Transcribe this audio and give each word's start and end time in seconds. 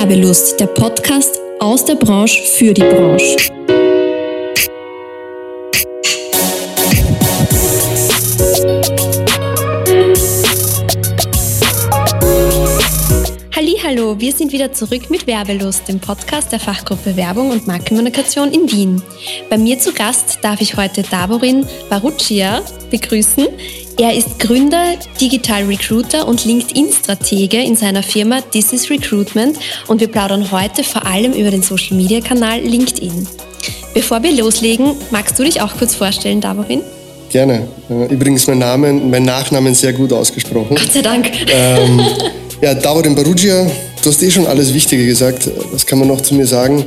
Werbelust, 0.00 0.58
der 0.58 0.66
Podcast 0.66 1.38
aus 1.58 1.84
der 1.84 1.94
Branche 1.94 2.42
für 2.56 2.72
die 2.72 2.80
Branche. 2.80 3.36
Hallo, 13.90 14.20
wir 14.20 14.32
sind 14.32 14.52
wieder 14.52 14.72
zurück 14.72 15.10
mit 15.10 15.26
Werbelust, 15.26 15.88
dem 15.88 15.98
Podcast 15.98 16.52
der 16.52 16.60
Fachgruppe 16.60 17.16
Werbung 17.16 17.50
und 17.50 17.66
Markenkommunikation 17.66 18.52
in 18.52 18.70
Wien. 18.70 19.02
Bei 19.50 19.58
mir 19.58 19.80
zu 19.80 19.92
Gast 19.92 20.38
darf 20.42 20.60
ich 20.60 20.76
heute 20.76 21.02
Davorin 21.02 21.66
Barucia 21.88 22.62
begrüßen. 22.88 23.48
Er 24.00 24.14
ist 24.14 24.38
Gründer, 24.38 24.94
Digital 25.20 25.64
Recruiter 25.64 26.26
und 26.26 26.46
LinkedIn-Stratege 26.46 27.58
in 27.58 27.76
seiner 27.76 28.02
Firma 28.02 28.40
This 28.40 28.72
is 28.72 28.88
Recruitment 28.88 29.58
und 29.88 30.00
wir 30.00 30.08
plaudern 30.08 30.50
heute 30.50 30.82
vor 30.84 31.04
allem 31.04 31.34
über 31.34 31.50
den 31.50 31.60
Social-Media-Kanal 31.60 32.60
LinkedIn. 32.60 33.28
Bevor 33.92 34.22
wir 34.22 34.32
loslegen, 34.32 34.92
magst 35.10 35.38
du 35.38 35.42
dich 35.44 35.60
auch 35.60 35.76
kurz 35.76 35.94
vorstellen, 35.94 36.40
Davorin? 36.40 36.80
Gerne. 37.28 37.68
Äh, 37.90 38.06
übrigens 38.06 38.46
mein 38.46 38.60
Name, 38.60 38.90
mein 38.90 39.26
Nachnamen 39.26 39.74
sehr 39.74 39.92
gut 39.92 40.14
ausgesprochen. 40.14 40.76
Gott 40.76 40.92
sei 40.92 41.02
Dank. 41.02 41.30
Ähm, 41.52 42.00
ja, 42.62 42.72
Davorin 42.72 43.14
Barugia, 43.14 43.66
du 44.02 44.08
hast 44.08 44.22
eh 44.22 44.30
schon 44.30 44.46
alles 44.46 44.72
Wichtige 44.72 45.04
gesagt. 45.04 45.50
Was 45.72 45.84
kann 45.84 45.98
man 45.98 46.08
noch 46.08 46.22
zu 46.22 46.34
mir 46.34 46.46
sagen? 46.46 46.86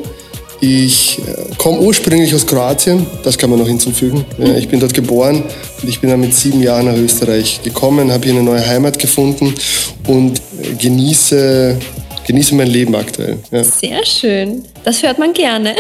Ich 0.66 1.20
äh, 1.20 1.56
komme 1.58 1.80
ursprünglich 1.80 2.34
aus 2.34 2.48
Kroatien, 2.48 3.06
das 3.22 3.38
kann 3.38 3.50
man 3.50 3.60
noch 3.60 3.68
hinzufügen. 3.68 4.24
Ich 4.58 4.70
bin 4.70 4.80
dort 4.80 4.94
geboren 4.94 5.44
und 5.82 5.90
ich 5.90 6.00
bin 6.00 6.10
dann 6.10 6.22
mit 6.22 6.34
sieben 6.34 6.64
Jahren 6.64 6.86
nach 6.86 6.96
Österreich 6.96 7.60
gekommen, 7.62 8.10
habe 8.14 8.24
hier 8.24 8.34
eine 8.34 8.44
neue 8.44 8.66
Heimat 8.66 8.98
gefunden 8.98 9.54
und 10.08 10.40
äh, 10.62 10.74
genieße, 10.80 11.78
genieße 12.26 12.56
mein 12.56 12.68
Leben 12.68 12.96
aktuell. 12.96 13.40
Ja. 13.52 13.62
Sehr 13.62 14.06
schön, 14.06 14.64
das 14.86 15.04
hört 15.04 15.20
man 15.20 15.34
gerne. 15.34 15.76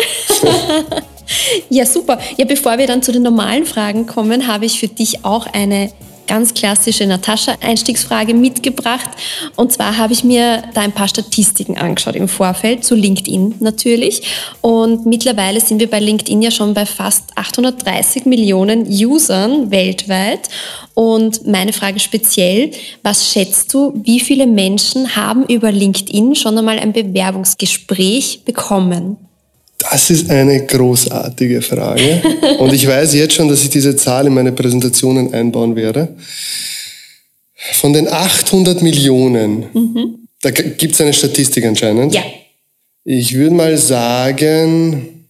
ja, 1.69 1.85
super. 1.85 2.19
Ja, 2.35 2.43
bevor 2.43 2.77
wir 2.77 2.85
dann 2.85 3.01
zu 3.01 3.13
den 3.13 3.23
normalen 3.23 3.65
Fragen 3.65 4.05
kommen, 4.05 4.47
habe 4.47 4.65
ich 4.65 4.81
für 4.81 4.89
dich 4.89 5.23
auch 5.23 5.47
eine 5.53 5.91
ganz 6.27 6.53
klassische 6.53 7.05
Natascha-Einstiegsfrage 7.05 8.33
mitgebracht. 8.33 9.09
Und 9.55 9.71
zwar 9.71 9.97
habe 9.97 10.13
ich 10.13 10.23
mir 10.23 10.63
da 10.73 10.81
ein 10.81 10.91
paar 10.91 11.07
Statistiken 11.07 11.77
angeschaut 11.77 12.15
im 12.15 12.27
Vorfeld, 12.27 12.83
zu 12.83 12.95
LinkedIn 12.95 13.55
natürlich. 13.59 14.23
Und 14.61 15.05
mittlerweile 15.05 15.59
sind 15.61 15.79
wir 15.79 15.89
bei 15.89 15.99
LinkedIn 15.99 16.41
ja 16.41 16.51
schon 16.51 16.73
bei 16.73 16.85
fast 16.85 17.35
830 17.35 18.25
Millionen 18.25 18.87
Usern 18.87 19.71
weltweit. 19.71 20.49
Und 20.93 21.47
meine 21.47 21.73
Frage 21.73 21.99
speziell, 21.99 22.71
was 23.01 23.31
schätzt 23.31 23.73
du, 23.73 23.93
wie 24.03 24.19
viele 24.19 24.47
Menschen 24.47 25.15
haben 25.15 25.45
über 25.45 25.71
LinkedIn 25.71 26.35
schon 26.35 26.57
einmal 26.57 26.79
ein 26.79 26.93
Bewerbungsgespräch 26.93 28.43
bekommen? 28.45 29.17
Das 29.91 30.09
ist 30.09 30.29
eine 30.29 30.65
großartige 30.65 31.61
Frage. 31.61 32.21
Und 32.59 32.73
ich 32.73 32.87
weiß 32.87 33.13
jetzt 33.13 33.33
schon, 33.33 33.47
dass 33.47 33.63
ich 33.63 33.69
diese 33.69 33.95
Zahl 33.95 34.27
in 34.27 34.33
meine 34.33 34.51
Präsentationen 34.51 35.33
einbauen 35.33 35.75
werde. 35.75 36.15
Von 37.73 37.93
den 37.93 38.07
800 38.07 38.81
Millionen, 38.81 39.65
mhm. 39.73 40.27
da 40.41 40.51
gibt 40.51 40.93
es 40.93 41.01
eine 41.01 41.13
Statistik 41.13 41.65
anscheinend. 41.65 42.13
Ja. 42.13 42.23
Ich 43.05 43.33
würde 43.33 43.55
mal 43.55 43.77
sagen, 43.77 45.25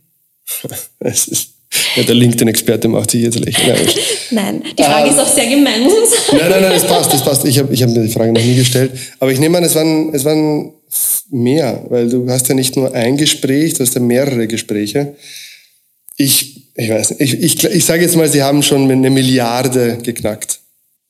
es 1.00 1.28
ist, 1.28 1.50
ja, 1.96 2.04
der 2.04 2.16
LinkedIn-Experte 2.16 2.88
macht 2.88 3.12
sich 3.12 3.24
jetzt 3.24 3.40
lächerlich. 3.40 3.96
Nein, 4.32 4.64
die 4.78 4.84
Frage 4.84 5.10
ah, 5.10 5.12
ist 5.12 5.20
auch 5.20 5.28
sehr 5.28 5.48
gemein. 5.48 5.82
Nein, 5.84 6.40
nein, 6.50 6.62
nein, 6.62 6.72
das 6.74 6.88
passt, 6.88 7.14
das 7.14 7.24
passt. 7.24 7.46
Ich 7.46 7.58
habe 7.60 7.74
ich 7.74 7.82
hab 7.82 7.90
mir 7.90 8.04
die 8.04 8.12
Frage 8.12 8.32
noch 8.32 8.42
nie 8.42 8.56
gestellt. 8.56 8.92
Aber 9.20 9.32
ich 9.32 9.40
nehme 9.40 9.58
an, 9.58 9.64
es 9.64 9.76
waren, 9.76 10.14
es 10.14 10.24
waren 10.26 10.74
mehr, 11.30 11.86
weil 11.90 12.10
du 12.10 12.30
hast 12.30 12.48
ja 12.50 12.56
nicht 12.56 12.76
nur 12.76 12.94
ein 12.94 13.18
Gespräch, 13.18 13.74
du 13.74 13.82
hast 13.82 13.96
ja 13.96 14.02
mehrere 14.02 14.48
Gespräche. 14.48 15.16
Ich, 16.18 16.70
ich 16.76 16.90
weiß 16.90 17.12
nicht, 17.12 17.22
ich, 17.22 17.44
ich, 17.44 17.64
ich 17.64 17.86
sage 17.86 18.04
jetzt 18.04 18.16
mal, 18.16 18.30
sie 18.30 18.44
haben 18.44 18.64
schon 18.64 18.90
eine 18.90 19.10
Milliarde 19.10 19.98
geknackt. 20.04 20.60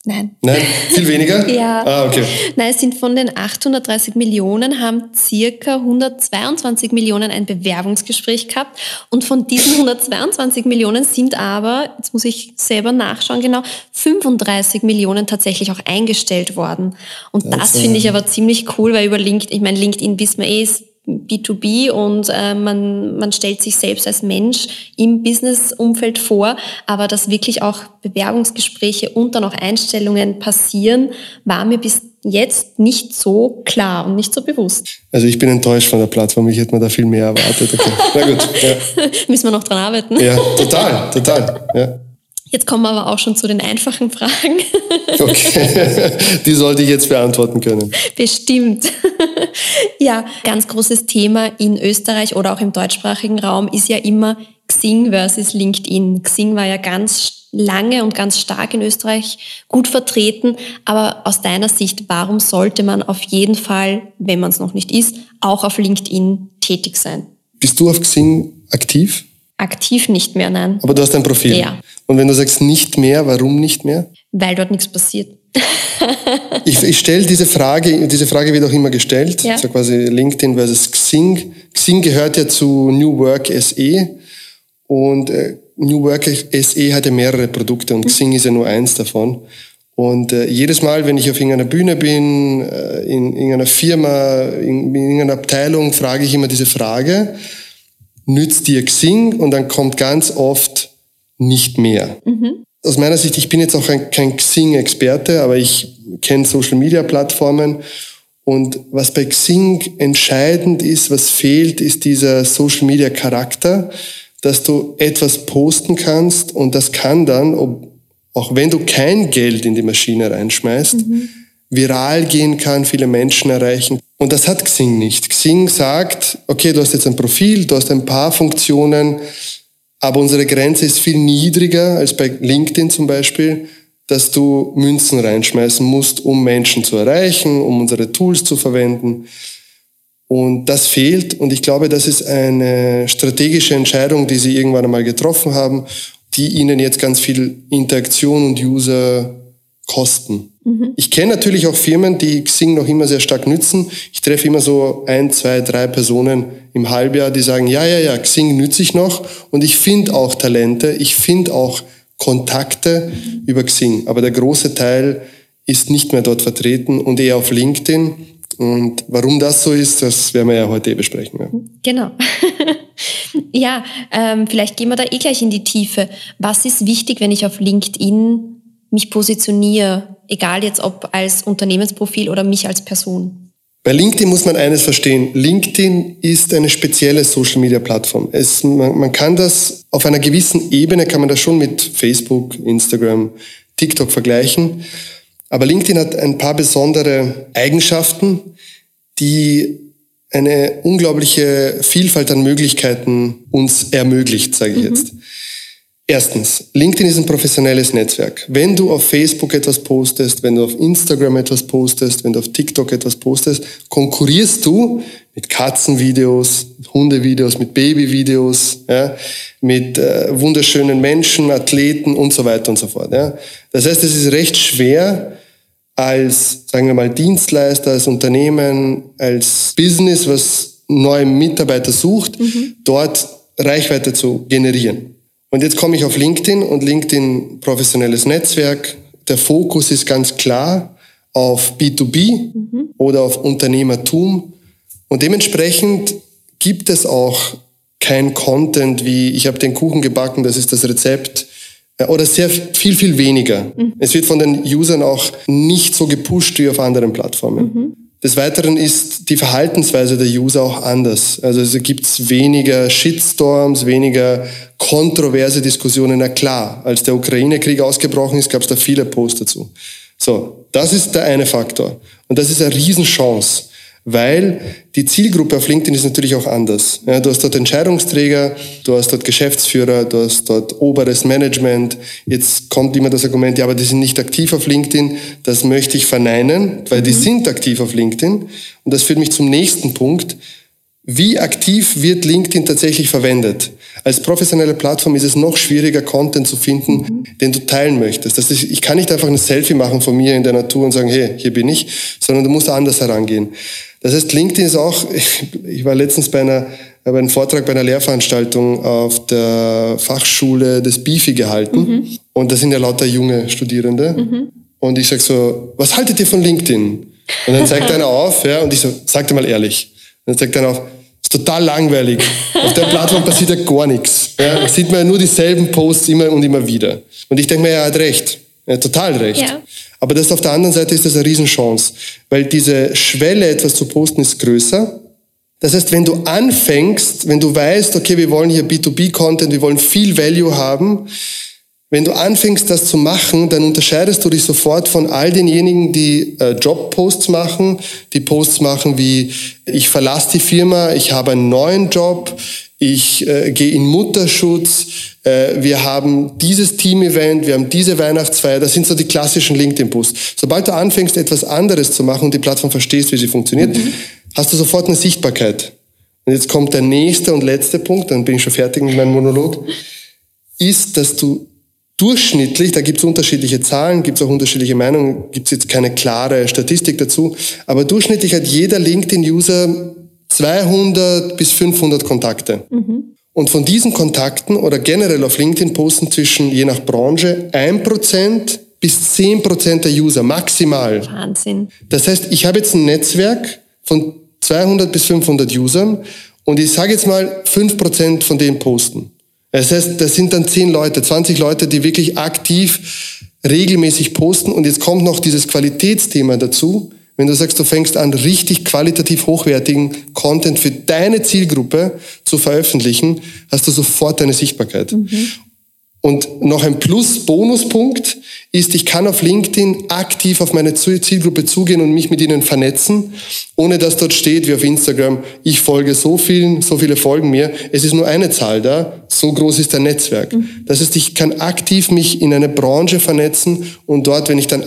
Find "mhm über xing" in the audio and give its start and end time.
163.12-164.06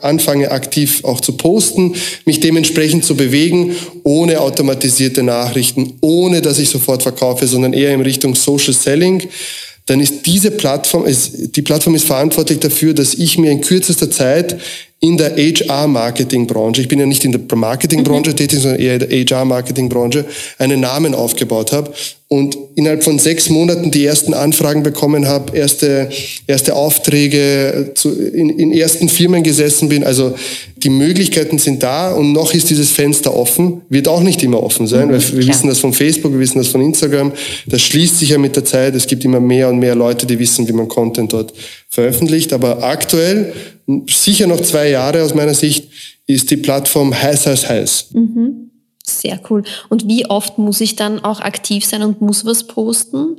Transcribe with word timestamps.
anfange, 0.00 0.50
aktiv 0.50 1.04
auch 1.04 1.20
zu 1.20 1.34
posten, 1.34 1.94
mich 2.24 2.40
dementsprechend 2.40 3.04
zu 3.04 3.16
bewegen, 3.16 3.76
ohne 4.02 4.40
automatisierte 4.40 5.22
Nachrichten, 5.22 5.98
ohne 6.00 6.40
dass 6.40 6.58
ich 6.58 6.70
sofort 6.70 7.02
verkaufe, 7.02 7.46
sondern 7.46 7.74
eher 7.74 7.92
in 7.92 8.00
Richtung 8.00 8.34
Social 8.34 8.72
Selling 8.72 9.28
dann 9.90 9.98
ist 9.98 10.24
diese 10.24 10.52
Plattform, 10.52 11.04
die 11.04 11.62
Plattform 11.62 11.96
ist 11.96 12.06
verantwortlich 12.06 12.60
dafür, 12.60 12.94
dass 12.94 13.14
ich 13.14 13.38
mir 13.38 13.50
in 13.50 13.60
kürzester 13.60 14.08
Zeit 14.08 14.56
in 15.02 15.16
der 15.16 15.34
HR-Marketing-Branche, 15.36 16.82
ich 16.82 16.88
bin 16.88 16.98
ja 16.98 17.06
nicht 17.06 17.24
in 17.24 17.32
der 17.32 17.40
Marketing-Branche 17.56 18.32
mhm. 18.32 18.36
tätig, 18.36 18.60
sondern 18.60 18.80
eher 18.80 19.00
in 19.00 19.26
der 19.26 19.38
HR-Marketing-Branche, 19.38 20.26
einen 20.58 20.80
Namen 20.80 21.14
aufgebaut 21.14 21.72
habe 21.72 21.92
und 22.28 22.56
innerhalb 22.76 23.02
von 23.02 23.18
sechs 23.18 23.48
Monaten 23.48 23.90
die 23.90 24.04
ersten 24.04 24.34
Anfragen 24.34 24.84
bekommen 24.84 25.26
habe, 25.26 25.56
erste, 25.56 26.10
erste 26.46 26.76
Aufträge 26.76 27.90
zu, 27.94 28.10
in, 28.12 28.50
in 28.50 28.72
ersten 28.72 29.08
Firmen 29.08 29.42
gesessen 29.42 29.88
bin. 29.88 30.04
Also 30.04 30.34
die 30.76 30.90
Möglichkeiten 30.90 31.58
sind 31.58 31.82
da 31.82 32.12
und 32.12 32.32
noch 32.32 32.54
ist 32.54 32.70
dieses 32.70 32.92
Fenster 32.92 33.34
offen, 33.34 33.80
wird 33.88 34.06
auch 34.06 34.20
nicht 34.20 34.42
immer 34.42 34.62
offen 34.62 34.86
sein, 34.86 35.08
mhm, 35.08 35.12
weil 35.12 35.20
wir 35.20 35.40
klar. 35.40 35.48
wissen 35.48 35.68
das 35.68 35.78
von 35.80 35.92
Facebook, 35.92 36.32
wir 36.32 36.40
wissen 36.40 36.58
das 36.58 36.68
von 36.68 36.82
Instagram, 36.82 37.32
das 37.66 37.82
schließt 37.82 38.18
sich 38.18 38.28
ja 38.28 38.38
mit 38.38 38.54
der 38.54 38.64
Zeit, 38.64 38.94
es 38.94 39.06
gibt 39.06 39.24
immer 39.24 39.40
mehr 39.40 39.68
und 39.68 39.78
mehr 39.78 39.94
Leute, 39.94 40.26
die 40.26 40.38
wissen, 40.38 40.68
wie 40.68 40.72
man 40.72 40.86
Content 40.86 41.32
dort 41.32 41.52
veröffentlicht, 41.88 42.52
aber 42.52 42.84
aktuell, 42.84 43.52
sicher 44.08 44.46
noch 44.46 44.60
zwei 44.60 44.90
Jahre 44.90 45.22
aus 45.22 45.34
meiner 45.34 45.54
Sicht, 45.54 45.88
ist 46.26 46.50
die 46.50 46.56
Plattform 46.56 47.14
heiß, 47.14 47.46
heiß, 47.46 47.68
heiß. 47.68 48.06
Mhm. 48.12 48.70
Sehr 49.04 49.40
cool. 49.50 49.62
Und 49.88 50.06
wie 50.06 50.26
oft 50.26 50.58
muss 50.58 50.80
ich 50.80 50.96
dann 50.96 51.20
auch 51.24 51.40
aktiv 51.40 51.84
sein 51.84 52.02
und 52.02 52.20
muss 52.20 52.44
was 52.44 52.66
posten? 52.66 53.36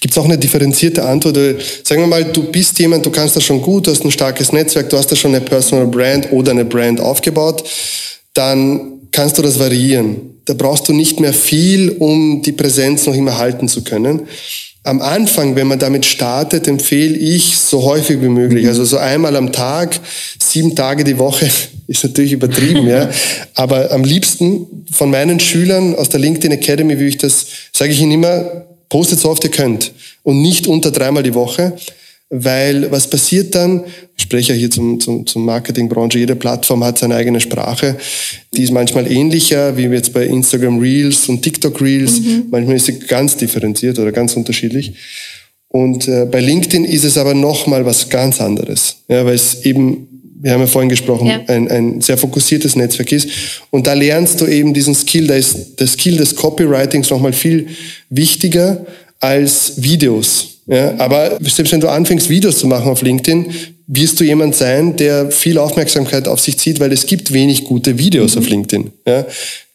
Gibt 0.00 0.12
es 0.12 0.18
auch 0.18 0.24
eine 0.24 0.38
differenzierte 0.38 1.04
Antwort? 1.04 1.36
Sagen 1.84 2.00
wir 2.00 2.06
mal, 2.06 2.24
du 2.24 2.44
bist 2.44 2.78
jemand, 2.78 3.04
du 3.04 3.10
kannst 3.10 3.36
das 3.36 3.44
schon 3.44 3.60
gut, 3.60 3.86
du 3.86 3.90
hast 3.90 4.04
ein 4.04 4.10
starkes 4.10 4.52
Netzwerk, 4.52 4.88
du 4.88 4.96
hast 4.96 5.12
da 5.12 5.16
schon 5.16 5.34
eine 5.34 5.44
Personal 5.44 5.86
Brand 5.86 6.32
oder 6.32 6.52
eine 6.52 6.64
Brand 6.64 7.00
aufgebaut, 7.00 7.64
dann 8.32 9.00
kannst 9.12 9.36
du 9.36 9.42
das 9.42 9.58
variieren. 9.58 10.40
Da 10.46 10.54
brauchst 10.54 10.88
du 10.88 10.94
nicht 10.94 11.20
mehr 11.20 11.34
viel, 11.34 11.90
um 11.98 12.40
die 12.42 12.52
Präsenz 12.52 13.06
noch 13.06 13.14
immer 13.14 13.36
halten 13.36 13.68
zu 13.68 13.84
können. 13.84 14.26
Am 14.82 15.02
Anfang, 15.02 15.56
wenn 15.56 15.66
man 15.66 15.78
damit 15.78 16.06
startet, 16.06 16.66
empfehle 16.66 17.14
ich 17.14 17.58
so 17.58 17.82
häufig 17.84 18.22
wie 18.22 18.28
möglich. 18.28 18.66
Also 18.66 18.84
so 18.84 18.96
einmal 18.96 19.36
am 19.36 19.52
Tag, 19.52 20.00
sieben 20.38 20.74
Tage 20.74 21.04
die 21.04 21.18
Woche, 21.18 21.50
ist 21.86 22.02
natürlich 22.02 22.32
übertrieben, 22.32 22.86
ja. 22.86 23.10
Aber 23.54 23.90
am 23.92 24.04
liebsten 24.04 24.86
von 24.90 25.10
meinen 25.10 25.38
Schülern 25.38 25.94
aus 25.94 26.08
der 26.08 26.20
LinkedIn 26.20 26.52
Academy, 26.52 26.98
wie 26.98 27.08
ich 27.08 27.18
das, 27.18 27.46
sage 27.72 27.92
ich 27.92 28.00
ihnen 28.00 28.12
immer, 28.12 28.64
postet 28.88 29.20
so 29.20 29.28
oft 29.28 29.44
ihr 29.44 29.50
könnt. 29.50 29.92
Und 30.22 30.40
nicht 30.40 30.66
unter 30.66 30.90
dreimal 30.90 31.22
die 31.22 31.34
Woche. 31.34 31.76
Weil 32.32 32.92
was 32.92 33.10
passiert 33.10 33.56
dann? 33.56 33.82
Ich 34.16 34.22
spreche 34.22 34.52
ja 34.52 34.58
hier 34.58 34.70
zum, 34.70 35.00
zum, 35.00 35.26
zum 35.26 35.44
Marketingbranche. 35.44 36.20
Jede 36.20 36.36
Plattform 36.36 36.84
hat 36.84 36.98
seine 36.98 37.16
eigene 37.16 37.40
Sprache. 37.40 37.96
Die 38.54 38.62
ist 38.62 38.70
manchmal 38.70 39.10
ähnlicher, 39.10 39.76
wie 39.76 39.86
jetzt 39.86 40.12
bei 40.12 40.26
Instagram 40.26 40.78
Reels 40.78 41.28
und 41.28 41.42
TikTok 41.42 41.80
Reels. 41.82 42.20
Mhm. 42.20 42.44
Manchmal 42.50 42.76
ist 42.76 42.86
sie 42.86 43.00
ganz 43.00 43.36
differenziert 43.36 43.98
oder 43.98 44.12
ganz 44.12 44.36
unterschiedlich. 44.36 44.94
Und 45.66 46.06
äh, 46.06 46.24
bei 46.30 46.40
LinkedIn 46.40 46.84
ist 46.84 47.04
es 47.04 47.18
aber 47.18 47.34
nochmal 47.34 47.84
was 47.84 48.08
ganz 48.08 48.40
anderes. 48.40 48.98
Ja, 49.08 49.24
weil 49.24 49.34
es 49.34 49.64
eben, 49.64 50.06
wir 50.40 50.52
haben 50.52 50.60
ja 50.60 50.66
vorhin 50.68 50.88
gesprochen, 50.88 51.26
ja. 51.26 51.40
ein, 51.48 51.68
ein 51.68 52.00
sehr 52.00 52.16
fokussiertes 52.16 52.76
Netzwerk 52.76 53.10
ist. 53.10 53.28
Und 53.70 53.88
da 53.88 53.94
lernst 53.94 54.40
du 54.40 54.46
eben 54.46 54.72
diesen 54.72 54.94
Skill, 54.94 55.26
da 55.26 55.34
ist 55.34 55.80
der 55.80 55.88
Skill 55.88 56.16
des 56.16 56.36
Copywritings 56.36 57.10
nochmal 57.10 57.32
viel 57.32 57.66
wichtiger 58.08 58.86
als 59.18 59.82
Videos. 59.82 60.59
Ja, 60.70 60.94
aber 60.98 61.36
selbst 61.40 61.72
wenn 61.72 61.80
du 61.80 61.88
anfängst, 61.88 62.30
Videos 62.30 62.58
zu 62.58 62.68
machen 62.68 62.88
auf 62.88 63.02
LinkedIn, 63.02 63.52
wirst 63.88 64.20
du 64.20 64.24
jemand 64.24 64.54
sein, 64.54 64.96
der 64.96 65.32
viel 65.32 65.58
Aufmerksamkeit 65.58 66.28
auf 66.28 66.38
sich 66.38 66.58
zieht, 66.58 66.78
weil 66.78 66.92
es 66.92 67.06
gibt 67.06 67.32
wenig 67.32 67.64
gute 67.64 67.98
Videos 67.98 68.36
mhm. 68.36 68.42
auf 68.42 68.48
LinkedIn, 68.48 68.92
ja, 69.04 69.26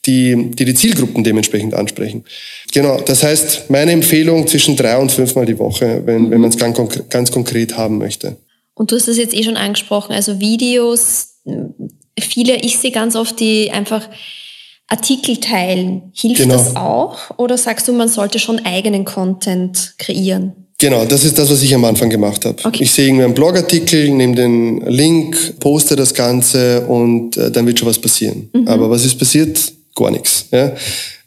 die, 0.06 0.52
die 0.52 0.64
die 0.64 0.74
Zielgruppen 0.74 1.26
dementsprechend 1.26 1.74
ansprechen. 1.74 2.24
Genau, 2.72 3.02
das 3.02 3.24
heißt, 3.24 3.70
meine 3.70 3.92
Empfehlung 3.92 4.48
zwischen 4.48 4.78
drei 4.78 4.98
und 4.98 5.12
fünfmal 5.12 5.46
die 5.46 5.60
Woche, 5.60 6.02
wenn, 6.06 6.24
mhm. 6.24 6.32
wenn 6.32 6.42
man 6.42 6.52
es 6.52 6.58
ganz, 6.58 6.78
ganz 7.10 7.30
konkret 7.30 7.76
haben 7.76 7.98
möchte. 7.98 8.38
Und 8.74 8.90
du 8.90 8.96
hast 8.96 9.10
das 9.10 9.18
jetzt 9.18 9.34
eh 9.34 9.44
schon 9.44 9.58
angesprochen, 9.58 10.14
also 10.14 10.40
Videos, 10.40 11.40
viele, 12.18 12.56
ich 12.56 12.78
sehe 12.78 12.92
ganz 12.92 13.18
oft 13.18 13.38
die 13.42 13.70
einfach 13.70 14.08
Artikel 14.88 15.42
teilen. 15.42 16.14
Hilft 16.14 16.42
genau. 16.42 16.54
das 16.54 16.78
auch? 16.78 17.38
Oder 17.38 17.58
sagst 17.58 17.90
du, 17.90 17.92
man 17.94 18.08
sollte 18.08 18.40
schon 18.40 18.66
eigenen 18.66 19.04
Content 19.04 19.96
kreieren? 19.98 20.65
Genau, 20.78 21.06
das 21.06 21.24
ist 21.24 21.38
das, 21.38 21.50
was 21.50 21.64
ich 21.64 21.74
am 21.74 21.86
Anfang 21.86 22.10
gemacht 22.10 22.44
habe. 22.44 22.58
Okay. 22.64 22.84
Ich 22.84 22.92
sehe 22.92 23.08
irgendwie 23.08 23.24
einen 23.24 23.34
Blogartikel, 23.34 24.10
nehme 24.10 24.36
den 24.36 24.82
Link, 24.82 25.60
poste 25.60 25.96
das 25.96 26.14
Ganze 26.14 26.82
und 26.82 27.38
äh, 27.38 27.50
dann 27.50 27.66
wird 27.66 27.80
schon 27.80 27.88
was 27.88 28.00
passieren. 28.00 28.50
Mhm. 28.52 28.68
Aber 28.68 28.90
was 28.90 29.06
ist 29.06 29.18
passiert? 29.18 29.58
Gar 29.96 30.12
nichts. 30.12 30.48
Ja? 30.52 30.74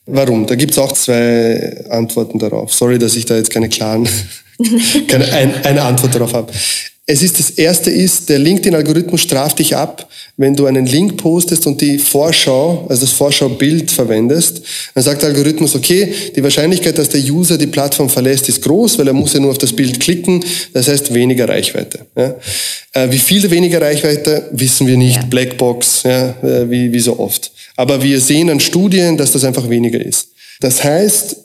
Warum? 0.05 0.47
Da 0.47 0.55
gibt's 0.55 0.79
auch 0.79 0.93
zwei 0.93 1.85
Antworten 1.89 2.39
darauf. 2.39 2.75
Sorry, 2.75 2.99
dass 2.99 3.17
ich 3.17 3.25
da 3.25 3.37
jetzt 3.37 3.51
keine 3.51 3.71
klaren, 3.71 4.07
keine 5.09 5.33
ein, 5.33 5.65
eine 5.65 5.83
Antwort 5.83 6.15
darauf 6.15 6.35
habe. 6.35 6.53
Es 7.11 7.23
ist 7.23 7.39
das 7.39 7.49
erste 7.53 7.91
ist, 7.91 8.29
der 8.29 8.39
LinkedIn-Algorithmus 8.39 9.23
straft 9.23 9.61
dich 9.61 9.75
ab, 9.75 10.11
wenn 10.37 10.55
du 10.55 10.67
einen 10.67 10.85
Link 10.85 11.17
postest 11.17 11.67
und 11.67 11.81
die 11.81 11.97
Vorschau, 11.97 12.85
also 12.87 13.01
das 13.01 13.13
Vorschaubild 13.13 13.91
verwendest. 13.91 14.61
Dann 14.95 15.03
sagt 15.03 15.23
der 15.23 15.31
Algorithmus, 15.31 15.75
okay, 15.75 16.13
die 16.37 16.43
Wahrscheinlichkeit, 16.43 16.99
dass 16.99 17.09
der 17.09 17.23
User 17.23 17.57
die 17.57 17.67
Plattform 17.67 18.11
verlässt, 18.11 18.51
ist 18.51 18.61
groß, 18.61 18.99
weil 18.99 19.07
er 19.07 19.15
muss 19.15 19.33
ja 19.33 19.41
nur 19.41 19.53
auf 19.53 19.57
das 19.57 19.73
Bild 19.73 19.99
klicken. 20.01 20.45
Das 20.75 20.89
heißt 20.89 21.15
weniger 21.15 21.49
Reichweite. 21.49 22.01
Ja. 22.15 22.35
Äh, 22.93 23.11
wie 23.11 23.19
viel 23.19 23.51
weniger 23.51 23.81
Reichweite, 23.81 24.47
wissen 24.53 24.87
wir 24.87 24.99
nicht. 24.99 25.17
Ja. 25.17 25.23
Blackbox, 25.31 26.03
ja, 26.03 26.35
äh, 26.43 26.71
wie, 26.71 26.93
wie 26.93 27.01
so 27.01 27.19
oft. 27.19 27.51
Aber 27.77 28.03
wir 28.03 28.21
sehen 28.21 28.51
an 28.51 28.61
Studien, 28.61 29.17
dass 29.17 29.33
das 29.33 29.45
einfach 29.45 29.71
weniger 29.71 30.05
ist. 30.05 30.29
Das 30.61 30.85
heißt, 30.85 31.37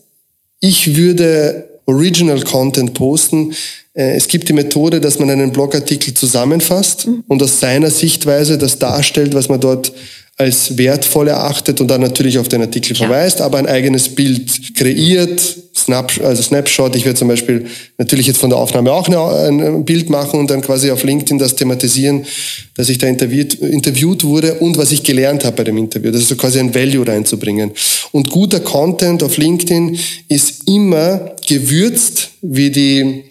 ich 0.60 0.98
würde 0.98 1.70
Original 1.86 2.42
Content 2.42 2.94
posten, 2.94 3.54
äh, 3.94 4.16
es 4.16 4.28
gibt 4.28 4.50
die 4.50 4.54
Methode, 4.54 5.00
dass 5.00 5.20
man 5.20 5.30
einen 5.30 5.52
Blogartikel 5.52 6.14
zusammenfasst 6.14 7.08
mhm. 7.08 7.24
und 7.28 7.44
aus 7.44 7.60
seiner 7.60 7.90
Sichtweise 7.90 8.58
das 8.58 8.80
darstellt, 8.80 9.34
was 9.34 9.50
man 9.50 9.60
dort 9.60 9.94
als 10.36 10.78
wertvoll 10.78 11.28
erachtet 11.28 11.80
und 11.80 11.88
dann 11.88 12.02
natürlich 12.02 12.40
auf 12.40 12.48
den 12.48 12.62
Artikel 12.62 12.96
ja. 12.98 13.06
verweist, 13.06 13.40
aber 13.40 13.60
ein 13.60 13.68
eigenes 13.68 14.10
Bild 14.10 14.76
kreiert, 14.76 15.42
Snap, 15.76 16.12
also 16.24 16.42
Snapshot. 16.42 16.96
Ich 16.96 17.06
werde 17.06 17.20
zum 17.20 17.28
Beispiel 17.28 17.66
natürlich 17.98 18.28
jetzt 18.28 18.40
von 18.40 18.50
der 18.50 18.58
Aufnahme 18.58 18.92
auch 18.92 19.08
ein 19.08 19.86
Bild 19.86 20.10
machen 20.10 20.40
und 20.40 20.50
dann 20.50 20.62
quasi 20.62 20.90
auf 20.90 21.04
LinkedIn 21.04 21.38
das 21.38 21.56
thematisieren, 21.56 22.26
dass 22.74 22.90
ich 22.90 22.98
da 22.98 23.08
interviewt, 23.08 23.56
interviewt 23.56 24.24
wurde 24.24 24.56
und 24.56 24.78
was 24.78 24.92
ich 24.92 25.04
gelernt 25.04 25.46
habe 25.46 25.58
bei 25.58 25.64
dem 25.64 25.78
Interview. 25.78 26.12
Das 26.12 26.22
ist 26.22 26.30
so 26.30 26.36
quasi 26.36 26.60
ein 26.60 26.74
Value 26.74 27.08
reinzubringen. 27.08 27.72
Und 28.12 28.30
guter 28.32 28.60
Content 28.60 29.22
auf 29.22 29.38
LinkedIn 29.38 30.00
ist 30.30 30.68
immer 30.68 31.36
gewürzt, 31.48 32.30
wie 32.42 32.72
die 32.72 33.24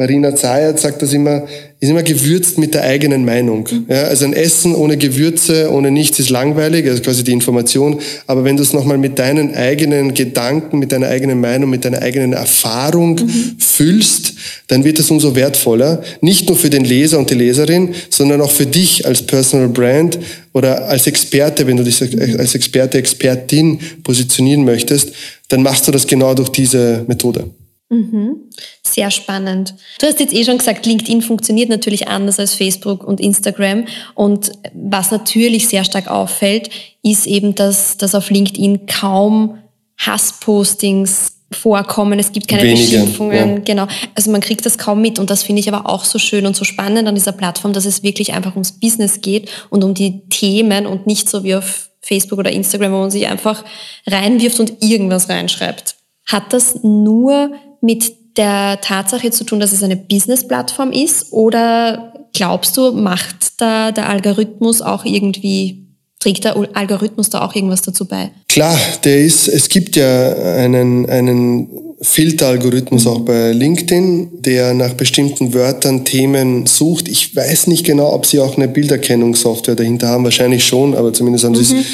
Marina 0.00 0.34
Zayat 0.34 0.80
sagt 0.80 1.02
das 1.02 1.12
immer, 1.12 1.46
ist 1.78 1.90
immer 1.90 2.02
gewürzt 2.02 2.56
mit 2.56 2.72
der 2.72 2.84
eigenen 2.84 3.22
Meinung. 3.26 3.68
Ja, 3.86 4.04
also 4.04 4.24
ein 4.24 4.32
Essen 4.32 4.74
ohne 4.74 4.96
Gewürze, 4.96 5.70
ohne 5.70 5.90
nichts 5.90 6.18
ist 6.18 6.30
langweilig, 6.30 6.88
also 6.88 7.02
quasi 7.02 7.22
die 7.22 7.32
Information. 7.32 8.00
Aber 8.26 8.42
wenn 8.44 8.56
du 8.56 8.62
es 8.62 8.72
nochmal 8.72 8.96
mit 8.96 9.18
deinen 9.18 9.54
eigenen 9.54 10.14
Gedanken, 10.14 10.78
mit 10.78 10.92
deiner 10.92 11.08
eigenen 11.08 11.38
Meinung, 11.38 11.68
mit 11.68 11.84
deiner 11.84 12.00
eigenen 12.00 12.32
Erfahrung 12.32 13.16
mhm. 13.16 13.56
füllst, 13.58 14.32
dann 14.68 14.84
wird 14.84 14.98
es 14.98 15.10
umso 15.10 15.34
wertvoller. 15.34 16.02
Nicht 16.22 16.48
nur 16.48 16.56
für 16.56 16.70
den 16.70 16.86
Leser 16.86 17.18
und 17.18 17.28
die 17.28 17.34
Leserin, 17.34 17.94
sondern 18.08 18.40
auch 18.40 18.50
für 18.50 18.66
dich 18.66 19.04
als 19.04 19.20
Personal 19.20 19.68
Brand 19.68 20.18
oder 20.54 20.88
als 20.88 21.06
Experte, 21.06 21.66
wenn 21.66 21.76
du 21.76 21.84
dich 21.84 22.00
als 22.38 22.54
Experte, 22.54 22.96
Expertin 22.96 23.78
positionieren 24.02 24.64
möchtest, 24.64 25.12
dann 25.48 25.62
machst 25.62 25.86
du 25.86 25.92
das 25.92 26.06
genau 26.06 26.32
durch 26.32 26.48
diese 26.48 27.04
Methode. 27.06 27.50
Mhm. 27.90 28.36
Sehr 28.82 29.10
spannend. 29.10 29.74
Du 29.98 30.06
hast 30.06 30.20
jetzt 30.20 30.32
eh 30.32 30.44
schon 30.44 30.58
gesagt, 30.58 30.86
LinkedIn 30.86 31.22
funktioniert 31.22 31.68
natürlich 31.68 32.06
anders 32.06 32.38
als 32.38 32.54
Facebook 32.54 33.04
und 33.04 33.20
Instagram. 33.20 33.86
Und 34.14 34.52
was 34.74 35.10
natürlich 35.10 35.68
sehr 35.68 35.84
stark 35.84 36.08
auffällt, 36.08 36.70
ist 37.02 37.26
eben, 37.26 37.56
dass, 37.56 37.96
dass 37.96 38.14
auf 38.14 38.30
LinkedIn 38.30 38.86
kaum 38.86 39.58
Hasspostings 39.98 41.32
vorkommen. 41.50 42.20
Es 42.20 42.30
gibt 42.30 42.46
keine 42.46 42.62
Wenige, 42.62 42.80
Beschimpfungen. 42.80 43.56
Ja. 43.56 43.62
Genau. 43.64 43.86
Also 44.14 44.30
man 44.30 44.40
kriegt 44.40 44.64
das 44.64 44.78
kaum 44.78 45.02
mit. 45.02 45.18
Und 45.18 45.28
das 45.28 45.42
finde 45.42 45.58
ich 45.58 45.72
aber 45.72 45.88
auch 45.90 46.04
so 46.04 46.20
schön 46.20 46.46
und 46.46 46.54
so 46.54 46.64
spannend 46.64 47.08
an 47.08 47.16
dieser 47.16 47.32
Plattform, 47.32 47.72
dass 47.72 47.86
es 47.86 48.04
wirklich 48.04 48.32
einfach 48.32 48.52
ums 48.52 48.72
Business 48.72 49.20
geht 49.20 49.50
und 49.68 49.82
um 49.82 49.94
die 49.94 50.28
Themen 50.28 50.86
und 50.86 51.08
nicht 51.08 51.28
so 51.28 51.42
wie 51.42 51.56
auf 51.56 51.90
Facebook 52.00 52.38
oder 52.38 52.52
Instagram, 52.52 52.92
wo 52.92 52.98
man 52.98 53.10
sich 53.10 53.26
einfach 53.26 53.64
reinwirft 54.06 54.60
und 54.60 54.74
irgendwas 54.80 55.28
reinschreibt. 55.28 55.96
Hat 56.30 56.52
das 56.52 56.82
nur 56.82 57.52
mit 57.80 58.36
der 58.36 58.80
Tatsache 58.80 59.30
zu 59.30 59.44
tun, 59.44 59.60
dass 59.60 59.72
es 59.72 59.82
eine 59.82 59.96
Business-Plattform 59.96 60.92
ist? 60.92 61.32
Oder 61.32 62.14
glaubst 62.32 62.76
du, 62.76 62.92
macht 62.92 63.60
da 63.60 63.92
der 63.92 64.08
Algorithmus 64.08 64.80
auch 64.80 65.04
irgendwie, 65.04 65.86
trägt 66.20 66.44
der 66.44 66.56
Algorithmus 66.74 67.30
da 67.30 67.44
auch 67.44 67.54
irgendwas 67.54 67.82
dazu 67.82 68.06
bei? 68.06 68.30
Klar, 68.48 68.78
der 69.04 69.20
ist, 69.20 69.48
es 69.48 69.68
gibt 69.68 69.96
ja 69.96 70.34
einen, 70.56 71.08
einen 71.08 71.68
Filteralgorithmus 72.02 73.06
auch 73.06 73.20
bei 73.20 73.52
LinkedIn, 73.52 74.42
der 74.42 74.72
nach 74.72 74.94
bestimmten 74.94 75.52
Wörtern 75.52 76.04
Themen 76.04 76.66
sucht. 76.66 77.08
Ich 77.08 77.36
weiß 77.36 77.66
nicht 77.66 77.84
genau, 77.84 78.12
ob 78.14 78.24
sie 78.24 78.40
auch 78.40 78.56
eine 78.56 78.68
Bilderkennungssoftware 78.68 79.74
dahinter 79.74 80.08
haben, 80.08 80.24
wahrscheinlich 80.24 80.64
schon, 80.64 80.94
aber 80.94 81.12
zumindest 81.12 81.44
haben 81.44 81.52
mhm. 81.52 81.62
sie 81.62 81.78
es 81.78 81.86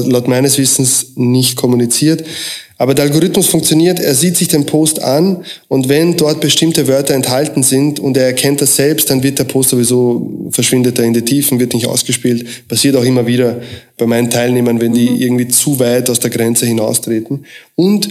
laut 0.00 0.28
meines 0.28 0.58
Wissens 0.58 1.12
nicht 1.16 1.56
kommuniziert. 1.56 2.24
Aber 2.82 2.94
der 2.94 3.04
Algorithmus 3.04 3.46
funktioniert, 3.46 4.00
er 4.00 4.12
sieht 4.12 4.36
sich 4.36 4.48
den 4.48 4.66
Post 4.66 5.00
an 5.00 5.44
und 5.68 5.88
wenn 5.88 6.16
dort 6.16 6.40
bestimmte 6.40 6.88
Wörter 6.88 7.14
enthalten 7.14 7.62
sind 7.62 8.00
und 8.00 8.16
er 8.16 8.24
erkennt 8.24 8.60
das 8.60 8.74
selbst, 8.74 9.08
dann 9.08 9.22
wird 9.22 9.38
der 9.38 9.44
Post 9.44 9.70
sowieso, 9.70 10.48
verschwindet 10.50 10.98
er 10.98 11.04
in 11.04 11.14
die 11.14 11.22
Tiefen, 11.22 11.60
wird 11.60 11.74
nicht 11.74 11.86
ausgespielt. 11.86 12.66
Passiert 12.66 12.96
auch 12.96 13.04
immer 13.04 13.24
wieder 13.24 13.60
bei 13.98 14.06
meinen 14.06 14.30
Teilnehmern, 14.30 14.80
wenn 14.80 14.94
die 14.94 15.10
mhm. 15.10 15.20
irgendwie 15.20 15.48
zu 15.48 15.78
weit 15.78 16.10
aus 16.10 16.18
der 16.18 16.30
Grenze 16.30 16.66
hinaustreten. 16.66 17.44
Und 17.76 18.08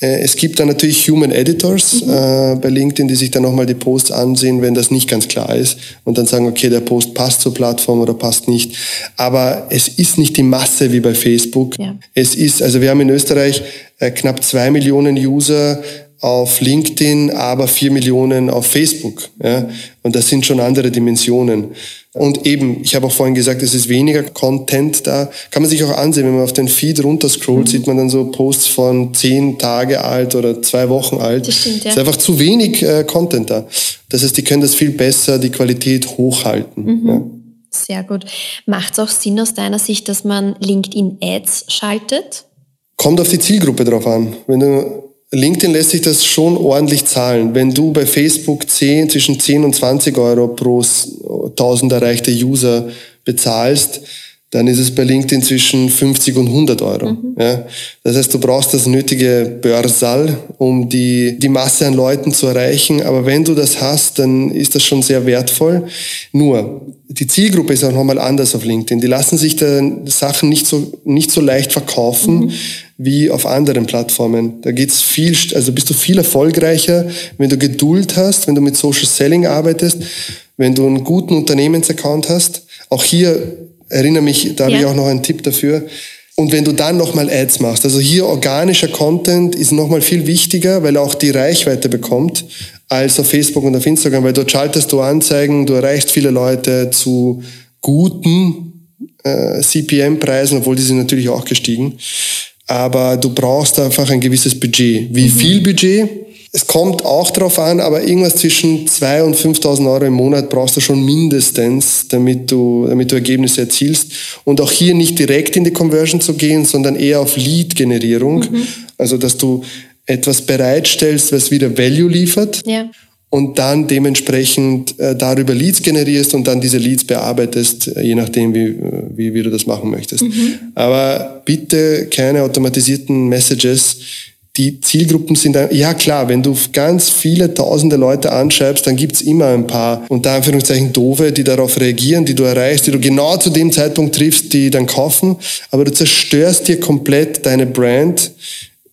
äh, 0.00 0.20
es 0.22 0.36
gibt 0.36 0.58
dann 0.58 0.68
natürlich 0.68 1.06
Human 1.08 1.32
Editors 1.32 2.02
mhm. 2.02 2.10
äh, 2.10 2.56
bei 2.56 2.68
LinkedIn, 2.68 3.08
die 3.08 3.14
sich 3.14 3.30
dann 3.30 3.42
nochmal 3.42 3.66
die 3.66 3.74
Posts 3.74 4.12
ansehen, 4.12 4.62
wenn 4.62 4.74
das 4.74 4.90
nicht 4.90 5.08
ganz 5.08 5.28
klar 5.28 5.54
ist 5.54 5.76
und 6.04 6.16
dann 6.16 6.26
sagen, 6.26 6.46
okay, 6.46 6.70
der 6.70 6.80
Post 6.80 7.14
passt 7.14 7.42
zur 7.42 7.52
Plattform 7.52 8.00
oder 8.00 8.14
passt 8.14 8.48
nicht. 8.48 8.74
Aber 9.16 9.66
es 9.70 9.88
ist 9.88 10.16
nicht 10.16 10.36
die 10.36 10.42
Masse 10.42 10.92
wie 10.92 11.00
bei 11.00 11.14
Facebook. 11.24 11.78
Ja. 11.78 11.96
Es 12.14 12.34
ist, 12.34 12.62
also 12.62 12.80
wir 12.80 12.90
haben 12.90 13.00
in 13.00 13.10
Österreich 13.10 13.62
äh, 13.98 14.10
knapp 14.10 14.44
zwei 14.44 14.70
Millionen 14.70 15.16
User 15.16 15.82
auf 16.20 16.60
LinkedIn, 16.60 17.30
aber 17.30 17.66
vier 17.66 17.90
Millionen 17.90 18.48
auf 18.48 18.66
Facebook. 18.66 19.28
Ja? 19.42 19.68
Und 20.02 20.14
das 20.14 20.28
sind 20.28 20.46
schon 20.46 20.60
andere 20.60 20.90
Dimensionen. 20.90 21.68
Und 22.14 22.46
eben, 22.46 22.80
ich 22.82 22.94
habe 22.94 23.06
auch 23.06 23.12
vorhin 23.12 23.34
gesagt, 23.34 23.62
es 23.62 23.74
ist 23.74 23.88
weniger 23.88 24.22
Content 24.22 25.06
da. 25.06 25.28
Kann 25.50 25.62
man 25.62 25.70
sich 25.70 25.82
auch 25.82 25.96
ansehen, 25.96 26.24
wenn 26.24 26.34
man 26.34 26.44
auf 26.44 26.52
den 26.52 26.68
Feed 26.68 27.02
runterscrollt, 27.02 27.66
mhm. 27.66 27.70
sieht 27.70 27.86
man 27.86 27.96
dann 27.96 28.08
so 28.08 28.30
Posts 28.30 28.68
von 28.68 29.12
zehn 29.12 29.58
Tage 29.58 30.02
alt 30.04 30.34
oder 30.34 30.62
zwei 30.62 30.88
Wochen 30.88 31.16
alt. 31.16 31.48
Das 31.48 31.56
stimmt, 31.56 31.84
ja. 31.84 31.90
Es 31.90 31.96
ist 31.96 31.98
einfach 31.98 32.16
zu 32.16 32.38
wenig 32.38 32.82
äh, 32.82 33.04
Content 33.04 33.50
da. 33.50 33.66
Das 34.08 34.22
heißt, 34.22 34.36
die 34.36 34.44
können 34.44 34.62
das 34.62 34.74
viel 34.74 34.90
besser, 34.90 35.38
die 35.38 35.50
Qualität 35.50 36.06
hochhalten. 36.06 36.84
Mhm. 36.84 37.08
Ja? 37.08 37.22
Sehr 37.74 38.04
gut. 38.04 38.24
Macht 38.66 38.92
es 38.94 38.98
auch 38.98 39.08
Sinn 39.08 39.40
aus 39.40 39.54
deiner 39.54 39.78
Sicht, 39.78 40.08
dass 40.08 40.24
man 40.24 40.56
LinkedIn 40.60 41.18
Ads 41.20 41.66
schaltet? 41.68 42.44
Kommt 42.96 43.20
auf 43.20 43.28
die 43.28 43.38
Zielgruppe 43.38 43.84
drauf 43.84 44.06
an. 44.06 44.36
Wenn 44.46 44.60
du 44.60 45.04
LinkedIn 45.34 45.72
lässt 45.72 45.90
sich 45.90 46.00
das 46.00 46.24
schon 46.24 46.56
ordentlich 46.56 47.04
zahlen. 47.06 47.54
Wenn 47.54 47.74
du 47.74 47.92
bei 47.92 48.06
Facebook 48.06 48.68
10, 48.70 49.10
zwischen 49.10 49.40
10 49.40 49.64
und 49.64 49.74
20 49.74 50.16
Euro 50.16 50.48
pro 50.48 50.80
1000 50.80 51.92
erreichte 51.92 52.30
User 52.30 52.88
bezahlst, 53.24 54.02
dann 54.54 54.68
ist 54.68 54.78
es 54.78 54.94
bei 54.94 55.02
LinkedIn 55.02 55.42
zwischen 55.42 55.88
50 55.88 56.36
und 56.36 56.46
100 56.46 56.80
Euro. 56.80 57.10
Mhm. 57.10 57.34
Ja? 57.36 57.66
Das 58.04 58.16
heißt, 58.16 58.32
du 58.32 58.38
brauchst 58.38 58.72
das 58.72 58.86
nötige 58.86 59.58
Börsal, 59.60 60.38
um 60.58 60.88
die, 60.88 61.36
die 61.40 61.48
Masse 61.48 61.88
an 61.88 61.94
Leuten 61.94 62.32
zu 62.32 62.46
erreichen. 62.46 63.02
Aber 63.02 63.26
wenn 63.26 63.42
du 63.42 63.56
das 63.56 63.80
hast, 63.80 64.20
dann 64.20 64.52
ist 64.52 64.76
das 64.76 64.84
schon 64.84 65.02
sehr 65.02 65.26
wertvoll. 65.26 65.88
Nur, 66.30 66.82
die 67.08 67.26
Zielgruppe 67.26 67.72
ist 67.72 67.82
auch 67.82 67.90
nochmal 67.90 68.20
anders 68.20 68.54
auf 68.54 68.64
LinkedIn. 68.64 69.00
Die 69.00 69.08
lassen 69.08 69.38
sich 69.38 69.56
da 69.56 69.80
Sachen 70.04 70.50
nicht 70.50 70.68
so, 70.68 70.92
nicht 71.02 71.32
so 71.32 71.40
leicht 71.40 71.72
verkaufen. 71.72 72.46
Mhm 72.46 72.52
wie 72.96 73.28
auf 73.28 73.44
anderen 73.44 73.86
Plattformen. 73.86 74.62
Da 74.62 74.70
geht's 74.70 75.02
viel, 75.02 75.36
also 75.56 75.72
bist 75.72 75.90
du 75.90 75.94
viel 75.94 76.16
erfolgreicher, 76.16 77.06
wenn 77.38 77.50
du 77.50 77.58
Geduld 77.58 78.16
hast, 78.16 78.46
wenn 78.46 78.54
du 78.54 78.60
mit 78.60 78.76
Social 78.76 79.06
Selling 79.06 79.46
arbeitest, 79.46 79.98
wenn 80.56 80.76
du 80.76 80.86
einen 80.86 81.02
guten 81.02 81.34
Unternehmensaccount 81.34 82.28
hast. 82.28 82.62
Auch 82.90 83.02
hier 83.02 83.63
erinnere 83.94 84.22
mich, 84.22 84.54
da 84.56 84.68
ja. 84.68 84.74
habe 84.74 84.82
ich 84.82 84.86
auch 84.86 84.94
noch 84.94 85.06
einen 85.06 85.22
Tipp 85.22 85.42
dafür. 85.42 85.86
Und 86.36 86.50
wenn 86.50 86.64
du 86.64 86.72
dann 86.72 86.96
nochmal 86.96 87.30
Ads 87.30 87.60
machst, 87.60 87.84
also 87.84 88.00
hier 88.00 88.26
organischer 88.26 88.88
Content 88.88 89.54
ist 89.54 89.70
nochmal 89.70 90.00
viel 90.00 90.26
wichtiger, 90.26 90.82
weil 90.82 90.96
er 90.96 91.02
auch 91.02 91.14
die 91.14 91.30
Reichweite 91.30 91.88
bekommt, 91.88 92.44
als 92.88 93.20
auf 93.20 93.30
Facebook 93.30 93.64
und 93.64 93.76
auf 93.76 93.86
Instagram, 93.86 94.24
weil 94.24 94.32
dort 94.32 94.50
schaltest 94.50 94.90
du 94.90 95.00
Anzeigen, 95.00 95.64
du 95.64 95.74
erreichst 95.74 96.10
viele 96.10 96.30
Leute 96.30 96.90
zu 96.90 97.42
guten 97.80 98.88
äh, 99.22 99.60
CPM-Preisen, 99.60 100.58
obwohl 100.58 100.76
die 100.76 100.82
sind 100.82 100.98
natürlich 100.98 101.28
auch 101.28 101.44
gestiegen 101.44 101.98
aber 102.66 103.16
du 103.16 103.30
brauchst 103.30 103.78
einfach 103.78 104.08
ein 104.10 104.20
gewisses 104.20 104.58
Budget. 104.58 105.14
Wie 105.14 105.28
mhm. 105.28 105.32
viel 105.32 105.60
Budget? 105.60 106.08
Es 106.56 106.68
kommt 106.68 107.04
auch 107.04 107.32
darauf 107.32 107.58
an, 107.58 107.80
aber 107.80 108.04
irgendwas 108.04 108.36
zwischen 108.36 108.86
2.000 108.86 109.22
und 109.22 109.36
5.000 109.36 109.92
Euro 109.92 110.04
im 110.04 110.12
Monat 110.12 110.48
brauchst 110.48 110.76
du 110.76 110.80
schon 110.80 111.04
mindestens, 111.04 112.06
damit 112.06 112.48
du, 112.48 112.86
damit 112.88 113.10
du 113.10 113.16
Ergebnisse 113.16 113.62
erzielst. 113.62 114.12
Und 114.44 114.60
auch 114.60 114.70
hier 114.70 114.94
nicht 114.94 115.18
direkt 115.18 115.56
in 115.56 115.64
die 115.64 115.72
Conversion 115.72 116.20
zu 116.20 116.34
gehen, 116.34 116.64
sondern 116.64 116.94
eher 116.94 117.18
auf 117.18 117.36
Lead-Generierung. 117.36 118.44
Mhm. 118.48 118.66
Also, 118.96 119.18
dass 119.18 119.36
du 119.36 119.64
etwas 120.06 120.42
bereitstellst, 120.42 121.32
was 121.32 121.50
wieder 121.50 121.76
Value 121.76 122.08
liefert. 122.08 122.62
Ja 122.64 122.88
und 123.34 123.58
dann 123.58 123.88
dementsprechend 123.88 124.96
äh, 125.00 125.16
darüber 125.16 125.54
Leads 125.54 125.82
generierst 125.82 126.34
und 126.34 126.46
dann 126.46 126.60
diese 126.60 126.78
Leads 126.78 127.02
bearbeitest, 127.02 127.88
äh, 127.88 128.02
je 128.02 128.14
nachdem, 128.14 128.54
wie, 128.54 128.76
wie, 129.16 129.34
wie 129.34 129.42
du 129.42 129.50
das 129.50 129.66
machen 129.66 129.90
möchtest. 129.90 130.22
Mhm. 130.22 130.54
Aber 130.76 131.42
bitte 131.44 132.06
keine 132.12 132.44
automatisierten 132.44 133.26
Messages. 133.26 133.96
Die 134.56 134.80
Zielgruppen 134.80 135.34
sind, 135.34 135.56
ja 135.72 135.94
klar, 135.94 136.28
wenn 136.28 136.40
du 136.40 136.56
ganz 136.72 137.10
viele 137.10 137.54
tausende 137.54 137.96
Leute 137.96 138.30
anschreibst, 138.30 138.86
dann 138.86 138.94
gibt's 138.94 139.20
immer 139.20 139.48
ein 139.48 139.66
paar, 139.66 140.04
unter 140.08 140.30
Anführungszeichen, 140.30 140.92
doofe, 140.92 141.32
die 141.32 141.42
darauf 141.42 141.80
reagieren, 141.80 142.24
die 142.24 142.36
du 142.36 142.44
erreichst, 142.44 142.86
die 142.86 142.92
du 142.92 143.00
genau 143.00 143.36
zu 143.36 143.50
dem 143.50 143.72
Zeitpunkt 143.72 144.14
triffst, 144.14 144.52
die 144.52 144.70
dann 144.70 144.86
kaufen. 144.86 145.36
Aber 145.72 145.84
du 145.84 145.92
zerstörst 145.92 146.68
dir 146.68 146.78
komplett 146.78 147.44
deine 147.44 147.66
Brand, 147.66 148.30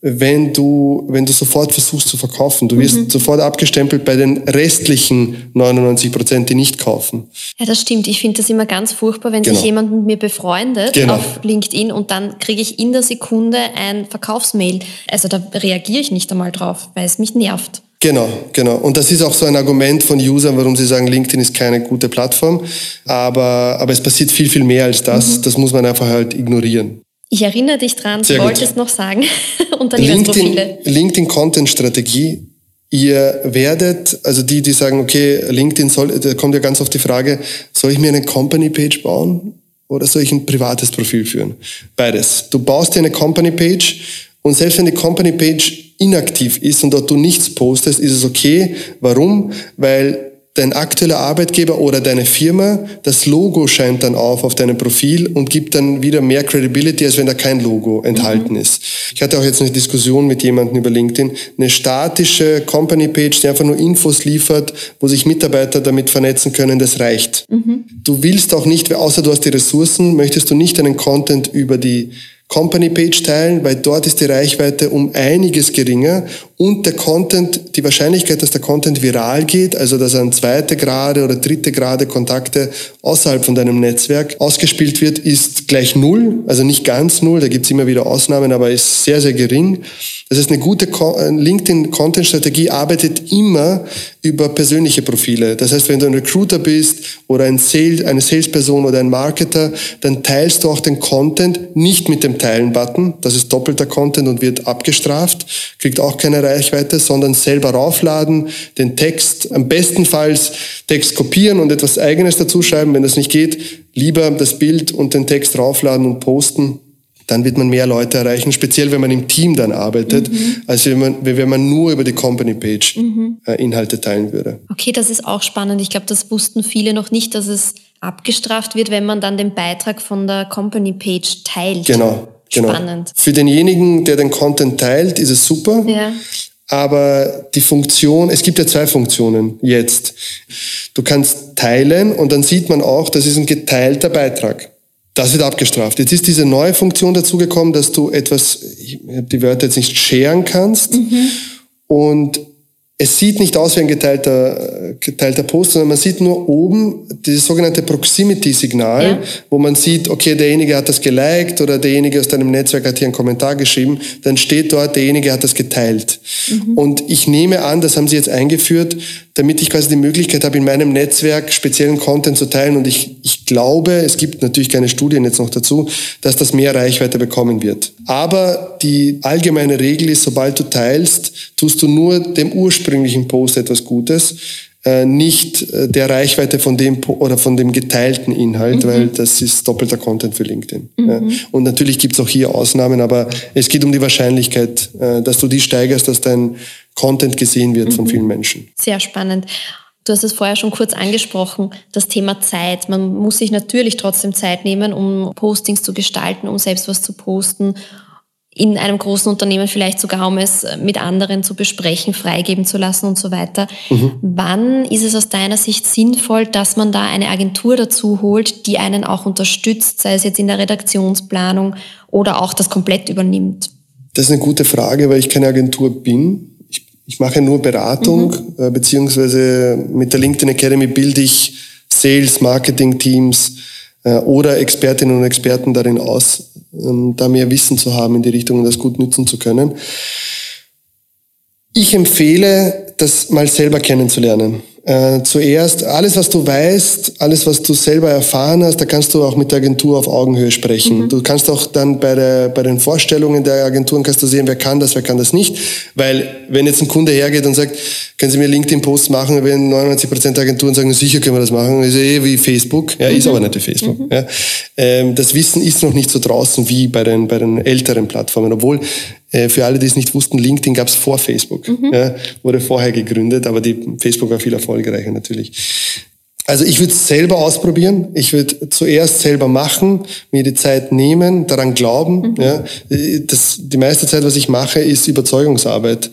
wenn 0.02 0.52
du, 0.52 1.06
wenn 1.10 1.28
du 1.28 1.32
sofort 1.32 1.72
versuchst 1.72 2.08
zu 2.08 2.18
verkaufen. 2.18 2.68
Du 2.68 2.78
wirst 2.80 2.96
mhm. 2.96 3.10
sofort 3.10 3.40
abgestempelt 3.40 4.04
bei 4.04 4.16
den 4.16 4.40
restlichen 4.40 5.52
99 5.54 6.12
Prozent, 6.12 6.50
die 6.50 6.56
nicht 6.56 6.80
kaufen. 6.80 7.30
Ja, 7.60 7.68
das 7.68 7.82
stimmt. 7.82 8.08
Ich 8.08 8.20
finde 8.20 8.42
das 8.42 8.50
immer 8.50 8.66
ganz 8.66 8.94
furchtbar, 8.94 9.32
wenn 9.32 9.44
genau. 9.44 9.56
sich 9.56 9.66
jemand 9.66 9.92
mit 9.92 10.06
mir 10.06 10.18
befreundet 10.18 10.94
genau. 10.94 11.16
auf 11.16 11.40
LinkedIn 11.44 11.92
und 11.92 12.10
dann 12.10 12.40
kriege 12.40 12.62
ich 12.62 12.80
in 12.80 12.92
der 12.94 13.04
Sekunde 13.04 13.60
ein 13.76 14.08
Verkaufsmail. 14.08 14.80
Also 15.10 15.28
da 15.28 15.42
reagiere 15.54 16.02
ich 16.02 16.12
nicht 16.12 16.32
einmal 16.32 16.52
drauf, 16.52 16.90
weil 16.96 17.06
es 17.06 17.20
mich 17.20 17.36
nervt. 17.36 17.84
Genau, 18.00 18.28
genau. 18.52 18.78
Und 18.78 18.98
das 18.98 19.12
ist 19.12 19.22
auch 19.22 19.34
so 19.34 19.46
ein 19.46 19.56
Argument 19.56 20.02
von 20.02 20.20
Usern, 20.20 20.58
warum 20.58 20.76
sie 20.76 20.88
sagen, 20.88 21.06
LinkedIn 21.06 21.40
ist 21.40 21.54
keine 21.54 21.82
gute 21.82 22.10
Plattform. 22.10 22.62
Aber, 23.06 23.78
aber 23.80 23.94
es 23.94 24.02
passiert 24.02 24.32
viel, 24.32 24.50
viel 24.50 24.64
mehr 24.64 24.86
als 24.86 25.04
das. 25.04 25.38
Mhm. 25.38 25.42
Das 25.44 25.58
muss 25.58 25.72
man 25.72 25.86
einfach 25.86 26.08
halt 26.08 26.34
ignorieren. 26.34 27.02
Ich 27.34 27.44
erinnere 27.44 27.78
dich 27.78 27.96
dran, 27.96 28.24
du 28.24 28.38
wolltest 28.40 28.76
noch 28.76 28.90
sagen. 28.90 29.24
Unternehmensprofile. 29.80 30.66
LinkedIn, 30.66 30.94
LinkedIn 30.94 31.28
Content 31.30 31.70
Strategie. 31.70 32.46
Ihr 32.90 33.40
werdet, 33.46 34.20
also 34.24 34.44
die, 34.44 34.62
die 34.62 34.74
sagen, 34.74 35.00
okay, 35.00 35.42
LinkedIn 35.50 35.90
soll, 35.90 36.20
da 36.20 36.34
kommt 36.34 36.56
ja 36.56 36.60
ganz 36.60 36.82
oft 36.82 36.94
die 36.94 37.00
Frage, 37.00 37.40
soll 37.72 37.94
ich 37.94 38.00
mir 38.00 38.10
eine 38.10 38.24
Company 38.24 38.70
Page 38.70 39.02
bauen 39.02 39.54
oder 39.88 40.06
soll 40.08 40.24
ich 40.24 40.34
ein 40.34 40.46
privates 40.46 40.92
Profil 40.92 41.26
führen? 41.26 41.56
Beides. 41.96 42.50
Du 42.50 42.60
baust 42.60 42.96
dir 42.96 43.00
eine 43.00 43.12
Company 43.12 43.52
Page 43.52 44.02
und 44.42 44.56
selbst 44.56 44.78
wenn 44.78 44.86
die 44.86 44.92
Company 44.92 45.32
Page 45.32 45.94
inaktiv 46.00 46.58
ist 46.58 46.84
und 46.84 46.92
dort 46.94 47.10
du 47.10 47.16
nichts 47.16 47.50
postest, 47.50 48.02
ist 48.02 48.12
es 48.12 48.26
okay. 48.26 48.76
Warum? 49.00 49.54
Weil 49.78 50.31
dein 50.54 50.74
aktueller 50.74 51.18
Arbeitgeber 51.18 51.78
oder 51.78 52.02
deine 52.02 52.26
Firma, 52.26 52.80
das 53.04 53.26
Logo 53.26 53.68
scheint 53.68 54.04
dann 54.04 54.16
auf 54.16 54.44
auf 54.44 54.54
deinem 54.54 54.78
Profil 54.78 55.28
und 55.28 55.50
gibt 55.50 55.76
dann 55.76 56.04
wieder 56.04 56.22
mehr 56.22 56.44
Credibility, 56.44 57.06
als 57.06 57.18
wenn 57.18 57.26
da 57.26 57.34
kein 57.34 57.62
Logo 57.62 58.02
enthalten 58.02 58.54
mhm. 58.54 58.60
ist. 58.60 58.82
Ich 59.16 59.22
hatte 59.22 59.40
auch 59.40 59.44
jetzt 59.44 59.62
eine 59.62 59.72
Diskussion 59.72 60.28
mit 60.28 60.44
jemandem 60.44 60.78
über 60.78 60.90
LinkedIn, 60.90 61.32
eine 61.58 61.70
statische 61.70 62.62
Company 62.66 63.08
Page, 63.08 63.40
die 63.40 63.48
einfach 63.48 63.64
nur 63.64 63.78
Infos 63.78 64.26
liefert, 64.26 64.74
wo 65.00 65.08
sich 65.08 65.26
Mitarbeiter 65.26 65.80
damit 65.80 66.10
vernetzen 66.10 66.52
können, 66.52 66.80
das 66.80 67.00
reicht. 67.00 67.46
Mhm. 67.50 67.86
Du 68.04 68.22
willst 68.22 68.54
auch 68.54 68.66
nicht, 68.66 68.94
außer 68.94 69.22
du 69.22 69.32
hast 69.32 69.46
die 69.46 69.50
Ressourcen, 69.50 70.16
möchtest 70.18 70.50
du 70.50 70.56
nicht 70.56 70.78
einen 70.80 70.98
Content 70.98 71.48
über 71.54 71.78
die 71.78 72.12
Company 72.52 72.90
Page 72.90 73.24
teilen, 73.24 73.64
weil 73.64 73.78
dort 73.78 74.06
ist 74.06 74.20
die 74.20 74.26
Reichweite 74.26 74.90
um 74.90 75.12
einiges 75.14 75.72
geringer 75.72 76.26
und 76.58 76.86
der 76.86 76.94
Content, 76.94 77.78
die 77.78 77.84
Wahrscheinlichkeit, 77.84 78.42
dass 78.42 78.52
der 78.52 78.60
Content 78.60 79.02
viral 79.02 79.46
geht, 79.46 79.76
also 79.76 79.98
dass 79.98 80.16
an 80.16 80.34
zweite 80.34 80.76
Grade 80.76 81.24
oder 81.24 81.38
dritte 81.38 81.72
Grade 81.72 82.06
Kontakte 82.06 82.70
außerhalb 83.02 83.44
von 83.44 83.56
deinem 83.56 83.80
Netzwerk 83.80 84.36
ausgespielt 84.40 85.00
wird, 85.02 85.18
ist 85.18 85.70
gleich 85.70 85.96
null, 85.96 86.44
also 86.46 86.64
nicht 86.64 86.84
ganz 86.84 87.22
null, 87.22 87.40
da 87.40 87.48
gibt's 87.48 87.72
immer 87.72 87.88
wieder 87.88 88.06
Ausnahmen, 88.06 88.52
aber 88.52 88.70
ist 88.70 89.06
sehr, 89.06 89.22
sehr 89.22 89.34
gering. 89.34 89.80
Das 90.30 90.38
heißt, 90.38 90.50
eine 90.50 90.60
gute 90.60 90.88
äh, 90.88 91.30
LinkedIn-Content-Strategie 91.30 92.70
arbeitet 92.70 93.32
immer 93.32 93.86
über 94.22 94.50
persönliche 94.50 95.02
Profile. 95.02 95.56
Das 95.56 95.72
heißt, 95.72 95.90
wenn 95.90 96.00
du 96.00 96.06
ein 96.06 96.14
Recruiter 96.14 96.60
bist 96.60 97.00
oder 97.28 97.46
ein 97.46 97.58
Sales, 97.58 98.06
eine 98.06 98.22
Salesperson 98.22 98.86
oder 98.86 99.00
ein 99.00 99.10
Marketer, 99.10 99.74
dann 100.02 100.22
teilst 100.22 100.64
du 100.64 100.70
auch 100.70 100.80
den 100.80 101.00
Content 101.00 101.76
nicht 101.76 102.08
mit 102.08 102.24
dem 102.24 102.38
Teilen-Button. 102.42 103.14
Das 103.22 103.36
ist 103.36 103.54
doppelter 103.54 103.86
Content 103.86 104.28
und 104.28 104.42
wird 104.42 104.68
abgestraft, 104.68 105.46
kriegt 105.80 106.00
auch 106.00 106.18
keine 106.18 106.44
Reichweite, 106.44 107.00
sondern 107.00 107.34
selber 107.34 107.70
raufladen, 107.72 108.50
den 108.78 108.98
Text, 108.98 109.52
am 109.52 109.70
bestenfalls 109.70 110.52
Text 110.88 111.16
kopieren 111.16 111.60
und 111.60 111.72
etwas 111.72 111.98
Eigenes 111.98 112.38
dazu 112.38 112.62
schreiben. 112.62 112.94
Wenn 112.94 113.04
das 113.04 113.16
nicht 113.16 113.32
geht, 113.32 113.86
lieber 113.94 114.30
das 114.32 114.60
Bild 114.60 114.92
und 114.92 115.14
den 115.14 115.28
Text 115.28 115.58
raufladen 115.58 116.06
und 116.06 116.20
posten 116.20 116.80
dann 117.28 117.46
wird 117.46 117.58
man 117.58 117.70
mehr 117.70 117.88
Leute 117.88 118.18
erreichen, 118.18 118.52
speziell 118.52 118.92
wenn 118.92 119.00
man 119.00 119.10
im 119.10 119.26
Team 119.30 119.56
dann 119.56 119.72
arbeitet, 119.72 120.30
mhm. 120.30 120.64
als 120.68 120.86
wenn 120.86 121.00
man, 121.00 121.16
wenn 121.22 121.48
man 121.48 121.70
nur 121.70 121.94
über 121.94 122.04
die 122.04 122.12
Company 122.12 122.54
Page 122.54 122.98
mhm. 122.98 123.38
äh, 123.46 123.54
Inhalte 123.54 124.02
teilen 124.02 124.34
würde. 124.34 124.60
Okay, 124.70 124.92
das 124.92 125.10
ist 125.10 125.26
auch 125.26 125.42
spannend. 125.42 125.80
Ich 125.80 125.90
glaube, 125.90 126.08
das 126.08 126.30
wussten 126.30 126.62
viele 126.62 126.94
noch 126.94 127.10
nicht, 127.10 127.34
dass 127.34 127.48
es 127.48 127.74
abgestraft 128.02 128.76
wird, 128.76 128.90
wenn 128.90 129.06
man 129.06 129.22
dann 129.22 129.38
den 129.38 129.54
Beitrag 129.54 130.02
von 130.02 130.28
der 130.28 130.46
Company 130.46 130.94
Page 130.94 131.44
teilt. 131.44 131.86
Genau. 131.86 132.28
Genau. 132.54 132.70
Spannend. 132.70 133.12
Für 133.16 133.32
denjenigen, 133.32 134.04
der 134.04 134.18
den 134.18 134.30
Content 134.30 134.78
teilt, 134.80 135.20
ist 135.20 135.30
es 135.30 135.46
super. 135.46 135.86
Ja. 135.88 136.12
Aber 136.68 137.46
die 137.54 137.62
Funktion, 137.62 138.30
es 138.30 138.44
gibt 138.44 138.58
ja 138.60 138.68
zwei 138.68 138.88
Funktionen 138.88 139.58
jetzt. 139.62 140.14
Du 140.94 141.02
kannst 141.02 141.56
teilen 141.56 142.14
und 142.14 142.32
dann 142.32 142.44
sieht 142.44 142.70
man 142.70 142.82
auch, 142.82 143.10
das 143.10 143.26
ist 143.26 143.38
ein 143.38 143.46
geteilter 143.46 144.10
Beitrag. 144.10 144.70
Das 145.14 145.34
wird 145.34 145.44
abgestraft. 145.44 146.00
Jetzt 146.00 146.14
ist 146.14 146.28
diese 146.28 146.46
neue 146.46 146.74
Funktion 146.74 147.14
dazugekommen, 147.14 147.74
dass 147.74 147.92
du 147.92 148.10
etwas, 148.10 148.62
ich 148.80 149.00
habe 149.10 149.24
die 149.24 149.42
Wörter 149.42 149.68
jetzt 149.68 149.76
nicht 149.76 149.98
scheren 149.98 150.46
kannst. 150.46 150.94
Mhm. 150.94 151.30
Und 151.88 152.40
es 153.02 153.18
sieht 153.18 153.40
nicht 153.40 153.58
aus 153.58 153.76
wie 153.76 153.80
ein 153.80 153.88
geteilter, 153.88 154.94
geteilter 155.00 155.42
Post, 155.42 155.72
sondern 155.72 155.88
man 155.88 155.98
sieht 155.98 156.22
nur 156.22 156.48
oben 156.48 157.08
dieses 157.26 157.48
sogenannte 157.48 157.82
Proximity-Signal, 157.82 159.04
ja. 159.04 159.20
wo 159.50 159.58
man 159.58 159.74
sieht, 159.74 160.08
okay, 160.08 160.36
derjenige 160.36 160.76
hat 160.76 160.88
das 160.88 161.02
geliked 161.02 161.62
oder 161.62 161.80
derjenige 161.80 162.20
aus 162.20 162.28
deinem 162.28 162.52
Netzwerk 162.52 162.86
hat 162.86 163.00
hier 163.00 163.08
einen 163.08 163.16
Kommentar 163.16 163.56
geschrieben, 163.56 164.00
dann 164.22 164.38
steht 164.38 164.72
dort, 164.72 164.96
derjenige 164.96 165.32
hat 165.32 165.44
das 165.44 165.56
geteilt. 165.56 166.20
Mhm. 166.48 166.78
Und 166.78 167.04
ich 167.08 167.28
nehme 167.28 167.64
an, 167.64 167.82
das 167.82 167.98
haben 167.98 168.08
sie 168.08 168.18
jetzt 168.18 168.30
eingeführt, 168.30 168.96
damit 169.34 169.62
ich 169.64 169.72
quasi 169.72 169.90
die 169.90 169.96
Möglichkeit 169.96 170.44
habe, 170.44 170.60
in 170.60 170.64
meinem 170.64 170.94
Netzwerk 170.94 171.52
speziellen 171.52 171.98
Content 171.98 172.38
zu 172.38 172.46
teilen. 172.46 172.78
Und 172.78 172.86
ich, 172.86 173.16
ich 173.24 173.48
glaube, 173.48 173.94
es 173.94 174.18
gibt 174.18 174.44
natürlich 174.44 174.70
keine 174.70 174.90
Studien 174.90 175.24
jetzt 175.24 175.40
noch 175.40 175.50
dazu, 175.50 175.90
dass 176.22 176.36
das 176.36 176.54
mehr 176.54 176.76
Reichweite 176.76 177.18
bekommen 177.18 177.64
wird. 177.64 177.94
Aber 178.08 178.78
die 178.82 179.20
allgemeine 179.22 179.80
Regel 179.80 180.10
ist, 180.10 180.24
sobald 180.24 180.60
du 180.60 180.64
teilst, 180.64 181.56
tust 181.56 181.82
du 181.82 181.88
nur 181.88 182.20
dem 182.20 182.52
ursprünglichen 182.52 183.28
Post 183.28 183.58
etwas 183.58 183.84
Gutes 183.84 184.36
äh, 184.84 185.06
nicht 185.06 185.72
äh, 185.72 185.88
der 185.88 186.10
Reichweite 186.10 186.58
von 186.58 186.76
dem 186.76 187.02
oder 187.06 187.38
von 187.38 187.56
dem 187.56 187.72
geteilten 187.72 188.34
Inhalt, 188.36 188.84
mhm. 188.84 188.88
weil 188.88 189.08
das 189.10 189.40
ist 189.42 189.68
doppelter 189.68 189.98
Content 189.98 190.34
für 190.34 190.42
LinkedIn. 190.42 190.90
Mhm. 190.98 191.10
Ja. 191.10 191.22
Und 191.52 191.64
natürlich 191.64 192.00
gibt 192.00 192.16
es 192.16 192.20
auch 192.20 192.28
hier 192.28 192.54
Ausnahmen, 192.54 193.00
aber 193.00 193.30
es 193.54 193.70
geht 193.70 193.86
um 193.86 193.92
die 193.92 194.02
Wahrscheinlichkeit, 194.02 194.90
äh, 195.00 195.22
dass 195.22 195.38
du 195.38 195.48
die 195.48 195.62
steigerst, 195.62 196.08
dass 196.08 196.20
dein 196.20 196.56
Content 196.96 197.38
gesehen 197.38 197.76
wird 197.76 197.90
mhm. 197.90 197.94
von 197.94 198.08
vielen 198.08 198.26
Menschen. 198.26 198.70
Sehr 198.76 199.00
spannend. 199.00 199.46
Du 200.12 200.16
hast 200.18 200.26
es 200.26 200.34
vorher 200.34 200.58
schon 200.58 200.72
kurz 200.72 200.92
angesprochen, 200.92 201.70
das 201.94 202.10
Thema 202.10 202.42
Zeit. 202.42 202.90
Man 202.90 203.16
muss 203.16 203.38
sich 203.38 203.50
natürlich 203.50 203.96
trotzdem 203.96 204.34
Zeit 204.36 204.66
nehmen, 204.66 204.92
um 204.92 205.32
Postings 205.36 205.84
zu 205.84 205.94
gestalten, 205.94 206.50
um 206.50 206.58
selbst 206.58 206.90
was 206.90 207.02
zu 207.02 207.14
posten 207.14 207.76
in 208.54 208.78
einem 208.78 208.98
großen 208.98 209.32
Unternehmen 209.32 209.70
vielleicht 209.70 210.02
sogar, 210.02 210.28
um 210.28 210.38
es 210.38 210.68
mit 210.84 211.02
anderen 211.02 211.44
zu 211.44 211.56
besprechen, 211.56 212.14
freigeben 212.14 212.66
zu 212.66 212.78
lassen 212.78 213.06
und 213.06 213.18
so 213.18 213.32
weiter. 213.32 213.68
Mhm. 213.90 214.12
Wann 214.22 214.84
ist 214.84 215.06
es 215.06 215.16
aus 215.16 215.30
deiner 215.30 215.56
Sicht 215.56 215.88
sinnvoll, 215.88 216.46
dass 216.46 216.76
man 216.76 216.92
da 216.92 217.04
eine 217.04 217.30
Agentur 217.30 217.78
dazu 217.78 218.22
holt, 218.22 218.68
die 218.68 218.80
einen 218.80 219.06
auch 219.06 219.26
unterstützt, 219.26 220.02
sei 220.02 220.16
es 220.16 220.26
jetzt 220.26 220.40
in 220.40 220.48
der 220.48 220.58
Redaktionsplanung 220.58 221.76
oder 222.08 222.42
auch 222.42 222.54
das 222.54 222.70
komplett 222.70 223.08
übernimmt? 223.08 223.70
Das 224.14 224.26
ist 224.26 224.32
eine 224.32 224.42
gute 224.42 224.66
Frage, 224.66 225.10
weil 225.10 225.20
ich 225.20 225.30
keine 225.30 225.48
Agentur 225.48 226.04
bin. 226.04 226.51
Ich, 227.12 227.20
mache 227.20 227.42
nur 227.42 227.62
Beratung, 227.62 228.30
mhm. 228.30 228.64
äh, 228.64 228.70
beziehungsweise 228.72 229.78
mit 229.92 230.14
der 230.14 230.20
LinkedIn 230.22 230.48
Academy 230.48 230.88
bilde 230.88 231.20
ich 231.20 231.54
Sales, 231.90 232.40
Marketing 232.40 232.98
Teams 232.98 233.58
äh, 234.04 234.14
oder 234.20 234.58
Expertinnen 234.58 235.18
und 235.18 235.26
Experten 235.26 235.74
darin 235.74 236.00
aus, 236.00 236.52
ähm, 236.74 237.14
da 237.18 237.28
mehr 237.28 237.52
Wissen 237.52 237.78
zu 237.78 237.94
haben 237.94 238.16
in 238.16 238.22
die 238.22 238.30
Richtung 238.30 238.60
und 238.60 238.66
das 238.66 238.80
gut 238.80 238.98
nützen 238.98 239.28
zu 239.28 239.38
können. 239.38 239.74
Ich 241.74 241.94
empfehle, 241.94 242.94
das 242.96 243.30
mal 243.30 243.48
selber 243.48 243.82
kennenzulernen. 243.82 244.64
Äh, 244.84 245.22
zuerst 245.22 245.84
alles, 245.84 246.18
was 246.18 246.28
du 246.28 246.46
weißt, 246.46 247.14
alles, 247.20 247.46
was 247.46 247.62
du 247.62 247.76
selber 247.76 248.10
erfahren 248.10 248.64
hast, 248.64 248.82
da 248.82 248.86
kannst 248.86 249.14
du 249.14 249.24
auch 249.24 249.36
mit 249.36 249.52
der 249.52 249.58
Agentur 249.58 250.00
auf 250.00 250.08
Augenhöhe 250.08 250.50
sprechen. 250.50 251.02
Mhm. 251.02 251.10
Du 251.10 251.22
kannst 251.22 251.52
auch 251.52 251.68
dann 251.68 252.00
bei, 252.00 252.16
der, 252.16 252.50
bei 252.50 252.64
den 252.64 252.80
Vorstellungen 252.80 253.44
der 253.44 253.64
Agenturen 253.64 254.02
kannst 254.02 254.24
du 254.24 254.28
sehen, 254.28 254.48
wer 254.48 254.56
kann 254.56 254.80
das, 254.80 254.96
wer 254.96 255.04
kann 255.04 255.20
das 255.20 255.34
nicht. 255.34 255.56
Weil 255.94 256.46
wenn 256.50 256.66
jetzt 256.66 256.82
ein 256.82 256.88
Kunde 256.88 257.12
hergeht 257.12 257.46
und 257.46 257.54
sagt, 257.54 257.78
können 258.18 258.32
Sie 258.32 258.40
mir 258.40 258.48
LinkedIn-Posts 258.48 259.10
machen, 259.10 259.44
wenn 259.44 259.70
99 259.70 260.10
Prozent 260.10 260.38
der 260.38 260.46
Agenturen 260.46 260.74
sagen, 260.74 260.92
sicher 260.94 261.20
können 261.20 261.36
wir 261.36 261.42
das 261.42 261.52
machen, 261.52 261.84
ist 261.84 261.96
eh 261.96 262.24
wie 262.24 262.38
Facebook. 262.38 263.00
Ja, 263.00 263.12
mhm. 263.12 263.18
ist 263.18 263.28
aber 263.28 263.40
nicht 263.40 263.56
wie 263.56 263.60
Facebook. 263.60 264.00
Mhm. 264.00 264.08
Ja. 264.12 264.26
Ähm, 264.78 265.14
das 265.14 265.36
Wissen 265.36 265.62
ist 265.62 265.84
noch 265.84 265.94
nicht 265.94 266.10
so 266.10 266.18
draußen 266.18 266.68
wie 266.70 266.88
bei 266.88 267.04
den, 267.04 267.28
bei 267.28 267.38
den 267.38 267.64
älteren 267.64 268.08
Plattformen, 268.08 268.52
obwohl 268.52 268.80
für 269.32 269.66
alle, 269.66 269.80
die 269.80 269.86
es 269.86 269.96
nicht 269.96 270.14
wussten, 270.14 270.38
LinkedIn 270.38 270.74
gab 270.74 270.88
es 270.88 270.96
vor 270.96 271.18
Facebook. 271.18 271.68
Mhm. 271.68 271.92
Ja, 271.94 272.16
wurde 272.44 272.60
vorher 272.60 272.92
gegründet, 272.92 273.48
aber 273.48 273.62
die 273.62 273.78
Facebook 273.98 274.30
war 274.30 274.40
viel 274.40 274.54
erfolgreicher 274.54 275.12
natürlich. 275.12 275.52
Also 276.48 276.66
ich 276.66 276.80
würde 276.80 276.92
es 276.92 277.08
selber 277.08 277.38
ausprobieren. 277.38 278.10
Ich 278.14 278.34
würde 278.34 278.70
zuerst 278.70 279.22
selber 279.22 279.48
machen, 279.48 280.02
mir 280.32 280.44
die 280.44 280.54
Zeit 280.54 280.92
nehmen, 280.92 281.48
daran 281.48 281.76
glauben. 281.76 282.32
Mhm. 282.32 282.36
Ja. 282.42 282.64
Das, 283.28 283.58
die 283.60 283.78
meiste 283.78 284.08
Zeit, 284.08 284.24
was 284.24 284.36
ich 284.36 284.50
mache, 284.50 284.80
ist 284.80 285.08
Überzeugungsarbeit 285.08 286.10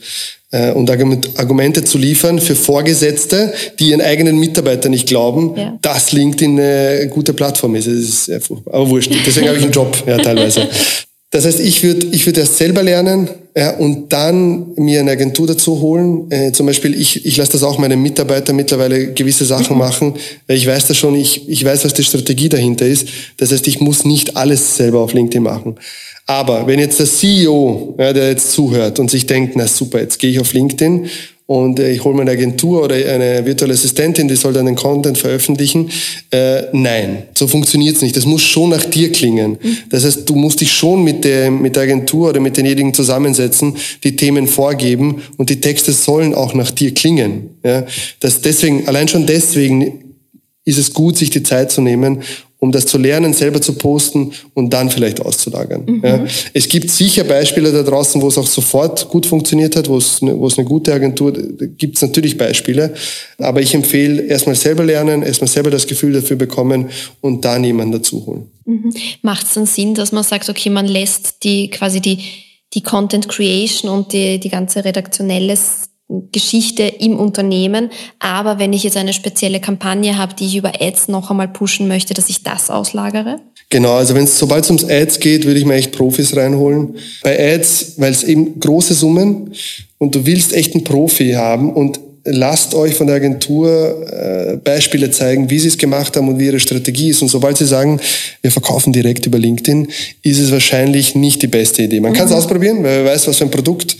äh, 0.51 0.73
und 0.73 0.91
Argumente 0.91 1.83
zu 1.85 1.99
liefern 1.99 2.39
für 2.41 2.55
Vorgesetzte, 2.55 3.53
die 3.79 3.91
ihren 3.91 4.01
eigenen 4.01 4.39
Mitarbeitern 4.39 4.93
nicht 4.93 5.09
glauben, 5.09 5.55
ja. 5.57 5.79
dass 5.83 6.13
LinkedIn 6.13 6.61
eine 6.61 7.09
gute 7.09 7.33
Plattform 7.33 7.75
ist. 7.75 7.87
Das 7.87 7.95
ist 7.95 8.25
sehr 8.27 8.41
furchtbar. 8.41 8.75
Aber 8.75 8.89
wurscht. 8.89 9.11
Deswegen 9.27 9.49
habe 9.49 9.59
ich 9.59 9.65
einen 9.65 9.73
Job, 9.73 9.97
ja, 10.07 10.19
teilweise. 10.19 10.69
Das 11.31 11.45
heißt, 11.45 11.61
ich 11.61 11.83
würde 11.83 12.07
ich 12.11 12.25
würd 12.25 12.39
erst 12.39 12.57
selber 12.57 12.83
lernen 12.83 13.29
ja, 13.55 13.77
und 13.77 14.13
dann 14.13 14.73
mir 14.77 15.01
eine 15.01 15.11
Agentur 15.11 15.47
dazu 15.47 15.81
holen. 15.81 16.31
Äh, 16.31 16.53
zum 16.53 16.65
Beispiel, 16.65 16.99
ich, 16.99 17.27
ich 17.27 17.37
lasse 17.37 17.53
das 17.53 17.63
auch 17.63 17.79
meinen 17.79 18.01
Mitarbeitern 18.01 18.57
mittlerweile 18.57 19.13
gewisse 19.13 19.45
Sachen 19.45 19.75
mhm. 19.75 19.79
machen. 19.79 20.15
Ich 20.47 20.67
weiß 20.67 20.87
das 20.87 20.97
schon, 20.97 21.15
ich, 21.15 21.49
ich 21.49 21.65
weiß, 21.65 21.85
was 21.85 21.93
die 21.93 22.05
Strategie 22.05 22.49
dahinter 22.49 22.87
ist. 22.87 23.09
Das 23.37 23.53
heißt, 23.53 23.67
ich 23.69 23.81
muss 23.81 24.05
nicht 24.05 24.37
alles 24.37 24.77
selber 24.77 25.01
auf 25.01 25.13
LinkedIn 25.13 25.43
machen. 25.43 25.77
Aber 26.25 26.67
wenn 26.67 26.79
jetzt 26.79 26.99
der 26.99 27.07
CEO, 27.07 27.95
ja, 27.99 28.13
der 28.13 28.29
jetzt 28.29 28.53
zuhört 28.53 28.99
und 28.99 29.11
sich 29.11 29.27
denkt, 29.27 29.55
na 29.57 29.67
super, 29.67 30.01
jetzt 30.01 30.19
gehe 30.19 30.31
ich 30.31 30.41
auf 30.41 30.53
LinkedIn 30.53 31.09
und 31.49 31.81
äh, 31.81 31.93
ich 31.93 32.05
hole 32.05 32.15
mir 32.15 32.21
eine 32.21 32.33
Agentur 32.33 32.83
oder 32.83 32.95
eine 32.95 33.47
virtuelle 33.47 33.73
Assistentin, 33.73 34.29
die 34.29 34.37
soll 34.37 34.53
dann 34.53 34.67
den 34.67 34.77
Content 34.77 35.17
veröffentlichen. 35.17 35.89
Äh, 36.31 36.65
nein, 36.73 37.23
so 37.35 37.47
funktioniert's 37.47 38.03
nicht. 38.03 38.15
Das 38.15 38.27
muss 38.27 38.43
schon 38.43 38.69
nach 38.69 38.85
dir 38.85 39.11
klingen. 39.11 39.53
Mhm. 39.53 39.79
Das 39.89 40.05
heißt, 40.05 40.29
du 40.29 40.35
musst 40.35 40.61
dich 40.61 40.71
schon 40.71 41.03
mit 41.03 41.25
der, 41.25 41.51
mit 41.51 41.75
der 41.75 41.85
Agentur 41.85 42.29
oder 42.29 42.41
mit 42.41 42.59
denjenigen 42.59 42.93
zusammensetzen, 42.93 43.79
die 44.05 44.15
Themen 44.15 44.47
vorgeben 44.47 45.23
und 45.39 45.49
die 45.49 45.59
Texte 45.59 45.93
sollen 45.93 46.35
auch 46.35 46.53
nach 46.53 46.71
dir 46.71 46.93
klingen. 46.93 47.49
Ja? 47.65 47.87
Das 48.21 48.43
deswegen, 48.43 48.87
allein 48.87 49.09
schon 49.09 49.25
deswegen 49.25 50.08
ist 50.69 50.79
es 50.79 50.93
gut, 50.93 51.17
sich 51.17 51.31
die 51.31 51.43
Zeit 51.43 51.73
zu 51.73 51.81
nehmen 51.81 52.23
um 52.61 52.73
das 52.73 52.87
zu 52.87 52.99
lernen, 52.99 53.35
selber 53.35 53.61
zu 53.61 53.75
posten 53.75 54.33
und 54.55 54.73
dann 54.73 54.91
vielleicht 54.91 55.21
auszulagern. 55.21 55.85
Mhm. 55.87 56.01
Ja. 56.05 56.25
Es 56.53 56.69
gibt 56.69 56.91
sicher 56.91 57.23
Beispiele 57.23 57.71
da 57.71 57.85
draußen, 57.85 58.21
wo 58.21 58.27
es 58.27 58.37
auch 58.37 58.47
sofort 58.47 59.09
gut 59.09 59.27
funktioniert 59.27 59.77
hat, 59.77 59.89
wo 59.89 59.97
es, 59.97 60.21
ne, 60.23 60.37
wo 60.37 60.47
es 60.47 60.59
eine 60.59 60.67
gute 60.67 60.93
Agentur, 60.93 61.33
gibt 61.33 61.97
es 61.97 62.03
natürlich 62.03 62.37
Beispiele, 62.37 62.95
aber 63.39 63.61
ich 63.61 63.75
empfehle 63.75 64.23
erstmal 64.23 64.57
selber 64.57 64.85
lernen, 64.85 65.23
erstmal 65.23 65.49
selber 65.49 65.71
das 65.71 65.87
Gefühl 65.87 66.13
dafür 66.13 66.37
bekommen 66.37 66.89
und 67.21 67.45
dann 67.45 67.63
jemanden 67.63 67.93
dazu 67.93 68.27
holen. 68.27 68.51
Mhm. 68.65 68.93
Macht 69.23 69.47
es 69.47 69.55
dann 69.55 69.67
Sinn, 69.67 69.95
dass 69.95 70.11
man 70.11 70.25
sagt, 70.25 70.49
okay, 70.49 70.71
man 70.71 70.87
lässt 70.87 71.45
die 71.45 71.71
quasi 71.71 72.01
die, 72.01 72.19
die 72.75 72.83
Content 72.83 73.29
Creation 73.29 73.89
und 73.89 74.13
die, 74.13 74.41
die 74.41 74.51
ganze 74.51 74.85
redaktionelles 74.85 75.88
Geschichte 76.33 76.85
im 76.85 77.19
Unternehmen. 77.19 77.91
Aber 78.19 78.59
wenn 78.59 78.73
ich 78.73 78.83
jetzt 78.83 78.97
eine 78.97 79.13
spezielle 79.13 79.61
Kampagne 79.61 80.17
habe, 80.17 80.35
die 80.35 80.47
ich 80.47 80.57
über 80.57 80.73
Ads 80.81 81.09
noch 81.09 81.31
einmal 81.31 81.49
pushen 81.49 81.87
möchte, 81.87 82.15
dass 82.15 82.29
ich 82.29 82.43
das 82.43 82.71
auslagere? 82.71 83.41
Genau, 83.71 83.93
also 83.93 84.15
wenn 84.15 84.25
es 84.25 84.39
sobald 84.39 84.65
es 84.65 84.71
ums 84.71 84.85
Ads 84.85 85.21
geht, 85.21 85.45
würde 85.45 85.61
ich 85.61 85.67
mir 85.67 85.75
echt 85.75 85.93
Profis 85.93 86.35
reinholen. 86.35 86.97
Bei 87.23 87.55
Ads, 87.55 87.95
weil 87.99 88.13
es 88.13 88.25
eben 88.25 88.59
große 88.59 88.95
Summen 88.95 89.53
und 89.99 90.15
du 90.15 90.25
willst 90.25 90.55
echt 90.55 90.75
einen 90.75 90.85
Profi 90.85 91.33
haben 91.33 91.73
und 91.75 92.01
lasst 92.25 92.75
euch 92.75 92.95
von 92.95 93.07
der 93.07 93.17
Agentur 93.17 94.07
äh, 94.11 94.57
Beispiele 94.57 95.11
zeigen, 95.11 95.51
wie 95.51 95.59
sie 95.59 95.69
es 95.69 95.79
gemacht 95.79 96.17
haben 96.17 96.29
und 96.29 96.39
wie 96.39 96.47
ihre 96.47 96.61
Strategie 96.61 97.11
ist. 97.11 97.23
Und 97.23 97.29
sobald 97.29 97.57
sie 97.57 97.67
sagen, 97.67 98.01
wir 98.43 98.51
verkaufen 98.51 98.93
direkt 98.93 99.27
über 99.27 99.39
LinkedIn, 99.39 99.89
ist 100.23 100.39
es 100.39 100.51
wahrscheinlich 100.51 101.15
nicht 101.15 101.43
die 101.43 101.47
beste 101.47 101.83
Idee. 101.83 102.01
Man 102.01 102.13
mhm. 102.13 102.17
kann 102.17 102.27
es 102.27 102.33
ausprobieren, 102.33 102.83
weil 102.83 103.05
wer 103.05 103.13
weiß, 103.13 103.29
was 103.29 103.39
für 103.39 103.45
ein 103.45 103.51
Produkt, 103.51 103.97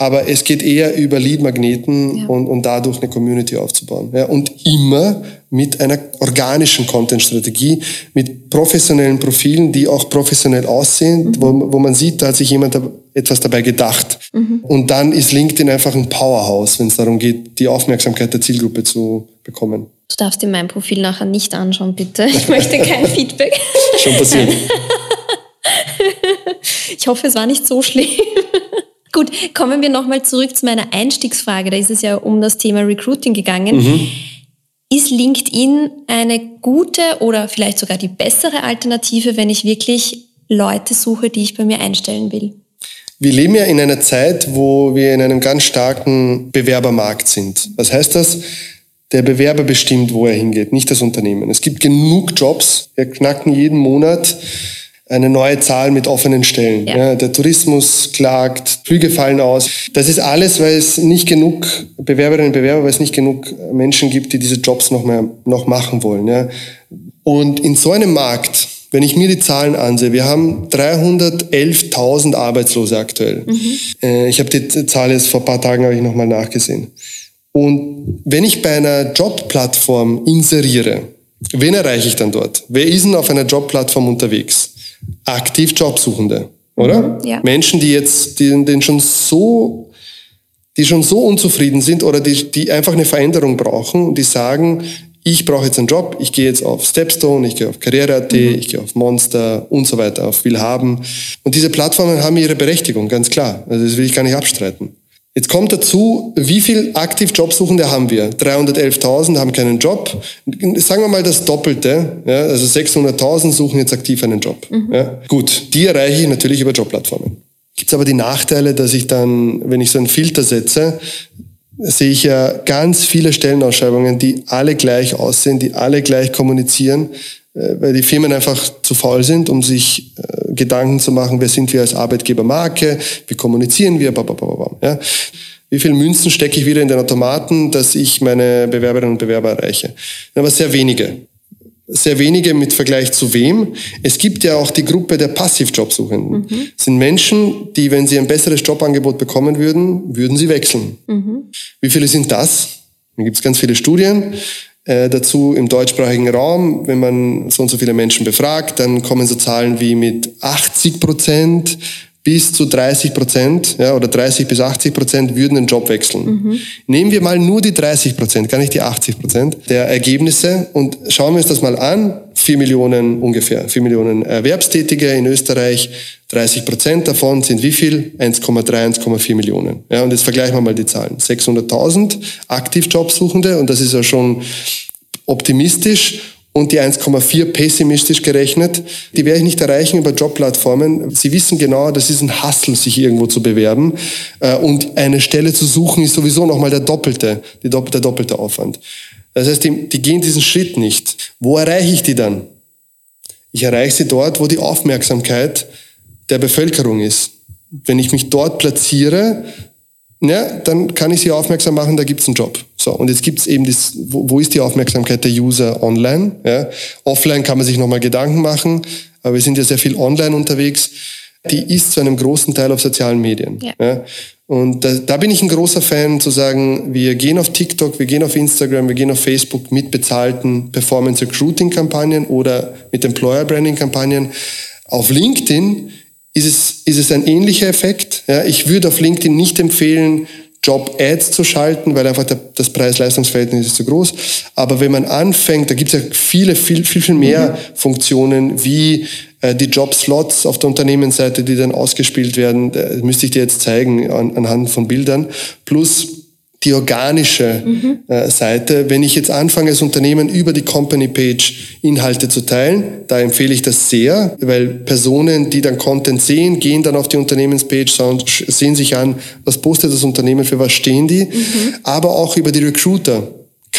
aber 0.00 0.26
es 0.26 0.44
geht 0.44 0.62
eher 0.62 0.96
über 0.96 1.20
Lead-Magneten 1.20 2.16
ja. 2.16 2.26
und, 2.26 2.46
und 2.46 2.62
dadurch 2.62 3.02
eine 3.02 3.10
Community 3.10 3.56
aufzubauen. 3.58 4.08
Ja, 4.14 4.24
und 4.24 4.50
immer 4.64 5.20
mit 5.50 5.78
einer 5.78 5.98
organischen 6.20 6.86
Content-Strategie, 6.86 7.82
mit 8.14 8.48
professionellen 8.48 9.18
Profilen, 9.18 9.72
die 9.72 9.86
auch 9.86 10.08
professionell 10.08 10.64
aussehen, 10.64 11.24
mhm. 11.24 11.34
wo, 11.38 11.72
wo 11.72 11.78
man 11.78 11.94
sieht, 11.94 12.22
da 12.22 12.28
hat 12.28 12.36
sich 12.36 12.48
jemand 12.48 12.80
etwas 13.12 13.40
dabei 13.40 13.60
gedacht. 13.60 14.18
Mhm. 14.32 14.60
Und 14.62 14.90
dann 14.90 15.12
ist 15.12 15.32
LinkedIn 15.32 15.68
einfach 15.68 15.94
ein 15.94 16.08
Powerhouse, 16.08 16.78
wenn 16.78 16.86
es 16.86 16.96
darum 16.96 17.18
geht, 17.18 17.58
die 17.58 17.68
Aufmerksamkeit 17.68 18.32
der 18.32 18.40
Zielgruppe 18.40 18.82
zu 18.82 19.28
bekommen. 19.44 19.84
Du 20.08 20.16
darfst 20.16 20.40
dir 20.40 20.48
mein 20.48 20.68
Profil 20.68 21.02
nachher 21.02 21.26
nicht 21.26 21.52
anschauen, 21.52 21.94
bitte. 21.94 22.24
Ich 22.24 22.48
möchte 22.48 22.78
kein 22.82 23.06
Feedback. 23.06 23.52
Schon 23.98 24.14
passiert. 24.14 24.48
ich 26.96 27.06
hoffe, 27.06 27.26
es 27.26 27.34
war 27.34 27.44
nicht 27.44 27.66
so 27.66 27.82
schlimm. 27.82 28.08
Gut, 29.12 29.30
kommen 29.54 29.82
wir 29.82 29.88
nochmal 29.88 30.22
zurück 30.22 30.56
zu 30.56 30.66
meiner 30.66 30.92
Einstiegsfrage. 30.92 31.70
Da 31.70 31.76
ist 31.76 31.90
es 31.90 32.02
ja 32.02 32.16
um 32.16 32.40
das 32.40 32.58
Thema 32.58 32.80
Recruiting 32.80 33.34
gegangen. 33.34 33.76
Mhm 33.76 34.08
Ist 34.92 35.10
LinkedIn 35.10 35.90
eine 36.08 36.40
gute 36.60 37.02
oder 37.20 37.46
vielleicht 37.46 37.78
sogar 37.78 37.96
die 37.96 38.08
bessere 38.08 38.64
Alternative, 38.64 39.36
wenn 39.36 39.48
ich 39.48 39.64
wirklich 39.64 40.26
Leute 40.48 40.94
suche, 40.94 41.30
die 41.30 41.42
ich 41.42 41.56
bei 41.56 41.64
mir 41.64 41.80
einstellen 41.80 42.32
will? 42.32 42.54
Wir 43.20 43.32
leben 43.32 43.54
ja 43.54 43.64
in 43.64 43.78
einer 43.78 44.00
Zeit, 44.00 44.52
wo 44.52 44.96
wir 44.96 45.14
in 45.14 45.22
einem 45.22 45.38
ganz 45.38 45.62
starken 45.62 46.50
Bewerbermarkt 46.50 47.28
sind. 47.28 47.70
Was 47.76 47.92
heißt 47.92 48.16
das? 48.16 48.38
Der 49.12 49.22
Bewerber 49.22 49.62
bestimmt, 49.62 50.12
wo 50.12 50.26
er 50.26 50.34
hingeht, 50.34 50.72
nicht 50.72 50.90
das 50.90 51.02
Unternehmen. 51.02 51.50
Es 51.50 51.60
gibt 51.60 51.78
genug 51.78 52.32
Jobs. 52.34 52.90
Wir 52.96 53.08
knacken 53.08 53.54
jeden 53.54 53.78
Monat 53.78 54.36
eine 55.10 55.28
neue 55.28 55.60
Zahl 55.60 55.90
mit 55.90 56.06
offenen 56.06 56.44
Stellen. 56.44 56.86
Ja. 56.86 56.96
Ja, 56.96 57.14
der 57.14 57.32
Tourismus 57.32 58.10
klagt, 58.12 58.80
Flüge 58.84 59.10
fallen 59.10 59.40
aus. 59.40 59.68
Das 59.92 60.08
ist 60.08 60.20
alles, 60.20 60.60
weil 60.60 60.76
es 60.76 60.98
nicht 60.98 61.28
genug 61.28 61.66
Bewerberinnen 61.98 62.48
und 62.48 62.52
Bewerber, 62.52 62.84
weil 62.84 62.90
es 62.90 63.00
nicht 63.00 63.14
genug 63.14 63.46
Menschen 63.72 64.10
gibt, 64.10 64.32
die 64.32 64.38
diese 64.38 64.56
Jobs 64.56 64.90
noch 64.90 65.04
mehr 65.04 65.24
noch 65.44 65.66
machen 65.66 66.02
wollen. 66.02 66.28
Ja. 66.28 66.48
Und 67.24 67.60
in 67.60 67.76
so 67.76 67.92
einem 67.92 68.12
Markt 68.12 68.68
wenn 68.92 69.02
ich 69.02 69.16
mir 69.16 69.28
die 69.28 69.38
Zahlen 69.38 69.76
ansehe, 69.76 70.12
wir 70.12 70.24
haben 70.24 70.68
311.000 70.68 72.34
Arbeitslose 72.34 72.98
aktuell. 72.98 73.44
Mhm. 73.46 73.78
Äh, 74.02 74.28
ich 74.28 74.40
habe 74.40 74.50
die 74.50 74.86
Zahl 74.86 75.12
jetzt 75.12 75.28
vor 75.28 75.40
ein 75.40 75.44
paar 75.44 75.60
Tagen 75.60 75.84
habe 75.84 75.94
ich 75.94 76.02
nochmal 76.02 76.26
nachgesehen. 76.26 76.88
Und 77.52 78.20
wenn 78.24 78.44
ich 78.44 78.62
bei 78.62 78.76
einer 78.76 79.12
Jobplattform 79.12 80.22
inseriere, 80.26 81.02
wen 81.52 81.74
erreiche 81.74 82.08
ich 82.08 82.16
dann 82.16 82.32
dort? 82.32 82.64
Wer 82.68 82.86
ist 82.86 83.04
denn 83.04 83.14
auf 83.14 83.30
einer 83.30 83.44
Jobplattform 83.44 84.08
unterwegs? 84.08 84.69
Aktiv 85.24 85.72
Jobsuchende, 85.76 86.48
oder? 86.76 87.02
Mhm, 87.02 87.24
ja. 87.24 87.40
Menschen, 87.42 87.80
die 87.80 87.92
jetzt, 87.92 88.40
die, 88.40 88.48
denen 88.64 88.82
schon 88.82 89.00
so, 89.00 89.90
die 90.76 90.84
schon 90.84 91.02
so 91.02 91.20
unzufrieden 91.26 91.80
sind 91.80 92.02
oder 92.02 92.20
die, 92.20 92.50
die 92.50 92.70
einfach 92.70 92.92
eine 92.92 93.04
Veränderung 93.04 93.56
brauchen 93.56 94.08
und 94.08 94.14
die 94.16 94.22
sagen, 94.22 94.82
ich 95.22 95.44
brauche 95.44 95.66
jetzt 95.66 95.78
einen 95.78 95.88
Job, 95.88 96.16
ich 96.18 96.32
gehe 96.32 96.46
jetzt 96.46 96.64
auf 96.64 96.84
Stepstone, 96.84 97.46
ich 97.46 97.56
gehe 97.56 97.68
auf 97.68 97.78
Karriere.at, 97.78 98.32
mhm. 98.32 98.54
ich 98.54 98.68
gehe 98.68 98.80
auf 98.80 98.94
Monster 98.94 99.66
und 99.70 99.86
so 99.86 99.98
weiter, 99.98 100.26
auf 100.26 100.44
Willhaben. 100.44 101.00
Und 101.42 101.54
diese 101.54 101.70
Plattformen 101.70 102.22
haben 102.22 102.36
ihre 102.36 102.54
Berechtigung, 102.54 103.08
ganz 103.08 103.28
klar. 103.28 103.64
Also 103.68 103.84
das 103.84 103.96
will 103.96 104.06
ich 104.06 104.14
gar 104.14 104.22
nicht 104.22 104.34
abstreiten. 104.34 104.96
Jetzt 105.40 105.48
kommt 105.48 105.72
dazu, 105.72 106.34
wie 106.36 106.60
viel 106.60 106.90
aktiv 106.92 107.30
Jobsuchende 107.34 107.90
haben 107.90 108.10
wir? 108.10 108.28
311.000 108.28 109.38
haben 109.38 109.52
keinen 109.52 109.78
Job. 109.78 110.22
Sagen 110.76 111.00
wir 111.00 111.08
mal 111.08 111.22
das 111.22 111.46
Doppelte. 111.46 112.18
Ja, 112.26 112.42
also 112.42 112.66
600.000 112.66 113.50
suchen 113.50 113.78
jetzt 113.78 113.94
aktiv 113.94 114.22
einen 114.22 114.40
Job. 114.40 114.66
Mhm. 114.68 114.92
Ja, 114.92 115.18
gut, 115.28 115.72
die 115.72 115.86
erreiche 115.86 116.20
ich 116.20 116.28
natürlich 116.28 116.60
über 116.60 116.72
Jobplattformen. 116.72 117.38
Gibt 117.74 117.88
es 117.88 117.94
aber 117.94 118.04
die 118.04 118.12
Nachteile, 118.12 118.74
dass 118.74 118.92
ich 118.92 119.06
dann, 119.06 119.62
wenn 119.64 119.80
ich 119.80 119.90
so 119.90 119.96
einen 119.96 120.08
Filter 120.08 120.42
setze, 120.42 121.00
sehe 121.78 122.10
ich 122.10 122.24
ja 122.24 122.52
ganz 122.66 123.06
viele 123.06 123.32
Stellenausschreibungen, 123.32 124.18
die 124.18 124.42
alle 124.48 124.74
gleich 124.74 125.14
aussehen, 125.14 125.58
die 125.58 125.72
alle 125.72 126.02
gleich 126.02 126.32
kommunizieren, 126.32 127.08
weil 127.54 127.92
die 127.92 128.02
Firmen 128.02 128.32
einfach 128.32 128.72
zu 128.82 128.94
faul 128.94 129.24
sind, 129.24 129.50
um 129.50 129.62
sich 129.62 130.12
äh, 130.16 130.54
Gedanken 130.54 131.00
zu 131.00 131.12
machen, 131.12 131.40
wer 131.40 131.48
sind 131.48 131.72
wir 131.72 131.80
als 131.80 131.94
Arbeitgebermarke, 131.94 132.98
wie 133.26 133.34
kommunizieren 133.34 133.98
wir, 133.98 134.12
babababam, 134.12 134.76
ja. 134.82 134.98
Wie 135.72 135.78
viel 135.78 135.92
Münzen 135.92 136.32
stecke 136.32 136.58
ich 136.58 136.66
wieder 136.66 136.82
in 136.82 136.88
den 136.88 136.98
Automaten, 136.98 137.70
dass 137.70 137.94
ich 137.94 138.20
meine 138.20 138.66
Bewerberinnen 138.66 139.12
und 139.12 139.18
Bewerber 139.18 139.50
erreiche? 139.50 139.94
Aber 140.34 140.50
sehr 140.50 140.72
wenige 140.72 141.16
sehr 141.92 142.18
wenige 142.18 142.54
mit 142.54 142.72
Vergleich 142.72 143.12
zu 143.12 143.34
wem. 143.34 143.74
Es 144.02 144.16
gibt 144.16 144.44
ja 144.44 144.54
auch 144.54 144.70
die 144.70 144.84
Gruppe 144.84 145.18
der 145.18 145.28
Passivjobsuchenden. 145.28 146.46
Mhm. 146.48 146.68
Das 146.76 146.84
sind 146.84 146.98
Menschen, 146.98 147.72
die, 147.74 147.90
wenn 147.90 148.06
sie 148.06 148.18
ein 148.18 148.28
besseres 148.28 148.62
Jobangebot 148.64 149.18
bekommen 149.18 149.58
würden, 149.58 150.16
würden 150.16 150.36
sie 150.36 150.48
wechseln. 150.48 150.98
Mhm. 151.08 151.50
Wie 151.80 151.90
viele 151.90 152.06
sind 152.06 152.30
das? 152.30 152.80
Da 153.16 153.24
gibt 153.24 153.36
es 153.36 153.42
ganz 153.42 153.58
viele 153.58 153.74
Studien 153.74 154.34
äh, 154.90 155.08
dazu 155.08 155.54
im 155.56 155.68
deutschsprachigen 155.68 156.28
Raum. 156.28 156.86
Wenn 156.86 156.98
man 156.98 157.50
so 157.50 157.62
und 157.62 157.68
so 157.68 157.78
viele 157.78 157.92
Menschen 157.92 158.24
befragt, 158.24 158.80
dann 158.80 159.02
kommen 159.02 159.24
so 159.24 159.36
Zahlen 159.36 159.78
wie 159.78 159.94
mit 159.94 160.30
80 160.40 160.98
Prozent, 160.98 161.78
bis 162.24 162.52
zu 162.52 162.66
30 162.66 163.14
Prozent 163.14 163.76
ja, 163.78 163.94
oder 163.94 164.08
30 164.08 164.48
bis 164.48 164.60
80 164.60 164.92
Prozent 164.92 165.36
würden 165.36 165.54
den 165.54 165.66
Job 165.66 165.88
wechseln. 165.88 166.24
Mhm. 166.24 166.58
Nehmen 166.88 167.12
wir 167.12 167.20
mal 167.22 167.38
nur 167.38 167.60
die 167.60 167.72
30 167.72 168.16
Prozent, 168.16 168.48
gar 168.48 168.58
nicht 168.58 168.74
die 168.74 168.80
80 168.80 169.20
Prozent 169.20 169.56
der 169.68 169.86
Ergebnisse 169.86 170.68
und 170.72 170.98
schauen 171.08 171.34
wir 171.34 171.38
uns 171.38 171.46
das 171.46 171.62
mal 171.62 171.78
an. 171.78 172.20
4 172.40 172.58
Millionen 172.58 173.20
ungefähr, 173.20 173.68
4 173.68 173.82
Millionen 173.82 174.22
Erwerbstätige 174.22 175.12
in 175.12 175.26
Österreich, 175.26 175.90
30 176.28 176.64
Prozent 176.64 177.08
davon 177.08 177.42
sind 177.42 177.62
wie 177.62 177.72
viel? 177.72 178.12
1,3, 178.18 179.00
1,4 179.00 179.34
Millionen. 179.34 179.84
Ja, 179.90 180.02
und 180.02 180.10
jetzt 180.10 180.22
vergleichen 180.22 180.54
wir 180.54 180.60
mal 180.60 180.74
die 180.74 180.86
Zahlen. 180.86 181.18
600.000 181.18 182.18
Aktivjobsuchende 182.48 183.58
und 183.58 183.68
das 183.68 183.80
ist 183.80 183.92
ja 183.92 184.02
schon 184.02 184.42
optimistisch 185.26 186.20
und 186.52 186.72
die 186.72 186.80
1,4 186.80 187.52
pessimistisch 187.52 188.22
gerechnet, 188.22 188.82
die 189.14 189.24
werde 189.24 189.38
ich 189.38 189.44
nicht 189.44 189.60
erreichen 189.60 189.98
über 189.98 190.10
Jobplattformen. 190.10 191.10
Sie 191.10 191.30
wissen 191.30 191.58
genau, 191.58 191.92
das 191.92 192.10
ist 192.10 192.22
ein 192.22 192.42
Hassel, 192.42 192.74
sich 192.74 192.98
irgendwo 192.98 193.26
zu 193.26 193.40
bewerben. 193.40 193.94
Äh, 194.40 194.56
und 194.56 194.96
eine 194.96 195.20
Stelle 195.20 195.52
zu 195.52 195.64
suchen 195.64 196.02
ist 196.02 196.14
sowieso 196.14 196.46
nochmal 196.46 196.70
der 196.70 196.80
doppelte, 196.80 197.42
der 197.62 197.70
doppelte 197.70 198.38
Aufwand. 198.38 198.80
Das 199.34 199.48
heißt, 199.48 199.64
die, 199.64 199.88
die 199.88 200.02
gehen 200.02 200.20
diesen 200.20 200.42
Schritt 200.42 200.76
nicht. 200.76 201.34
Wo 201.38 201.58
erreiche 201.58 201.92
ich 201.92 202.02
die 202.02 202.14
dann? 202.14 202.42
Ich 203.52 203.62
erreiche 203.62 203.94
sie 203.94 204.08
dort, 204.08 204.40
wo 204.40 204.46
die 204.46 204.58
Aufmerksamkeit 204.58 205.66
der 206.28 206.38
Bevölkerung 206.38 207.00
ist. 207.00 207.30
Wenn 207.70 207.98
ich 207.98 208.12
mich 208.12 208.30
dort 208.30 208.58
platziere, 208.58 209.44
ja, 210.20 210.58
dann 210.58 210.94
kann 210.94 211.10
ich 211.12 211.20
sie 211.20 211.30
aufmerksam 211.30 211.74
machen, 211.74 211.96
da 211.96 212.04
gibt's 212.04 212.26
einen 212.26 212.34
Job. 212.34 212.58
So, 212.76 212.92
und 212.92 213.08
jetzt 213.08 213.22
gibt's 213.22 213.46
eben 213.46 213.64
das, 213.64 213.92
wo, 213.96 214.28
wo 214.28 214.38
ist 214.38 214.52
die 214.52 214.60
Aufmerksamkeit 214.60 215.24
der 215.24 215.30
User 215.30 215.82
online? 215.82 216.32
Ja? 216.44 216.68
Offline 217.04 217.42
kann 217.42 217.58
man 217.58 217.66
sich 217.66 217.78
nochmal 217.78 218.00
Gedanken 218.00 218.42
machen, 218.42 218.82
aber 219.22 219.34
wir 219.34 219.40
sind 219.40 219.56
ja 219.56 219.64
sehr 219.64 219.78
viel 219.78 219.96
online 219.96 220.36
unterwegs. 220.36 220.90
Die 221.50 221.74
ist 221.74 221.92
zu 221.92 222.00
einem 222.00 222.16
großen 222.16 222.54
Teil 222.54 222.70
auf 222.72 222.80
sozialen 222.80 223.20
Medien. 223.20 223.58
Ja. 223.62 223.72
ja? 223.80 224.04
Und 224.46 224.84
da, 224.84 224.94
da 224.94 225.16
bin 225.16 225.30
ich 225.30 225.42
ein 225.42 225.48
großer 225.48 225.80
Fan 225.80 226.20
zu 226.20 226.30
sagen, 226.30 226.92
wir 226.92 227.14
gehen 227.14 227.38
auf 227.38 227.50
TikTok, 227.50 228.00
wir 228.00 228.06
gehen 228.06 228.24
auf 228.24 228.34
Instagram, 228.34 228.88
wir 228.88 228.96
gehen 228.96 229.10
auf 229.10 229.20
Facebook 229.20 229.70
mit 229.70 229.92
bezahlten 229.92 230.72
Performance 230.72 231.24
Recruiting 231.24 231.70
Kampagnen 231.70 232.26
oder 232.26 232.74
mit 232.90 233.04
Employer 233.04 233.44
Branding 233.44 233.76
Kampagnen. 233.76 234.32
Auf 234.86 235.08
LinkedIn 235.10 235.92
ist 236.34 236.46
es, 236.46 236.82
ist 236.84 236.98
es 236.98 237.12
ein 237.12 237.26
ähnlicher 237.26 237.68
Effekt. 237.68 238.24
Ja, 238.26 238.44
ich 238.44 238.66
würde 238.66 238.88
auf 238.88 239.00
LinkedIn 239.00 239.34
nicht 239.34 239.60
empfehlen, 239.60 240.26
Job-Ads 240.62 241.30
zu 241.30 241.44
schalten, 241.44 241.94
weil 241.94 242.06
einfach 242.06 242.24
der, 242.24 242.38
das 242.54 242.70
Preis-Leistungs-Verhältnis 242.70 243.68
ist 243.68 243.76
zu 243.76 243.84
groß. 243.84 244.12
Aber 244.56 244.80
wenn 244.80 244.92
man 244.92 245.06
anfängt, 245.06 245.70
da 245.70 245.74
gibt 245.74 245.94
es 245.94 246.02
ja 246.02 246.08
viele, 246.10 246.54
viel, 246.54 246.84
viel, 246.84 247.02
viel 247.02 247.14
mehr 247.14 247.52
mhm. 247.52 247.76
Funktionen 247.76 248.64
wie 248.64 249.02
äh, 249.02 249.06
die 249.42 249.66
Job-Slots 249.66 250.46
auf 250.46 250.58
der 250.58 250.68
Unternehmensseite, 250.68 251.42
die 251.42 251.56
dann 251.56 251.72
ausgespielt 251.72 252.36
werden. 252.36 252.72
Das 252.72 253.02
müsste 253.02 253.26
ich 253.26 253.32
dir 253.32 253.42
jetzt 253.42 253.62
zeigen 253.62 254.10
an, 254.10 254.36
anhand 254.36 254.70
von 254.70 254.86
Bildern. 254.86 255.28
Plus 255.64 256.20
die 256.62 256.74
organische 256.74 257.62
mhm. 257.64 258.00
äh, 258.06 258.28
Seite. 258.28 258.90
Wenn 258.90 259.02
ich 259.02 259.14
jetzt 259.14 259.30
anfange, 259.30 259.70
als 259.70 259.80
Unternehmen 259.80 260.28
über 260.28 260.52
die 260.52 260.62
Company 260.62 261.08
Page 261.08 261.78
Inhalte 261.80 262.28
zu 262.28 262.42
teilen, 262.42 263.04
da 263.06 263.18
empfehle 263.18 263.54
ich 263.54 263.62
das 263.62 263.88
sehr, 263.88 264.36
weil 264.40 264.66
Personen, 264.66 265.48
die 265.48 265.62
dann 265.62 265.78
Content 265.78 266.20
sehen, 266.20 266.60
gehen 266.60 266.82
dann 266.82 266.96
auf 266.96 267.08
die 267.08 267.16
Unternehmenspage, 267.16 267.90
sehen 268.48 268.76
sich 268.76 268.94
an, 268.94 269.14
was 269.44 269.58
postet 269.58 269.92
das 269.92 270.04
Unternehmen, 270.04 270.44
für 270.44 270.58
was 270.58 270.72
stehen 270.72 271.08
die, 271.08 271.24
mhm. 271.24 271.74
aber 271.82 272.10
auch 272.10 272.36
über 272.36 272.52
die 272.52 272.62
Recruiter. 272.62 273.26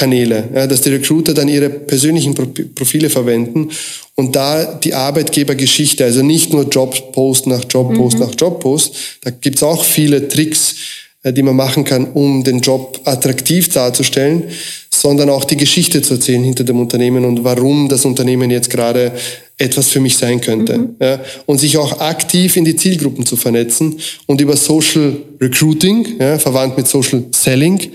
Kanäle, 0.02 0.50
ja, 0.56 0.66
dass 0.66 0.82
die 0.82 0.90
Recruiter 0.90 1.36
dann 1.36 1.48
ihre 1.48 1.70
persönlichen 1.70 2.34
Profile 2.34 3.08
verwenden 3.08 3.70
und 4.16 4.36
da 4.36 4.66
die 4.66 4.96
Arbeitgebergeschichte, 4.96 6.04
also 6.04 6.24
nicht 6.24 6.52
nur 6.52 6.68
Jobpost 6.68 7.46
nach 7.46 7.64
Jobpost 7.70 8.18
mhm. 8.18 8.26
nach 8.26 8.32
Jobpost, 8.36 8.96
da 9.22 9.30
gibt's 9.30 9.62
auch 9.62 9.84
viele 9.84 10.28
Tricks, 10.28 10.76
äh, 11.22 11.32
die 11.32 11.44
man 11.44 11.56
machen 11.56 11.84
kann, 11.84 12.06
um 12.14 12.44
den 12.44 12.62
Job 12.62 13.00
attraktiv 13.06 13.70
darzustellen, 13.70 14.46
sondern 14.90 15.30
auch 15.30 15.44
die 15.44 15.58
Geschichte 15.58 16.02
zu 16.02 16.16
erzählen 16.16 16.44
hinter 16.44 16.64
dem 16.64 16.80
Unternehmen 16.80 17.24
und 17.24 17.44
warum 17.44 17.88
das 17.88 18.04
Unternehmen 18.04 18.50
jetzt 18.50 18.72
gerade 18.72 19.12
etwas 19.60 19.90
für 19.90 20.00
mich 20.00 20.18
sein 20.18 20.42
könnte. 20.42 20.80
Mhm. 20.80 20.96
Ja, 21.00 21.20
und 21.46 21.60
sich 21.60 21.78
auch 21.78 22.00
aktiv 22.00 22.58
in 22.58 22.66
die 22.66 22.76
Zielgruppen 22.76 23.28
zu 23.28 23.36
vernetzen 23.36 24.00
und 24.26 24.42
über 24.42 24.58
Social 24.58 25.18
Recruiting, 25.40 26.18
ja, 26.20 26.40
verwandt 26.40 26.76
mit 26.76 26.88
Social 26.88 27.24
Selling, 27.36 27.92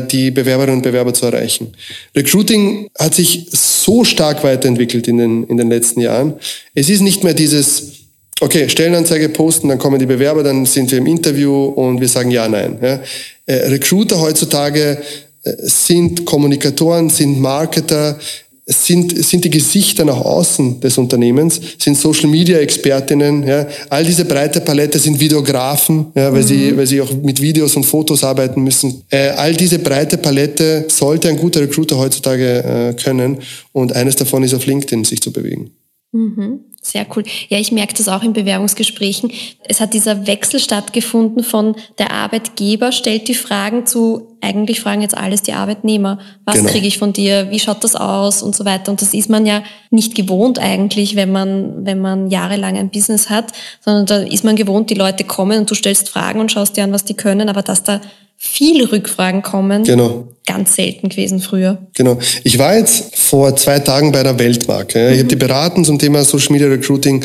die 0.00 0.30
Bewerberinnen 0.30 0.76
und 0.76 0.82
Bewerber 0.82 1.14
zu 1.14 1.26
erreichen. 1.26 1.72
Recruiting 2.14 2.88
hat 2.98 3.14
sich 3.14 3.48
so 3.52 4.04
stark 4.04 4.42
weiterentwickelt 4.44 5.08
in 5.08 5.18
den, 5.18 5.44
in 5.44 5.56
den 5.56 5.68
letzten 5.68 6.00
Jahren. 6.00 6.34
Es 6.74 6.88
ist 6.88 7.00
nicht 7.00 7.24
mehr 7.24 7.34
dieses 7.34 8.04
okay, 8.40 8.68
Stellenanzeige 8.68 9.28
posten, 9.28 9.68
dann 9.68 9.78
kommen 9.78 9.98
die 9.98 10.06
Bewerber, 10.06 10.42
dann 10.42 10.66
sind 10.66 10.90
wir 10.90 10.98
im 10.98 11.06
Interview 11.06 11.64
und 11.64 12.00
wir 12.00 12.08
sagen 12.08 12.30
ja, 12.30 12.48
nein. 12.48 12.78
Ja. 12.80 13.00
Äh, 13.46 13.68
Recruiter 13.68 14.20
heutzutage 14.20 14.98
äh, 15.42 15.52
sind 15.62 16.24
Kommunikatoren, 16.24 17.10
sind 17.10 17.40
Marketer, 17.40 18.18
sind, 18.66 19.22
sind 19.24 19.44
die 19.44 19.50
Gesichter 19.50 20.04
nach 20.04 20.16
außen 20.16 20.80
des 20.80 20.96
Unternehmens, 20.96 21.60
sind 21.78 21.98
Social 21.98 22.28
Media 22.28 22.58
Expertinnen, 22.58 23.46
ja. 23.46 23.66
All 23.90 24.04
diese 24.04 24.24
breite 24.24 24.60
Palette 24.60 24.98
sind 24.98 25.20
Videografen, 25.20 26.06
ja, 26.14 26.32
weil 26.32 26.42
mhm. 26.42 26.46
sie, 26.46 26.76
weil 26.76 26.86
sie 26.86 27.00
auch 27.00 27.12
mit 27.12 27.40
Videos 27.40 27.76
und 27.76 27.84
Fotos 27.84 28.24
arbeiten 28.24 28.62
müssen. 28.62 29.02
Äh, 29.10 29.28
all 29.30 29.54
diese 29.54 29.78
breite 29.78 30.16
Palette 30.16 30.86
sollte 30.88 31.28
ein 31.28 31.36
guter 31.36 31.60
Recruiter 31.60 31.98
heutzutage 31.98 32.64
äh, 32.64 32.94
können. 32.94 33.38
Und 33.72 33.94
eines 33.94 34.16
davon 34.16 34.42
ist 34.42 34.54
auf 34.54 34.66
LinkedIn 34.66 35.04
sich 35.04 35.20
zu 35.20 35.32
bewegen. 35.32 35.70
Mhm. 36.12 36.60
Sehr 36.86 37.06
cool. 37.16 37.24
Ja, 37.48 37.58
ich 37.58 37.72
merke 37.72 37.94
das 37.94 38.08
auch 38.08 38.22
in 38.22 38.34
Bewerbungsgesprächen. 38.34 39.32
Es 39.66 39.80
hat 39.80 39.94
dieser 39.94 40.26
Wechsel 40.26 40.60
stattgefunden 40.60 41.42
von 41.42 41.76
der 41.98 42.10
Arbeitgeber 42.10 42.92
stellt 42.92 43.26
die 43.26 43.34
Fragen 43.34 43.86
zu, 43.86 44.36
eigentlich 44.42 44.82
fragen 44.82 45.00
jetzt 45.00 45.16
alles 45.16 45.40
die 45.40 45.54
Arbeitnehmer. 45.54 46.18
Was 46.44 46.56
genau. 46.56 46.68
kriege 46.68 46.86
ich 46.86 46.98
von 46.98 47.14
dir? 47.14 47.50
Wie 47.50 47.58
schaut 47.58 47.82
das 47.82 47.96
aus? 47.96 48.42
Und 48.42 48.54
so 48.54 48.66
weiter. 48.66 48.90
Und 48.90 49.00
das 49.00 49.14
ist 49.14 49.30
man 49.30 49.46
ja 49.46 49.62
nicht 49.90 50.14
gewohnt 50.14 50.58
eigentlich, 50.58 51.16
wenn 51.16 51.32
man, 51.32 51.86
wenn 51.86 52.00
man 52.00 52.28
jahrelang 52.28 52.76
ein 52.76 52.90
Business 52.90 53.30
hat, 53.30 53.52
sondern 53.82 54.04
da 54.04 54.18
ist 54.18 54.44
man 54.44 54.54
gewohnt, 54.54 54.90
die 54.90 54.94
Leute 54.94 55.24
kommen 55.24 55.60
und 55.60 55.70
du 55.70 55.74
stellst 55.74 56.10
Fragen 56.10 56.38
und 56.38 56.52
schaust 56.52 56.76
dir 56.76 56.84
an, 56.84 56.92
was 56.92 57.06
die 57.06 57.14
können. 57.14 57.48
Aber 57.48 57.62
dass 57.62 57.82
da 57.82 58.02
viele 58.44 58.90
Rückfragen 58.92 59.42
kommen. 59.42 59.84
Genau. 59.84 60.28
Ganz 60.46 60.76
selten 60.76 61.08
gewesen 61.08 61.40
früher. 61.40 61.78
Genau. 61.94 62.18
Ich 62.42 62.58
war 62.58 62.76
jetzt 62.76 63.16
vor 63.16 63.56
zwei 63.56 63.78
Tagen 63.78 64.12
bei 64.12 64.22
der 64.22 64.38
Weltmarke. 64.38 64.98
Mhm. 64.98 65.12
Ich 65.14 65.18
habe 65.20 65.28
die 65.28 65.36
beraten 65.36 65.84
zum 65.84 65.98
Thema 65.98 66.22
Social 66.24 66.52
Media 66.52 66.68
Recruiting 66.74 67.24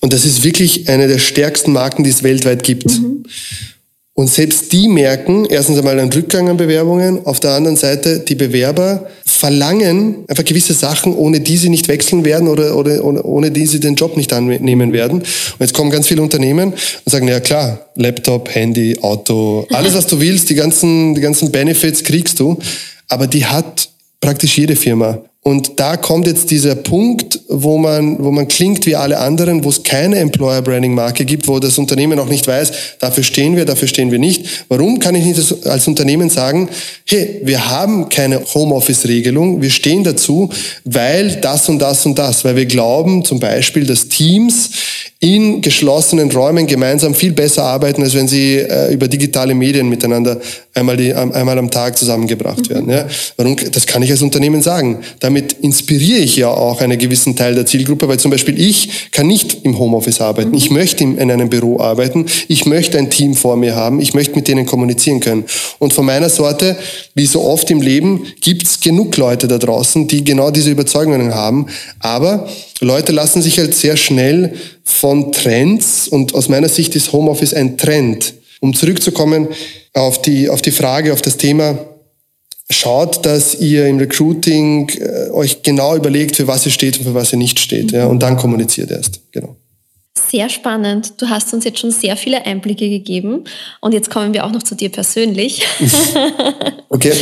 und 0.00 0.12
das 0.12 0.24
ist 0.24 0.44
wirklich 0.44 0.88
eine 0.88 1.08
der 1.08 1.18
stärksten 1.18 1.72
Marken, 1.72 2.04
die 2.04 2.10
es 2.10 2.22
weltweit 2.22 2.62
gibt. 2.62 2.86
Mhm. 2.86 3.24
Und 4.16 4.30
selbst 4.30 4.72
die 4.72 4.86
merken 4.86 5.44
erstens 5.44 5.76
einmal 5.78 5.98
einen 5.98 6.12
Rückgang 6.12 6.48
an 6.48 6.56
Bewerbungen, 6.56 7.26
auf 7.26 7.40
der 7.40 7.50
anderen 7.50 7.76
Seite 7.76 8.20
die 8.20 8.36
Bewerber 8.36 9.08
verlangen 9.24 10.24
einfach 10.28 10.44
gewisse 10.44 10.72
Sachen, 10.72 11.16
ohne 11.16 11.40
die 11.40 11.56
sie 11.56 11.68
nicht 11.68 11.88
wechseln 11.88 12.24
werden 12.24 12.46
oder, 12.46 12.76
oder, 12.76 13.02
ohne 13.02 13.50
die 13.50 13.66
sie 13.66 13.80
den 13.80 13.96
Job 13.96 14.16
nicht 14.16 14.32
annehmen 14.32 14.92
werden. 14.92 15.18
Und 15.18 15.60
jetzt 15.60 15.74
kommen 15.74 15.90
ganz 15.90 16.06
viele 16.06 16.22
Unternehmen 16.22 16.74
und 16.74 17.10
sagen, 17.10 17.26
ja 17.26 17.40
klar, 17.40 17.90
Laptop, 17.96 18.54
Handy, 18.54 18.96
Auto, 19.00 19.66
alles 19.70 19.94
was 19.94 20.06
du 20.06 20.20
willst, 20.20 20.48
die 20.48 20.54
ganzen, 20.54 21.16
die 21.16 21.20
ganzen 21.20 21.50
Benefits 21.50 22.04
kriegst 22.04 22.38
du, 22.38 22.58
aber 23.08 23.26
die 23.26 23.46
hat 23.46 23.88
praktisch 24.20 24.56
jede 24.58 24.76
Firma. 24.76 25.24
Und 25.42 25.80
da 25.80 25.96
kommt 25.96 26.26
jetzt 26.28 26.50
dieser 26.52 26.76
Punkt, 26.76 27.33
wo 27.48 27.78
man, 27.78 28.22
wo 28.22 28.30
man 28.30 28.48
klingt 28.48 28.86
wie 28.86 28.96
alle 28.96 29.18
anderen, 29.18 29.64
wo 29.64 29.68
es 29.68 29.82
keine 29.82 30.18
Employer 30.18 30.62
Branding 30.62 30.94
Marke 30.94 31.24
gibt, 31.24 31.46
wo 31.46 31.58
das 31.58 31.78
Unternehmen 31.78 32.18
auch 32.18 32.28
nicht 32.28 32.46
weiß, 32.46 32.72
dafür 33.00 33.22
stehen 33.22 33.56
wir, 33.56 33.64
dafür 33.64 33.88
stehen 33.88 34.10
wir 34.10 34.18
nicht. 34.18 34.64
Warum 34.68 34.98
kann 34.98 35.14
ich 35.14 35.24
nicht 35.24 35.66
als 35.66 35.86
Unternehmen 35.86 36.30
sagen, 36.30 36.68
hey, 37.06 37.40
wir 37.44 37.70
haben 37.70 38.08
keine 38.08 38.40
Homeoffice 38.54 39.06
Regelung, 39.06 39.60
wir 39.60 39.70
stehen 39.70 40.04
dazu, 40.04 40.48
weil 40.84 41.36
das 41.40 41.68
und 41.68 41.78
das 41.80 42.06
und 42.06 42.18
das, 42.18 42.44
weil 42.44 42.56
wir 42.56 42.66
glauben 42.66 43.24
zum 43.24 43.40
Beispiel, 43.40 43.86
dass 43.86 44.08
Teams 44.08 44.70
in 45.20 45.62
geschlossenen 45.62 46.30
Räumen 46.30 46.66
gemeinsam 46.66 47.14
viel 47.14 47.32
besser 47.32 47.64
arbeiten, 47.64 48.02
als 48.02 48.14
wenn 48.14 48.28
sie 48.28 48.56
äh, 48.56 48.92
über 48.92 49.08
digitale 49.08 49.54
Medien 49.54 49.88
miteinander 49.88 50.38
einmal, 50.74 50.96
die, 50.96 51.14
einmal 51.14 51.58
am 51.58 51.70
Tag 51.70 51.96
zusammengebracht 51.96 52.68
werden. 52.68 52.90
Ja? 52.90 53.06
Warum? 53.36 53.56
Das 53.72 53.86
kann 53.86 54.02
ich 54.02 54.10
als 54.10 54.22
Unternehmen 54.22 54.60
sagen. 54.60 54.98
Damit 55.20 55.52
inspiriere 55.60 56.18
ich 56.18 56.36
ja 56.36 56.48
auch 56.48 56.80
einen 56.80 56.98
gewissen 56.98 57.36
Teil 57.36 57.54
der 57.54 57.64
Zielgruppe, 57.64 58.08
weil 58.08 58.18
zum 58.18 58.30
Beispiel 58.30 58.60
ich 58.60 59.10
kann 59.12 59.26
nicht 59.26 59.64
im 59.64 59.78
Homeoffice 59.78 60.20
arbeiten. 60.20 60.54
Ich 60.54 60.70
möchte 60.70 61.04
in 61.04 61.30
einem 61.30 61.48
Büro 61.48 61.80
arbeiten. 61.80 62.26
Ich 62.48 62.66
möchte 62.66 62.98
ein 62.98 63.10
Team 63.10 63.34
vor 63.34 63.56
mir 63.56 63.76
haben. 63.76 64.00
Ich 64.00 64.14
möchte 64.14 64.34
mit 64.34 64.48
denen 64.48 64.66
kommunizieren 64.66 65.20
können. 65.20 65.44
Und 65.78 65.92
von 65.92 66.04
meiner 66.04 66.28
Sorte, 66.28 66.76
wie 67.14 67.26
so 67.26 67.42
oft 67.42 67.70
im 67.70 67.80
Leben, 67.80 68.26
gibt's 68.40 68.80
genug 68.80 69.16
Leute 69.16 69.46
da 69.46 69.58
draußen, 69.58 70.08
die 70.08 70.24
genau 70.24 70.50
diese 70.50 70.70
Überzeugungen 70.70 71.34
haben. 71.34 71.66
Aber 72.00 72.48
Leute 72.80 73.12
lassen 73.12 73.42
sich 73.42 73.58
halt 73.58 73.74
sehr 73.74 73.96
schnell 73.96 74.54
von 74.82 75.32
Trends 75.32 76.08
und 76.08 76.34
aus 76.34 76.48
meiner 76.48 76.68
Sicht 76.68 76.96
ist 76.96 77.12
Homeoffice 77.12 77.54
ein 77.54 77.78
Trend. 77.78 78.34
Um 78.60 78.74
zurückzukommen 78.74 79.48
auf 79.94 80.20
die, 80.20 80.50
auf 80.50 80.60
die 80.60 80.72
Frage, 80.72 81.12
auf 81.12 81.22
das 81.22 81.36
Thema, 81.36 81.78
schaut, 82.68 83.24
dass 83.24 83.54
ihr 83.54 83.86
im 83.86 83.98
Recruiting 83.98 84.88
äh, 84.90 85.30
euch 85.30 85.62
genau 85.62 85.96
überlegt, 85.96 86.36
für 86.36 86.46
was 86.46 86.66
ihr 86.66 86.72
steht 86.72 86.98
und 86.98 87.04
für 87.04 87.14
was 87.14 87.32
ihr 87.32 87.38
nicht 87.38 87.58
steht. 87.58 87.92
Ja, 87.92 88.06
und 88.06 88.20
dann 88.20 88.36
kommuniziert 88.36 88.90
erst. 88.90 89.20
Genau. 89.32 89.56
Sehr 90.30 90.48
spannend. 90.48 91.14
Du 91.20 91.28
hast 91.28 91.52
uns 91.54 91.64
jetzt 91.64 91.78
schon 91.78 91.90
sehr 91.90 92.16
viele 92.16 92.44
Einblicke 92.46 92.88
gegeben. 92.88 93.44
Und 93.80 93.92
jetzt 93.92 94.10
kommen 94.10 94.32
wir 94.32 94.44
auch 94.44 94.52
noch 94.52 94.62
zu 94.62 94.74
dir 94.74 94.88
persönlich. 94.88 95.66
okay. 96.88 97.12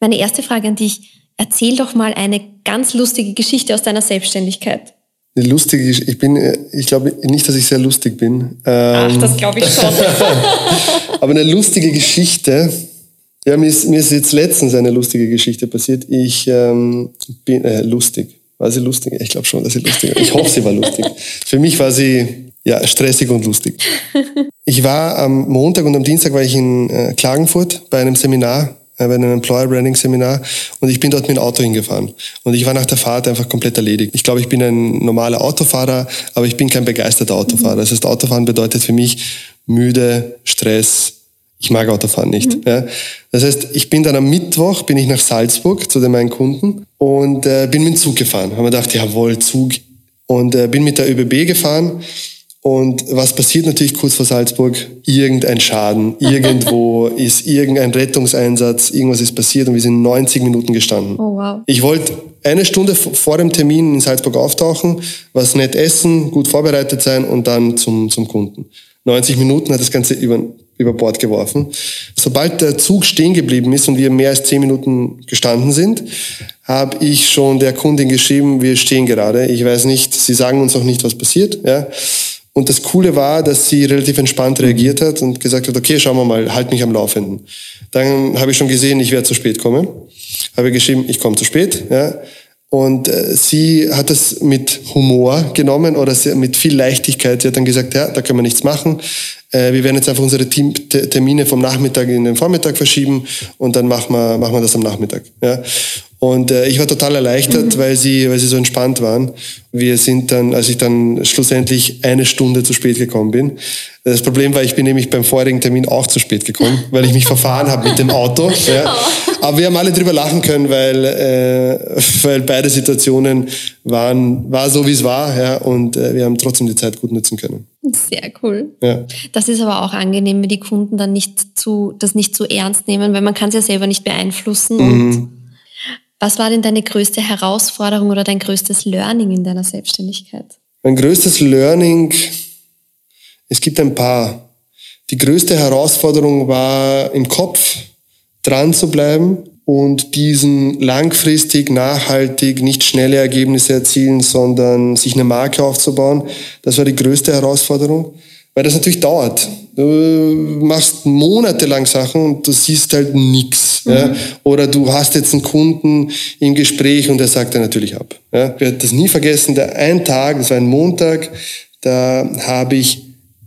Meine 0.00 0.18
erste 0.18 0.42
Frage 0.42 0.68
an 0.68 0.76
dich. 0.76 1.20
Erzähl 1.36 1.76
doch 1.76 1.94
mal 1.94 2.14
eine 2.14 2.40
ganz 2.64 2.94
lustige 2.94 3.32
Geschichte 3.32 3.74
aus 3.74 3.82
deiner 3.82 4.02
Selbstständigkeit. 4.02 4.94
Eine 5.36 5.46
lustige, 5.46 5.88
ich 5.88 6.18
bin, 6.18 6.36
ich 6.72 6.86
glaube 6.86 7.14
nicht, 7.22 7.48
dass 7.48 7.54
ich 7.54 7.64
sehr 7.64 7.78
lustig 7.78 8.16
bin. 8.16 8.58
Ach, 8.64 9.16
das 9.16 9.36
glaube 9.36 9.60
ich 9.60 9.66
schon. 9.66 9.84
Aber 11.20 11.30
eine 11.30 11.44
lustige 11.44 11.92
Geschichte. 11.92 12.72
Ja, 13.46 13.56
mir 13.56 13.68
ist, 13.68 13.88
mir 13.88 14.00
ist 14.00 14.10
jetzt 14.10 14.32
letztens 14.32 14.74
eine 14.74 14.90
lustige 14.90 15.28
Geschichte 15.28 15.66
passiert. 15.66 16.04
Ich 16.08 16.46
ähm, 16.48 17.10
bin 17.44 17.64
äh, 17.64 17.82
lustig. 17.82 18.40
War 18.58 18.70
sie 18.70 18.80
lustig? 18.80 19.14
Ich 19.20 19.30
glaube 19.30 19.46
schon, 19.46 19.64
dass 19.64 19.72
sie 19.72 19.78
lustig 19.78 20.14
war. 20.14 20.20
Ich 20.20 20.34
hoffe, 20.34 20.50
sie 20.50 20.64
war 20.64 20.72
lustig. 20.72 21.06
Für 21.46 21.58
mich 21.58 21.78
war 21.78 21.92
sie 21.92 22.50
ja 22.64 22.86
stressig 22.86 23.30
und 23.30 23.44
lustig. 23.44 23.82
Ich 24.64 24.82
war 24.82 25.18
am 25.18 25.48
Montag 25.48 25.86
und 25.86 25.96
am 25.96 26.04
Dienstag 26.04 26.32
war 26.32 26.42
ich 26.42 26.54
in 26.54 26.90
äh, 26.90 27.14
Klagenfurt 27.16 27.88
bei 27.88 28.00
einem 28.00 28.16
Seminar 28.16 28.76
bei 29.08 29.14
einem 29.14 29.32
Employer 29.32 29.66
Branding 29.66 29.94
Seminar 29.94 30.40
und 30.80 30.88
ich 30.88 31.00
bin 31.00 31.10
dort 31.10 31.28
mit 31.28 31.36
dem 31.36 31.42
Auto 31.42 31.62
hingefahren. 31.62 32.12
Und 32.42 32.54
ich 32.54 32.66
war 32.66 32.74
nach 32.74 32.86
der 32.86 32.98
Fahrt 32.98 33.28
einfach 33.28 33.48
komplett 33.48 33.76
erledigt. 33.76 34.12
Ich 34.14 34.22
glaube, 34.22 34.40
ich 34.40 34.48
bin 34.48 34.62
ein 34.62 35.04
normaler 35.04 35.40
Autofahrer, 35.40 36.06
aber 36.34 36.46
ich 36.46 36.56
bin 36.56 36.68
kein 36.68 36.84
begeisterter 36.84 37.34
Autofahrer. 37.34 37.76
Das 37.76 37.90
heißt, 37.90 38.04
Autofahren 38.04 38.44
bedeutet 38.44 38.82
für 38.82 38.92
mich 38.92 39.22
müde, 39.66 40.38
Stress. 40.44 41.14
Ich 41.58 41.70
mag 41.70 41.88
Autofahren 41.88 42.30
nicht. 42.30 42.56
Mhm. 42.56 42.62
Ja. 42.66 42.84
Das 43.32 43.44
heißt, 43.44 43.68
ich 43.72 43.90
bin 43.90 44.02
dann 44.02 44.16
am 44.16 44.28
Mittwoch, 44.28 44.82
bin 44.82 44.96
ich 44.96 45.06
nach 45.06 45.20
Salzburg 45.20 45.90
zu 45.90 46.00
den 46.00 46.10
meinen 46.10 46.30
Kunden 46.30 46.86
und 46.98 47.46
äh, 47.46 47.68
bin 47.70 47.84
mit 47.84 47.94
dem 47.94 47.96
Zug 47.96 48.16
gefahren. 48.16 48.52
Haben 48.52 48.64
mir 48.64 48.70
gedacht, 48.70 48.94
jawohl, 48.94 49.38
Zug. 49.38 49.72
Und 50.26 50.54
äh, 50.54 50.68
bin 50.68 50.84
mit 50.84 50.98
der 50.98 51.10
ÖBB 51.10 51.46
gefahren 51.46 52.02
und 52.62 53.04
was 53.10 53.34
passiert 53.34 53.64
natürlich 53.64 53.94
kurz 53.94 54.14
vor 54.14 54.26
Salzburg? 54.26 54.76
Irgendein 55.06 55.60
Schaden, 55.60 56.16
irgendwo 56.20 57.06
ist 57.06 57.46
irgendein 57.46 57.90
Rettungseinsatz, 57.90 58.90
irgendwas 58.90 59.22
ist 59.22 59.34
passiert 59.34 59.68
und 59.68 59.74
wir 59.74 59.80
sind 59.80 60.02
90 60.02 60.42
Minuten 60.42 60.74
gestanden. 60.74 61.16
Oh, 61.16 61.36
wow. 61.36 61.60
Ich 61.66 61.80
wollte 61.80 62.12
eine 62.44 62.64
Stunde 62.66 62.94
vor 62.94 63.38
dem 63.38 63.50
Termin 63.50 63.94
in 63.94 64.00
Salzburg 64.00 64.36
auftauchen, 64.36 65.00
was 65.32 65.54
nett 65.54 65.74
essen, 65.74 66.30
gut 66.30 66.48
vorbereitet 66.48 67.00
sein 67.00 67.24
und 67.24 67.46
dann 67.46 67.78
zum, 67.78 68.10
zum 68.10 68.28
Kunden. 68.28 68.66
90 69.04 69.38
Minuten 69.38 69.72
hat 69.72 69.80
das 69.80 69.90
Ganze 69.90 70.12
über, 70.12 70.38
über 70.76 70.92
Bord 70.92 71.18
geworfen. 71.18 71.68
Sobald 72.14 72.60
der 72.60 72.76
Zug 72.76 73.06
stehen 73.06 73.32
geblieben 73.32 73.72
ist 73.72 73.88
und 73.88 73.96
wir 73.96 74.10
mehr 74.10 74.30
als 74.30 74.44
10 74.44 74.60
Minuten 74.60 75.24
gestanden 75.26 75.72
sind, 75.72 76.02
habe 76.64 77.02
ich 77.04 77.30
schon 77.30 77.58
der 77.58 77.72
Kundin 77.72 78.10
geschrieben, 78.10 78.60
wir 78.60 78.76
stehen 78.76 79.06
gerade. 79.06 79.46
Ich 79.46 79.64
weiß 79.64 79.86
nicht, 79.86 80.12
sie 80.14 80.34
sagen 80.34 80.60
uns 80.60 80.76
auch 80.76 80.84
nicht, 80.84 81.02
was 81.02 81.14
passiert. 81.14 81.58
Ja. 81.64 81.86
Und 82.52 82.68
das 82.68 82.82
Coole 82.82 83.14
war, 83.14 83.42
dass 83.42 83.68
sie 83.68 83.84
relativ 83.84 84.18
entspannt 84.18 84.60
reagiert 84.60 85.00
hat 85.00 85.22
und 85.22 85.38
gesagt 85.38 85.68
hat, 85.68 85.76
okay, 85.76 86.00
schauen 86.00 86.16
wir 86.16 86.24
mal, 86.24 86.52
halt 86.52 86.70
mich 86.70 86.82
am 86.82 86.92
Laufenden. 86.92 87.46
Dann 87.92 88.38
habe 88.38 88.50
ich 88.50 88.56
schon 88.56 88.68
gesehen, 88.68 88.98
ich 89.00 89.12
werde 89.12 89.26
zu 89.26 89.34
spät 89.34 89.58
kommen. 89.58 89.86
Habe 90.56 90.72
geschrieben, 90.72 91.04
ich 91.08 91.20
komme 91.20 91.36
zu 91.36 91.44
spät. 91.44 91.84
Ja. 91.90 92.14
Und 92.68 93.08
äh, 93.08 93.34
sie 93.34 93.92
hat 93.92 94.10
es 94.10 94.40
mit 94.40 94.80
Humor 94.94 95.50
genommen 95.54 95.96
oder 95.96 96.14
mit 96.36 96.56
viel 96.56 96.74
Leichtigkeit. 96.76 97.42
Sie 97.42 97.48
hat 97.48 97.56
dann 97.56 97.64
gesagt, 97.64 97.94
ja, 97.94 98.08
da 98.08 98.22
können 98.22 98.38
wir 98.38 98.42
nichts 98.42 98.62
machen. 98.62 99.00
Äh, 99.50 99.72
wir 99.72 99.82
werden 99.82 99.96
jetzt 99.96 100.08
einfach 100.08 100.22
unsere 100.22 100.48
Team 100.48 100.72
Termine 100.88 101.46
vom 101.46 101.60
Nachmittag 101.60 102.08
in 102.08 102.24
den 102.24 102.36
Vormittag 102.36 102.76
verschieben 102.76 103.26
und 103.58 103.74
dann 103.74 103.88
machen 103.88 104.14
wir, 104.14 104.38
machen 104.38 104.54
wir 104.54 104.60
das 104.60 104.76
am 104.76 104.82
Nachmittag. 104.82 105.22
Ja. 105.42 105.60
Und 106.20 106.50
äh, 106.50 106.68
ich 106.68 106.78
war 106.78 106.86
total 106.86 107.14
erleichtert, 107.14 107.74
mhm. 107.74 107.78
weil 107.78 107.96
sie, 107.96 108.28
weil 108.28 108.38
sie 108.38 108.46
so 108.46 108.58
entspannt 108.58 109.00
waren. 109.00 109.32
Wir 109.72 109.96
sind 109.96 110.30
dann, 110.30 110.54
als 110.54 110.68
ich 110.68 110.76
dann 110.76 111.24
schlussendlich 111.24 112.04
eine 112.04 112.26
Stunde 112.26 112.62
zu 112.62 112.74
spät 112.74 112.98
gekommen 112.98 113.30
bin. 113.30 113.52
Das 114.04 114.20
Problem 114.20 114.54
war, 114.54 114.62
ich 114.62 114.74
bin 114.74 114.84
nämlich 114.84 115.08
beim 115.08 115.24
vorigen 115.24 115.62
Termin 115.62 115.88
auch 115.88 116.06
zu 116.06 116.18
spät 116.18 116.44
gekommen, 116.44 116.84
weil 116.90 117.06
ich 117.06 117.14
mich 117.14 117.24
verfahren 117.24 117.68
habe 117.68 117.88
mit 117.88 117.98
dem 117.98 118.10
Auto. 118.10 118.52
Ja. 118.70 118.94
Aber 119.40 119.56
wir 119.56 119.66
haben 119.66 119.76
alle 119.76 119.90
drüber 119.90 120.12
lachen 120.12 120.42
können, 120.42 120.68
weil, 120.68 121.04
äh, 121.04 122.00
weil 122.22 122.42
beide 122.42 122.68
Situationen 122.68 123.48
waren, 123.84 124.52
war 124.52 124.68
so 124.68 124.86
wie 124.86 124.92
es 124.92 125.02
war, 125.02 125.36
ja, 125.36 125.56
und 125.56 125.96
äh, 125.96 126.14
wir 126.14 126.26
haben 126.26 126.36
trotzdem 126.36 126.66
die 126.66 126.74
Zeit 126.74 127.00
gut 127.00 127.10
nutzen 127.10 127.38
können. 127.38 127.66
Sehr 127.82 128.30
cool. 128.42 128.66
Ja. 128.82 129.06
Das 129.32 129.48
ist 129.48 129.60
aber 129.62 129.82
auch 129.82 129.94
angenehm, 129.94 130.42
wenn 130.42 130.48
die 130.48 130.60
Kunden 130.60 130.98
dann 130.98 131.12
nicht 131.12 131.58
zu, 131.58 131.94
das 131.98 132.14
nicht 132.14 132.36
zu 132.36 132.44
ernst 132.44 132.86
nehmen, 132.86 133.14
weil 133.14 133.22
man 133.22 133.34
kann 133.34 133.48
es 133.48 133.54
ja 133.54 133.62
selber 133.62 133.86
nicht 133.86 134.04
beeinflussen 134.04 134.76
mhm. 134.76 134.90
und 134.90 135.39
was 136.20 136.38
war 136.38 136.50
denn 136.50 136.62
deine 136.62 136.82
größte 136.82 137.22
Herausforderung 137.22 138.10
oder 138.10 138.24
dein 138.24 138.38
größtes 138.38 138.84
Learning 138.84 139.30
in 139.30 139.42
deiner 139.42 139.64
Selbstständigkeit? 139.64 140.58
Mein 140.82 140.94
größtes 140.94 141.40
Learning, 141.40 142.12
es 143.48 143.60
gibt 143.60 143.80
ein 143.80 143.94
paar. 143.94 144.48
Die 145.08 145.16
größte 145.16 145.58
Herausforderung 145.58 146.46
war 146.46 147.12
im 147.12 147.26
Kopf 147.26 147.78
dran 148.42 148.72
zu 148.72 148.90
bleiben 148.90 149.38
und 149.64 150.14
diesen 150.14 150.80
langfristig, 150.80 151.70
nachhaltig, 151.70 152.62
nicht 152.62 152.84
schnelle 152.84 153.16
Ergebnisse 153.16 153.72
erzielen, 153.72 154.20
sondern 154.20 154.96
sich 154.96 155.14
eine 155.14 155.24
Marke 155.24 155.62
aufzubauen. 155.62 156.28
Das 156.62 156.76
war 156.76 156.84
die 156.84 156.96
größte 156.96 157.32
Herausforderung, 157.32 158.14
weil 158.54 158.64
das 158.64 158.74
natürlich 158.74 159.00
dauert. 159.00 159.48
Du 159.74 159.82
machst 160.60 161.06
monatelang 161.06 161.86
Sachen 161.86 162.24
und 162.24 162.46
du 162.46 162.52
siehst 162.52 162.92
halt 162.92 163.14
nichts. 163.14 163.69
Mhm. 163.84 163.92
Ja? 163.92 164.14
Oder 164.42 164.66
du 164.66 164.92
hast 164.92 165.14
jetzt 165.14 165.32
einen 165.32 165.42
Kunden 165.42 166.10
im 166.38 166.54
Gespräch 166.54 167.10
und 167.10 167.18
der 167.18 167.28
sagt 167.28 167.54
dir 167.54 167.60
natürlich 167.60 167.96
ab. 167.96 168.14
Ja? 168.32 168.54
Ich 168.54 168.60
werde 168.60 168.78
das 168.78 168.92
nie 168.92 169.08
vergessen, 169.08 169.54
der 169.54 169.76
ein 169.76 170.04
Tag, 170.04 170.38
das 170.38 170.50
war 170.50 170.56
ein 170.56 170.66
Montag, 170.66 171.30
da 171.80 172.28
habe 172.46 172.76
ich 172.76 173.02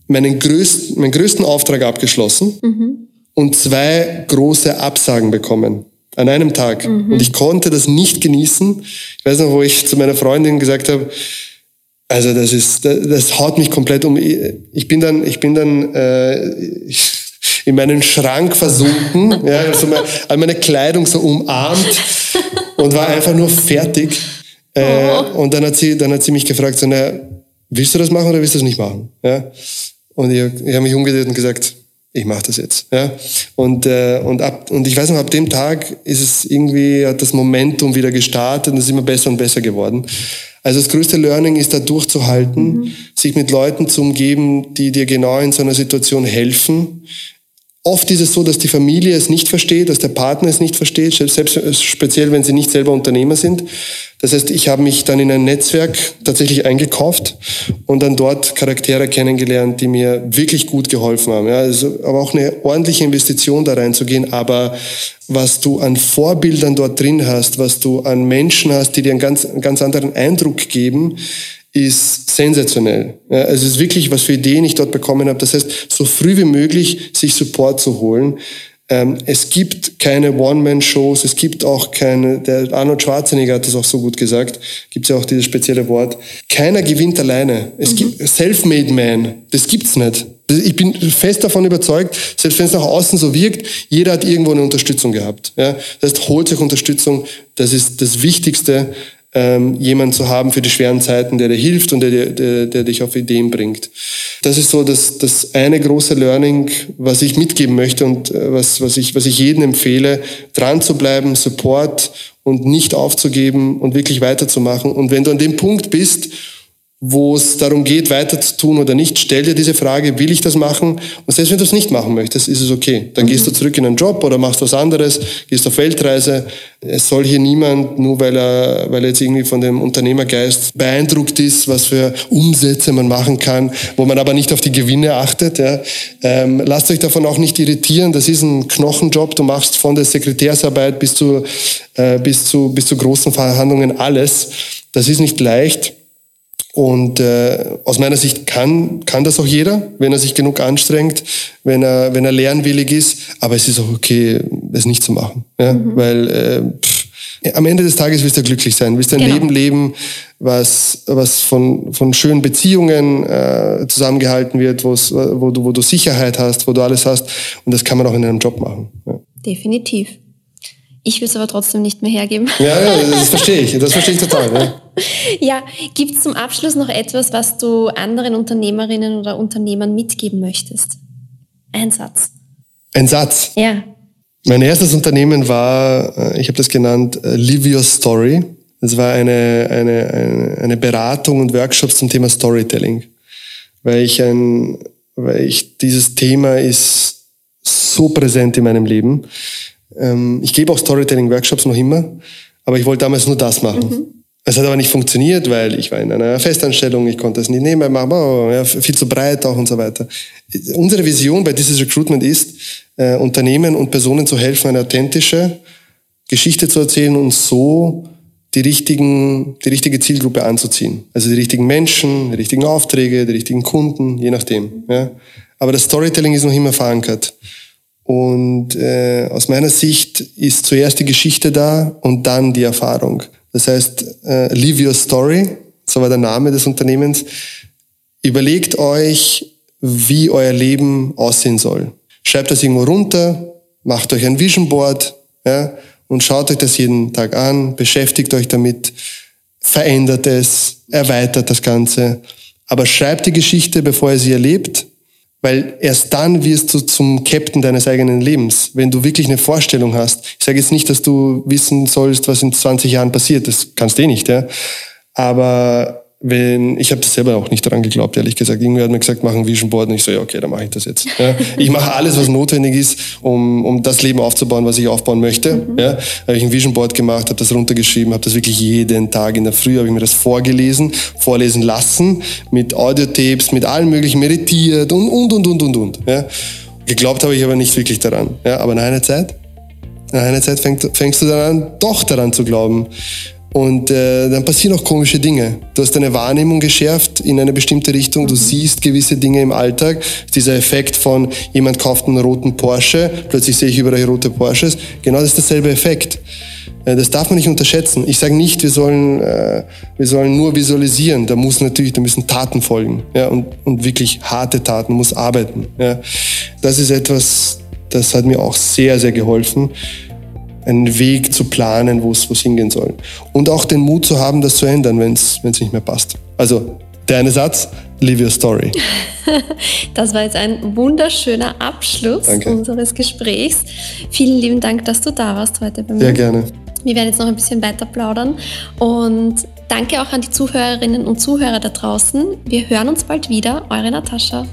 meinen 0.07 0.39
größten, 0.39 0.99
meinen 0.99 1.11
größten 1.11 1.45
Auftrag 1.45 1.81
abgeschlossen 1.83 2.57
mhm. 2.61 3.07
und 3.33 3.55
zwei 3.55 4.25
große 4.27 4.79
Absagen 4.79 5.31
bekommen 5.31 5.85
an 6.15 6.29
einem 6.29 6.53
Tag. 6.53 6.87
Mhm. 6.87 7.13
Und 7.13 7.21
ich 7.21 7.33
konnte 7.33 7.69
das 7.69 7.87
nicht 7.87 8.21
genießen. 8.21 8.81
Ich 8.81 9.25
weiß 9.25 9.39
noch, 9.39 9.51
wo 9.51 9.61
ich 9.61 9.87
zu 9.87 9.97
meiner 9.97 10.15
Freundin 10.15 10.59
gesagt 10.59 10.89
habe, 10.89 11.09
also 12.07 12.33
das 12.33 12.53
ist, 12.53 12.85
das, 12.85 13.07
das 13.07 13.39
haut 13.39 13.57
mich 13.57 13.71
komplett 13.71 14.05
um. 14.05 14.17
Ich 14.17 14.87
bin 14.87 14.99
dann, 14.99 15.25
ich 15.25 15.39
bin 15.39 15.55
dann 15.55 15.95
äh, 15.95 16.51
in 17.65 17.75
meinen 17.75 18.01
Schrank 18.01 18.55
versunken, 18.55 19.45
ja, 19.45 19.59
also 19.59 19.87
meine, 19.87 20.03
meine 20.37 20.55
Kleidung 20.55 21.05
so 21.05 21.19
umarmt 21.19 22.01
und 22.77 22.93
war 22.93 23.07
einfach 23.07 23.33
nur 23.33 23.49
fertig. 23.49 24.19
Äh, 24.73 24.83
oh. 24.83 25.41
Und 25.41 25.53
dann 25.53 25.65
hat 25.65 25.75
sie, 25.75 25.97
dann 25.97 26.11
hat 26.11 26.23
sie 26.23 26.31
mich 26.31 26.45
gefragt, 26.45 26.79
so, 26.79 26.87
na, 26.87 27.11
willst 27.69 27.93
du 27.93 27.99
das 27.99 28.09
machen 28.09 28.29
oder 28.29 28.39
willst 28.39 28.55
du 28.55 28.59
das 28.59 28.63
nicht 28.63 28.77
machen? 28.77 29.09
Ja. 29.23 29.51
Und 30.15 30.31
ich, 30.31 30.37
ich 30.37 30.73
habe 30.73 30.81
mich 30.81 30.95
umgedreht 30.95 31.27
und 31.27 31.33
gesagt, 31.33 31.75
ich 32.15 32.25
mache 32.25 32.43
das 32.43 32.57
jetzt. 32.57 32.87
Ja? 32.91 33.11
Und, 33.55 33.85
äh, 33.87 34.21
und, 34.23 34.41
ab, 34.41 34.69
und 34.69 34.87
ich 34.87 34.95
weiß 34.95 35.09
noch, 35.09 35.17
ab 35.17 35.31
dem 35.31 35.49
Tag 35.49 35.97
ist 36.03 36.21
es 36.21 36.45
irgendwie, 36.45 37.05
hat 37.05 37.21
das 37.21 37.33
Momentum 37.33 37.95
wieder 37.95 38.11
gestartet 38.11 38.71
und 38.71 38.79
es 38.79 38.85
ist 38.85 38.91
immer 38.91 39.01
besser 39.01 39.29
und 39.29 39.37
besser 39.37 39.61
geworden. 39.61 40.05
Also 40.61 40.79
das 40.79 40.89
größte 40.89 41.17
Learning 41.17 41.55
ist 41.55 41.73
da 41.73 41.79
durchzuhalten, 41.79 42.77
mhm. 42.77 42.91
sich 43.15 43.35
mit 43.35 43.51
Leuten 43.51 43.89
zu 43.89 44.01
umgeben, 44.01 44.73
die 44.75 44.91
dir 44.91 45.05
genau 45.05 45.39
in 45.39 45.51
so 45.51 45.63
einer 45.63 45.73
Situation 45.73 46.23
helfen, 46.23 47.05
Oft 47.85 48.09
ist 48.11 48.21
es 48.21 48.31
so, 48.31 48.43
dass 48.43 48.57
die 48.57 48.69
Familie 48.69 49.13
es 49.13 49.27
nicht 49.27 49.49
versteht, 49.49 49.89
dass 49.89 49.99
der 49.99 50.07
Partner 50.07 50.47
es 50.47 50.61
nicht 50.61 50.77
versteht, 50.77 51.15
selbst 51.15 51.83
speziell, 51.83 52.31
wenn 52.31 52.41
sie 52.41 52.53
nicht 52.53 52.71
selber 52.71 52.93
Unternehmer 52.93 53.35
sind. 53.35 53.65
Das 54.21 54.31
heißt, 54.31 54.51
ich 54.51 54.69
habe 54.69 54.81
mich 54.81 55.03
dann 55.03 55.19
in 55.19 55.29
ein 55.29 55.43
Netzwerk 55.43 55.97
tatsächlich 56.23 56.65
eingekauft 56.65 57.35
und 57.85 58.01
dann 58.01 58.15
dort 58.15 58.55
Charaktere 58.55 59.09
kennengelernt, 59.09 59.81
die 59.81 59.89
mir 59.89 60.23
wirklich 60.29 60.67
gut 60.67 60.87
geholfen 60.87 61.33
haben. 61.33 61.49
Ja, 61.49 61.57
also, 61.57 61.99
aber 62.05 62.21
auch 62.21 62.33
eine 62.33 62.53
ordentliche 62.63 63.03
Investition 63.03 63.65
da 63.65 63.73
reinzugehen. 63.73 64.31
Aber 64.31 64.77
was 65.27 65.59
du 65.59 65.79
an 65.79 65.97
Vorbildern 65.97 66.77
dort 66.77 66.97
drin 67.01 67.27
hast, 67.27 67.57
was 67.57 67.81
du 67.81 67.99
an 68.03 68.23
Menschen 68.23 68.71
hast, 68.71 68.93
die 68.93 69.01
dir 69.01 69.11
einen 69.11 69.19
ganz, 69.19 69.45
einen 69.45 69.59
ganz 69.59 69.81
anderen 69.81 70.15
Eindruck 70.15 70.69
geben, 70.69 71.17
ist 71.73 72.29
sensationell. 72.29 73.15
Ja, 73.29 73.41
also 73.41 73.65
es 73.65 73.73
ist 73.73 73.79
wirklich, 73.79 74.11
was 74.11 74.21
für 74.21 74.33
Ideen 74.33 74.63
ich 74.63 74.75
dort 74.75 74.91
bekommen 74.91 75.27
habe. 75.27 75.39
Das 75.39 75.53
heißt, 75.53 75.91
so 75.91 76.05
früh 76.05 76.37
wie 76.37 76.45
möglich 76.45 77.11
sich 77.13 77.33
Support 77.33 77.81
zu 77.81 77.99
holen. 77.99 78.37
Ähm, 78.89 79.17
es 79.25 79.49
gibt 79.49 79.97
keine 79.97 80.33
One-Man-Shows, 80.33 81.23
es 81.23 81.35
gibt 81.35 81.63
auch 81.63 81.89
keine, 81.91 82.39
der 82.39 82.71
Arnold 82.73 83.01
Schwarzenegger 83.01 83.55
hat 83.55 83.65
das 83.65 83.75
auch 83.75 83.83
so 83.85 83.99
gut 83.99 84.17
gesagt, 84.17 84.59
gibt 84.89 85.05
es 85.05 85.09
ja 85.09 85.15
auch 85.15 85.25
dieses 85.25 85.45
spezielle 85.45 85.87
Wort. 85.87 86.17
Keiner 86.49 86.81
gewinnt 86.81 87.17
alleine. 87.17 87.71
Es 87.77 87.93
mhm. 87.93 87.95
gibt 87.95 88.27
Self-Made 88.27 88.93
Man, 88.93 89.35
das 89.51 89.67
gibt's 89.67 89.95
nicht. 89.95 90.25
Ich 90.51 90.75
bin 90.75 90.93
fest 90.93 91.43
davon 91.43 91.65
überzeugt, 91.65 92.15
selbst 92.37 92.59
wenn 92.59 92.65
es 92.65 92.73
nach 92.73 92.83
außen 92.83 93.17
so 93.17 93.33
wirkt, 93.33 93.65
jeder 93.89 94.11
hat 94.11 94.25
irgendwo 94.25 94.51
eine 94.51 94.61
Unterstützung 94.61 95.13
gehabt. 95.13 95.53
Ja? 95.55 95.75
Das 96.01 96.11
heißt, 96.11 96.27
holt 96.27 96.49
sich 96.49 96.59
Unterstützung, 96.59 97.25
das 97.55 97.71
ist 97.71 98.01
das 98.01 98.21
Wichtigste 98.21 98.93
ähm, 99.35 99.75
jemand 99.79 100.13
zu 100.13 100.27
haben 100.27 100.51
für 100.51 100.61
die 100.61 100.69
schweren 100.69 101.01
Zeiten, 101.01 101.37
der 101.37 101.49
dir 101.49 101.55
hilft 101.55 101.91
und 101.93 102.01
der, 102.01 102.27
der, 102.27 102.65
der 102.67 102.83
dich 102.83 103.01
auf 103.01 103.15
Ideen 103.15 103.49
bringt. 103.49 103.89
Das 104.43 104.57
ist 104.57 104.69
so 104.69 104.83
das, 104.83 105.17
das 105.17 105.55
eine 105.55 105.79
große 105.79 106.13
Learning, 106.13 106.69
was 106.97 107.21
ich 107.21 107.35
mitgeben 107.35 107.75
möchte 107.75 108.05
und 108.05 108.31
äh, 108.31 108.51
was, 108.51 108.81
was, 108.81 108.97
ich, 108.97 109.15
was 109.15 109.25
ich 109.25 109.39
jedem 109.39 109.63
empfehle, 109.63 110.21
dran 110.53 110.81
zu 110.81 110.95
bleiben, 110.97 111.35
Support 111.35 112.11
und 112.43 112.65
nicht 112.65 112.93
aufzugeben 112.93 113.79
und 113.79 113.95
wirklich 113.95 114.21
weiterzumachen. 114.21 114.91
Und 114.91 115.11
wenn 115.11 115.23
du 115.23 115.31
an 115.31 115.37
dem 115.37 115.55
Punkt 115.55 115.89
bist, 115.89 116.29
wo 117.05 117.35
es 117.35 117.57
darum 117.57 117.83
geht, 117.83 118.09
weiter 118.09 118.39
zu 118.39 118.55
tun 118.55 118.77
oder 118.77 118.95
nicht, 118.95 119.19
stell 119.19 119.43
dir 119.43 119.53
diese 119.53 119.73
Frage, 119.73 120.17
will 120.19 120.31
ich 120.31 120.39
das 120.39 120.55
machen? 120.55 121.01
Und 121.25 121.35
selbst 121.35 121.51
wenn 121.51 121.57
du 121.57 121.65
es 121.65 121.73
nicht 121.73 121.91
machen 121.91 122.13
möchtest, 122.13 122.47
ist 122.47 122.61
es 122.61 122.71
okay. 122.71 123.09
Dann 123.13 123.25
mhm. 123.25 123.29
gehst 123.29 123.45
du 123.45 123.51
zurück 123.51 123.77
in 123.77 123.85
einen 123.85 123.97
Job 123.97 124.23
oder 124.23 124.37
machst 124.37 124.61
was 124.61 124.73
anderes, 124.73 125.19
gehst 125.49 125.67
auf 125.67 125.77
Weltreise. 125.77 126.45
Es 126.79 127.09
soll 127.09 127.25
hier 127.25 127.39
niemand, 127.39 127.99
nur 127.99 128.21
weil 128.21 128.37
er, 128.37 128.89
weil 128.89 129.03
er 129.03 129.09
jetzt 129.09 129.19
irgendwie 129.19 129.43
von 129.43 129.59
dem 129.59 129.81
Unternehmergeist 129.81 130.77
beeindruckt 130.77 131.41
ist, 131.41 131.67
was 131.67 131.87
für 131.87 132.13
Umsätze 132.29 132.93
man 132.93 133.09
machen 133.09 133.37
kann, 133.37 133.73
wo 133.97 134.05
man 134.05 134.17
aber 134.17 134.33
nicht 134.33 134.53
auf 134.53 134.61
die 134.61 134.71
Gewinne 134.71 135.15
achtet. 135.15 135.57
Ja. 135.57 135.81
Ähm, 136.21 136.61
lasst 136.65 136.89
euch 136.89 136.99
davon 136.99 137.25
auch 137.25 137.37
nicht 137.37 137.59
irritieren. 137.59 138.13
Das 138.13 138.29
ist 138.29 138.43
ein 138.43 138.69
Knochenjob. 138.69 139.35
Du 139.35 139.43
machst 139.43 139.75
von 139.75 139.93
der 139.93 140.05
Sekretärsarbeit 140.05 140.99
bis 140.99 141.15
zu, 141.15 141.43
äh, 141.95 142.17
bis 142.19 142.45
zu, 142.45 142.69
bis 142.69 142.85
zu 142.85 142.95
großen 142.95 143.33
Verhandlungen 143.33 143.99
alles. 143.99 144.51
Das 144.93 145.09
ist 145.09 145.19
nicht 145.19 145.41
leicht. 145.41 145.91
Und 146.75 147.19
äh, 147.19 147.77
aus 147.83 147.99
meiner 147.99 148.17
Sicht 148.17 148.47
kann, 148.47 149.05
kann 149.05 149.23
das 149.23 149.39
auch 149.39 149.45
jeder, 149.45 149.89
wenn 149.99 150.11
er 150.11 150.17
sich 150.17 150.33
genug 150.33 150.59
anstrengt, 150.59 151.23
wenn 151.63 151.83
er, 151.83 152.15
wenn 152.15 152.25
er 152.25 152.31
lernwillig 152.31 152.91
ist. 152.91 153.17
Aber 153.41 153.55
es 153.55 153.67
ist 153.67 153.79
auch 153.79 153.93
okay, 153.93 154.39
es 154.71 154.85
nicht 154.85 155.03
zu 155.03 155.11
machen. 155.11 155.45
Ja? 155.59 155.73
Mhm. 155.73 155.95
Weil 155.95 156.29
äh, 156.29 156.61
pff, 156.81 157.03
am 157.53 157.65
Ende 157.67 157.83
des 157.83 157.95
Tages 157.95 158.23
wirst 158.23 158.37
du 158.37 158.43
glücklich 158.43 158.75
sein, 158.75 158.97
wirst 158.97 159.13
ein 159.13 159.19
genau. 159.19 159.35
Leben 159.35 159.49
leben, 159.49 159.93
was, 160.39 161.03
was 161.05 161.41
von, 161.41 161.93
von 161.93 162.11
schönen 162.13 162.41
Beziehungen 162.41 163.23
äh, 163.23 163.85
zusammengehalten 163.87 164.59
wird, 164.59 164.83
wo 164.83 164.95
du, 165.51 165.63
wo 165.63 165.71
du 165.71 165.81
Sicherheit 165.81 166.39
hast, 166.39 166.67
wo 166.67 166.73
du 166.73 166.81
alles 166.81 167.05
hast. 167.05 167.27
Und 167.65 167.73
das 167.73 167.83
kann 167.83 167.99
man 167.99 168.07
auch 168.07 168.13
in 168.13 168.25
einem 168.25 168.39
Job 168.39 168.59
machen. 168.59 168.87
Ja. 169.05 169.19
Definitiv. 169.45 170.09
Ich 171.03 171.19
will 171.19 171.27
es 171.27 171.35
aber 171.35 171.47
trotzdem 171.47 171.81
nicht 171.81 172.01
mehr 172.01 172.11
hergeben. 172.11 172.49
Ja, 172.59 172.79
ja 172.79 173.09
das 173.11 173.29
verstehe 173.31 173.59
ich. 173.59 173.77
Das 173.77 173.91
verstehe 173.91 174.15
ich 174.15 174.19
total. 174.21 174.53
Ja, 174.53 175.37
ja 175.39 175.63
gibt 175.93 176.15
es 176.15 176.23
zum 176.23 176.33
Abschluss 176.33 176.75
noch 176.75 176.89
etwas, 176.89 177.33
was 177.33 177.57
du 177.57 177.87
anderen 177.87 178.35
Unternehmerinnen 178.35 179.17
oder 179.17 179.37
Unternehmern 179.37 179.93
mitgeben 179.93 180.39
möchtest? 180.39 180.97
Ein 181.73 181.91
Satz. 181.91 182.31
Ein 182.93 183.07
Satz? 183.07 183.51
Ja. 183.55 183.83
Mein 184.45 184.61
erstes 184.61 184.93
Unternehmen 184.93 185.47
war, 185.47 186.17
äh, 186.17 186.39
ich 186.39 186.47
habe 186.47 186.57
das 186.57 186.69
genannt, 186.69 187.19
äh, 187.23 187.35
Live 187.35 187.65
Your 187.65 187.83
Story. 187.83 188.43
Das 188.79 188.95
war 188.97 189.13
eine, 189.13 189.67
eine, 189.69 190.09
eine, 190.13 190.57
eine 190.61 190.77
Beratung 190.77 191.39
und 191.39 191.53
Workshops 191.53 191.97
zum 191.97 192.09
Thema 192.09 192.29
Storytelling. 192.29 193.03
Weil 193.83 194.03
ich 194.03 194.21
ein, 194.21 194.79
weil 195.15 195.41
ich, 195.45 195.77
dieses 195.77 196.15
Thema 196.15 196.59
ist 196.59 197.25
so 197.61 198.09
präsent 198.09 198.57
in 198.57 198.65
meinem 198.65 198.85
Leben. 198.85 199.23
Ähm, 199.97 200.39
ich 200.43 200.53
gebe 200.53 200.71
auch 200.71 200.77
Storytelling-Workshops 200.77 201.65
noch 201.65 201.75
immer, 201.75 202.05
aber 202.65 202.77
ich 202.77 202.85
wollte 202.85 203.05
damals 203.05 203.27
nur 203.27 203.35
das 203.35 203.61
machen. 203.61 203.89
Mhm. 203.89 204.23
Es 204.45 204.57
hat 204.57 204.65
aber 204.65 204.75
nicht 204.75 204.89
funktioniert, 204.89 205.49
weil 205.49 205.79
ich 205.79 205.89
war 205.89 206.01
in 206.01 206.11
einer 206.11 206.37
Festanstellung, 206.37 207.07
ich 207.07 207.17
konnte 207.17 207.39
es 207.39 207.49
nicht 207.49 207.61
nebenbei 207.61 207.87
machen, 207.87 208.11
oh, 208.11 208.51
ja, 208.51 208.65
viel 208.65 208.95
zu 208.95 209.07
breit 209.07 209.45
auch 209.45 209.55
und 209.55 209.67
so 209.67 209.77
weiter. 209.77 210.05
Unsere 210.73 211.05
Vision 211.05 211.43
bei 211.45 211.53
This 211.53 211.79
Recruitment 211.79 212.23
ist, 212.23 212.55
äh, 212.97 213.15
Unternehmen 213.15 213.75
und 213.75 213.89
Personen 213.89 214.27
zu 214.27 214.37
helfen, 214.37 214.67
eine 214.67 214.81
authentische 214.81 215.59
Geschichte 216.27 216.67
zu 216.67 216.81
erzählen 216.81 217.15
und 217.15 217.33
so 217.33 218.03
die, 218.53 218.61
richtigen, 218.61 219.57
die 219.63 219.69
richtige 219.69 219.99
Zielgruppe 219.99 220.43
anzuziehen. 220.43 221.05
Also 221.13 221.29
die 221.29 221.35
richtigen 221.35 221.65
Menschen, 221.65 222.31
die 222.31 222.35
richtigen 222.35 222.65
Aufträge, 222.65 223.25
die 223.25 223.31
richtigen 223.31 223.63
Kunden, 223.63 224.17
je 224.17 224.29
nachdem. 224.29 224.83
Ja. 224.89 225.11
Aber 225.57 225.71
das 225.71 225.83
Storytelling 225.83 226.33
ist 226.33 226.43
noch 226.43 226.53
immer 226.53 226.73
verankert. 226.73 227.33
Und 228.03 228.75
äh, 228.75 229.29
aus 229.31 229.47
meiner 229.47 229.69
Sicht 229.69 230.19
ist 230.19 230.65
zuerst 230.65 230.99
die 230.99 231.05
Geschichte 231.05 231.51
da 231.51 231.95
und 232.01 232.23
dann 232.23 232.53
die 232.53 232.63
Erfahrung. 232.63 233.23
Das 233.53 233.67
heißt, 233.67 234.25
äh, 234.25 234.53
Live 234.53 234.79
Your 234.79 234.93
Story, 234.93 235.57
so 235.85 236.01
war 236.01 236.09
der 236.09 236.17
Name 236.17 236.51
des 236.51 236.67
Unternehmens. 236.67 237.23
Überlegt 238.21 238.77
euch, 238.77 239.53
wie 239.79 240.29
euer 240.29 240.53
Leben 240.53 241.13
aussehen 241.17 241.57
soll. 241.57 241.91
Schreibt 242.23 242.51
das 242.51 242.63
irgendwo 242.63 242.83
runter, 242.83 243.53
macht 243.83 244.11
euch 244.13 244.25
ein 244.25 244.39
Vision 244.39 244.69
Board 244.69 245.13
ja, 245.45 245.73
und 246.07 246.23
schaut 246.23 246.51
euch 246.51 246.57
das 246.57 246.77
jeden 246.77 247.13
Tag 247.13 247.35
an, 247.35 247.75
beschäftigt 247.75 248.33
euch 248.33 248.47
damit, 248.47 248.93
verändert 249.59 250.25
es, 250.25 250.83
erweitert 250.89 251.49
das 251.49 251.61
Ganze. 251.61 252.21
Aber 252.67 252.85
schreibt 252.85 253.25
die 253.25 253.33
Geschichte, 253.33 253.81
bevor 253.81 254.11
ihr 254.11 254.19
sie 254.19 254.31
erlebt 254.31 254.87
weil 255.43 255.77
erst 255.81 256.13
dann 256.13 256.43
wirst 256.45 256.73
du 256.73 256.79
zum 256.79 257.25
Captain 257.25 257.61
deines 257.61 257.85
eigenen 257.85 258.21
Lebens, 258.21 258.71
wenn 258.73 258.89
du 258.89 259.03
wirklich 259.03 259.27
eine 259.27 259.37
Vorstellung 259.37 259.93
hast. 259.93 260.25
Ich 260.39 260.45
sage 260.45 260.57
jetzt 260.57 260.71
nicht, 260.71 260.89
dass 260.89 261.01
du 261.01 261.43
wissen 261.45 261.85
sollst, 261.85 262.29
was 262.29 262.41
in 262.41 262.53
20 262.53 262.89
Jahren 262.89 263.11
passiert, 263.11 263.47
das 263.47 263.75
kannst 263.75 263.97
du 263.97 264.03
eh 264.03 264.07
nicht, 264.07 264.29
ja. 264.29 264.47
Aber 265.13 266.02
wenn, 266.25 266.79
ich 266.79 266.89
habe 266.91 267.01
das 267.01 267.13
selber 267.13 267.35
auch 267.35 267.49
nicht 267.51 267.65
daran 267.65 267.83
geglaubt, 267.83 268.15
ehrlich 268.15 268.37
gesagt. 268.37 268.61
Irgendwer 268.61 268.85
hat 268.85 268.91
mir 268.91 268.99
gesagt, 268.99 269.23
mach 269.23 269.35
ein 269.35 269.45
Vision 269.45 269.69
Board 269.69 269.89
und 269.89 269.95
ich 269.95 270.03
so, 270.03 270.11
ja, 270.11 270.21
okay, 270.21 270.39
dann 270.39 270.49
mache 270.49 270.63
ich 270.63 270.69
das 270.69 270.85
jetzt. 270.85 271.05
Ja, 271.19 271.35
ich 271.57 271.69
mache 271.69 271.93
alles, 271.93 272.17
was 272.17 272.29
notwendig 272.29 272.75
ist, 272.75 272.97
um, 273.21 273.65
um 273.65 273.83
das 273.83 274.01
Leben 274.01 274.21
aufzubauen, 274.21 274.65
was 274.65 274.77
ich 274.77 274.87
aufbauen 274.87 275.19
möchte. 275.19 275.55
Mhm. 275.55 275.77
Ja, 275.77 275.97
habe 276.25 276.37
ich 276.37 276.43
ein 276.43 276.51
Vision 276.51 276.73
Board 276.73 276.93
gemacht, 276.93 277.25
habe 277.25 277.35
das 277.35 277.51
runtergeschrieben, 277.51 278.13
habe 278.13 278.23
das 278.23 278.33
wirklich 278.35 278.57
jeden 278.57 279.11
Tag 279.11 279.35
in 279.35 279.43
der 279.43 279.51
Früh, 279.51 279.75
habe 279.75 279.87
ich 279.87 279.93
mir 279.93 279.99
das 279.99 280.13
vorgelesen, 280.13 280.93
vorlesen 281.19 281.61
lassen, 281.61 282.23
mit 282.51 282.73
Audiotapes, 282.73 283.51
mit 283.51 283.65
allem 283.65 283.89
möglichen 283.89 284.21
meditiert 284.21 284.93
und, 284.93 285.09
und, 285.09 285.33
und, 285.33 285.45
und, 285.45 285.61
und, 285.61 285.75
und. 285.75 285.99
Ja. 286.07 286.25
Geglaubt 286.85 287.23
habe 287.23 287.35
ich 287.35 287.43
aber 287.43 287.57
nicht 287.57 287.75
wirklich 287.75 287.99
daran. 287.99 288.29
Ja, 288.45 288.61
aber 288.61 288.75
nach 288.75 288.83
einer 288.83 289.01
Zeit, 289.01 289.35
nach 290.13 290.21
einer 290.21 290.41
Zeit 290.41 290.61
fängst, 290.61 290.89
fängst 290.93 291.21
du 291.21 291.25
dann 291.25 291.63
an, 291.63 291.71
doch 291.79 292.03
daran 292.03 292.31
zu 292.31 292.45
glauben. 292.45 292.87
Und 293.53 293.91
äh, 293.91 294.29
dann 294.29 294.43
passieren 294.43 294.75
auch 294.75 294.83
komische 294.83 295.19
Dinge. 295.19 295.59
Du 295.75 295.83
hast 295.83 295.95
deine 295.95 296.11
Wahrnehmung 296.11 296.59
geschärft 296.59 297.19
in 297.19 297.39
eine 297.39 297.53
bestimmte 297.53 297.93
Richtung. 297.93 298.25
Du 298.25 298.35
siehst 298.35 298.81
gewisse 298.81 299.15
Dinge 299.15 299.41
im 299.43 299.51
Alltag. 299.51 300.03
Dieser 300.33 300.55
Effekt 300.55 300.95
von 300.95 301.29
jemand 301.53 301.77
kauft 301.77 302.07
einen 302.07 302.17
roten 302.17 302.57
Porsche, 302.57 303.11
plötzlich 303.29 303.55
sehe 303.55 303.69
ich 303.69 303.77
überall 303.77 304.03
rote 304.05 304.31
Porsches. 304.31 304.75
Genau 305.03 305.19
das 305.19 305.29
ist 305.29 305.37
derselbe 305.37 305.69
Effekt. 305.69 306.19
Äh, 306.85 306.95
das 306.95 307.11
darf 307.11 307.29
man 307.29 307.37
nicht 307.37 307.47
unterschätzen. 307.47 308.05
Ich 308.07 308.17
sage 308.17 308.33
nicht, 308.33 308.63
wir 308.63 308.71
sollen, 308.71 309.21
äh, 309.21 309.63
wir 309.97 310.07
sollen 310.07 310.35
nur 310.35 310.55
visualisieren. 310.55 311.27
Da 311.27 311.35
muss 311.35 311.61
natürlich, 311.61 311.93
da 311.93 312.01
müssen 312.01 312.25
Taten 312.25 312.59
folgen. 312.59 313.03
Ja, 313.13 313.27
und, 313.27 313.45
und 313.65 313.83
wirklich 313.83 314.19
harte 314.23 314.63
Taten, 314.63 314.93
muss 314.93 315.13
arbeiten. 315.13 315.67
Ja. 315.77 315.99
Das 316.61 316.79
ist 316.79 316.89
etwas, 316.89 317.59
das 317.91 318.15
hat 318.15 318.25
mir 318.25 318.39
auch 318.39 318.55
sehr, 318.55 318.99
sehr 318.99 319.11
geholfen 319.11 319.69
einen 320.65 320.99
Weg 320.99 321.33
zu 321.33 321.45
planen, 321.45 322.03
wo 322.03 322.11
es 322.11 322.27
hingehen 322.41 322.71
soll. 322.71 322.93
Und 323.31 323.49
auch 323.49 323.65
den 323.65 323.81
Mut 323.81 324.05
zu 324.05 324.19
haben, 324.19 324.41
das 324.41 324.57
zu 324.57 324.65
ändern, 324.65 324.99
wenn 324.99 325.13
es 325.13 325.41
nicht 325.43 325.71
mehr 325.71 325.81
passt. 325.81 326.15
Also 326.37 326.77
der 327.07 327.17
eine 327.17 327.31
Satz, 327.31 327.67
live 327.99 328.21
your 328.21 328.29
story. 328.29 328.71
Das 329.93 330.13
war 330.13 330.23
jetzt 330.23 330.35
ein 330.35 330.75
wunderschöner 330.75 331.55
Abschluss 331.59 332.25
Danke. 332.25 332.49
unseres 332.49 332.93
Gesprächs. 332.93 333.63
Vielen 334.09 334.39
lieben 334.39 334.59
Dank, 334.59 334.83
dass 334.83 334.99
du 334.99 335.11
da 335.11 335.35
warst 335.35 335.61
heute 335.61 335.83
bei 335.83 335.93
mir. 335.93 335.99
Sehr 336.01 336.13
gerne. 336.13 336.43
Wir 336.83 336.95
werden 336.95 337.07
jetzt 337.07 337.19
noch 337.19 337.27
ein 337.27 337.35
bisschen 337.35 337.61
weiter 337.61 337.85
plaudern 337.85 338.35
und 338.79 339.35
danke 339.69 340.01
auch 340.01 340.11
an 340.11 340.19
die 340.19 340.29
Zuhörerinnen 340.29 341.05
und 341.05 341.21
Zuhörer 341.21 341.61
da 341.61 341.69
draußen. 341.69 342.25
Wir 342.45 342.69
hören 342.69 342.89
uns 342.89 343.05
bald 343.05 343.29
wieder. 343.29 343.65
Eure 343.69 343.91
Natascha. 343.91 344.45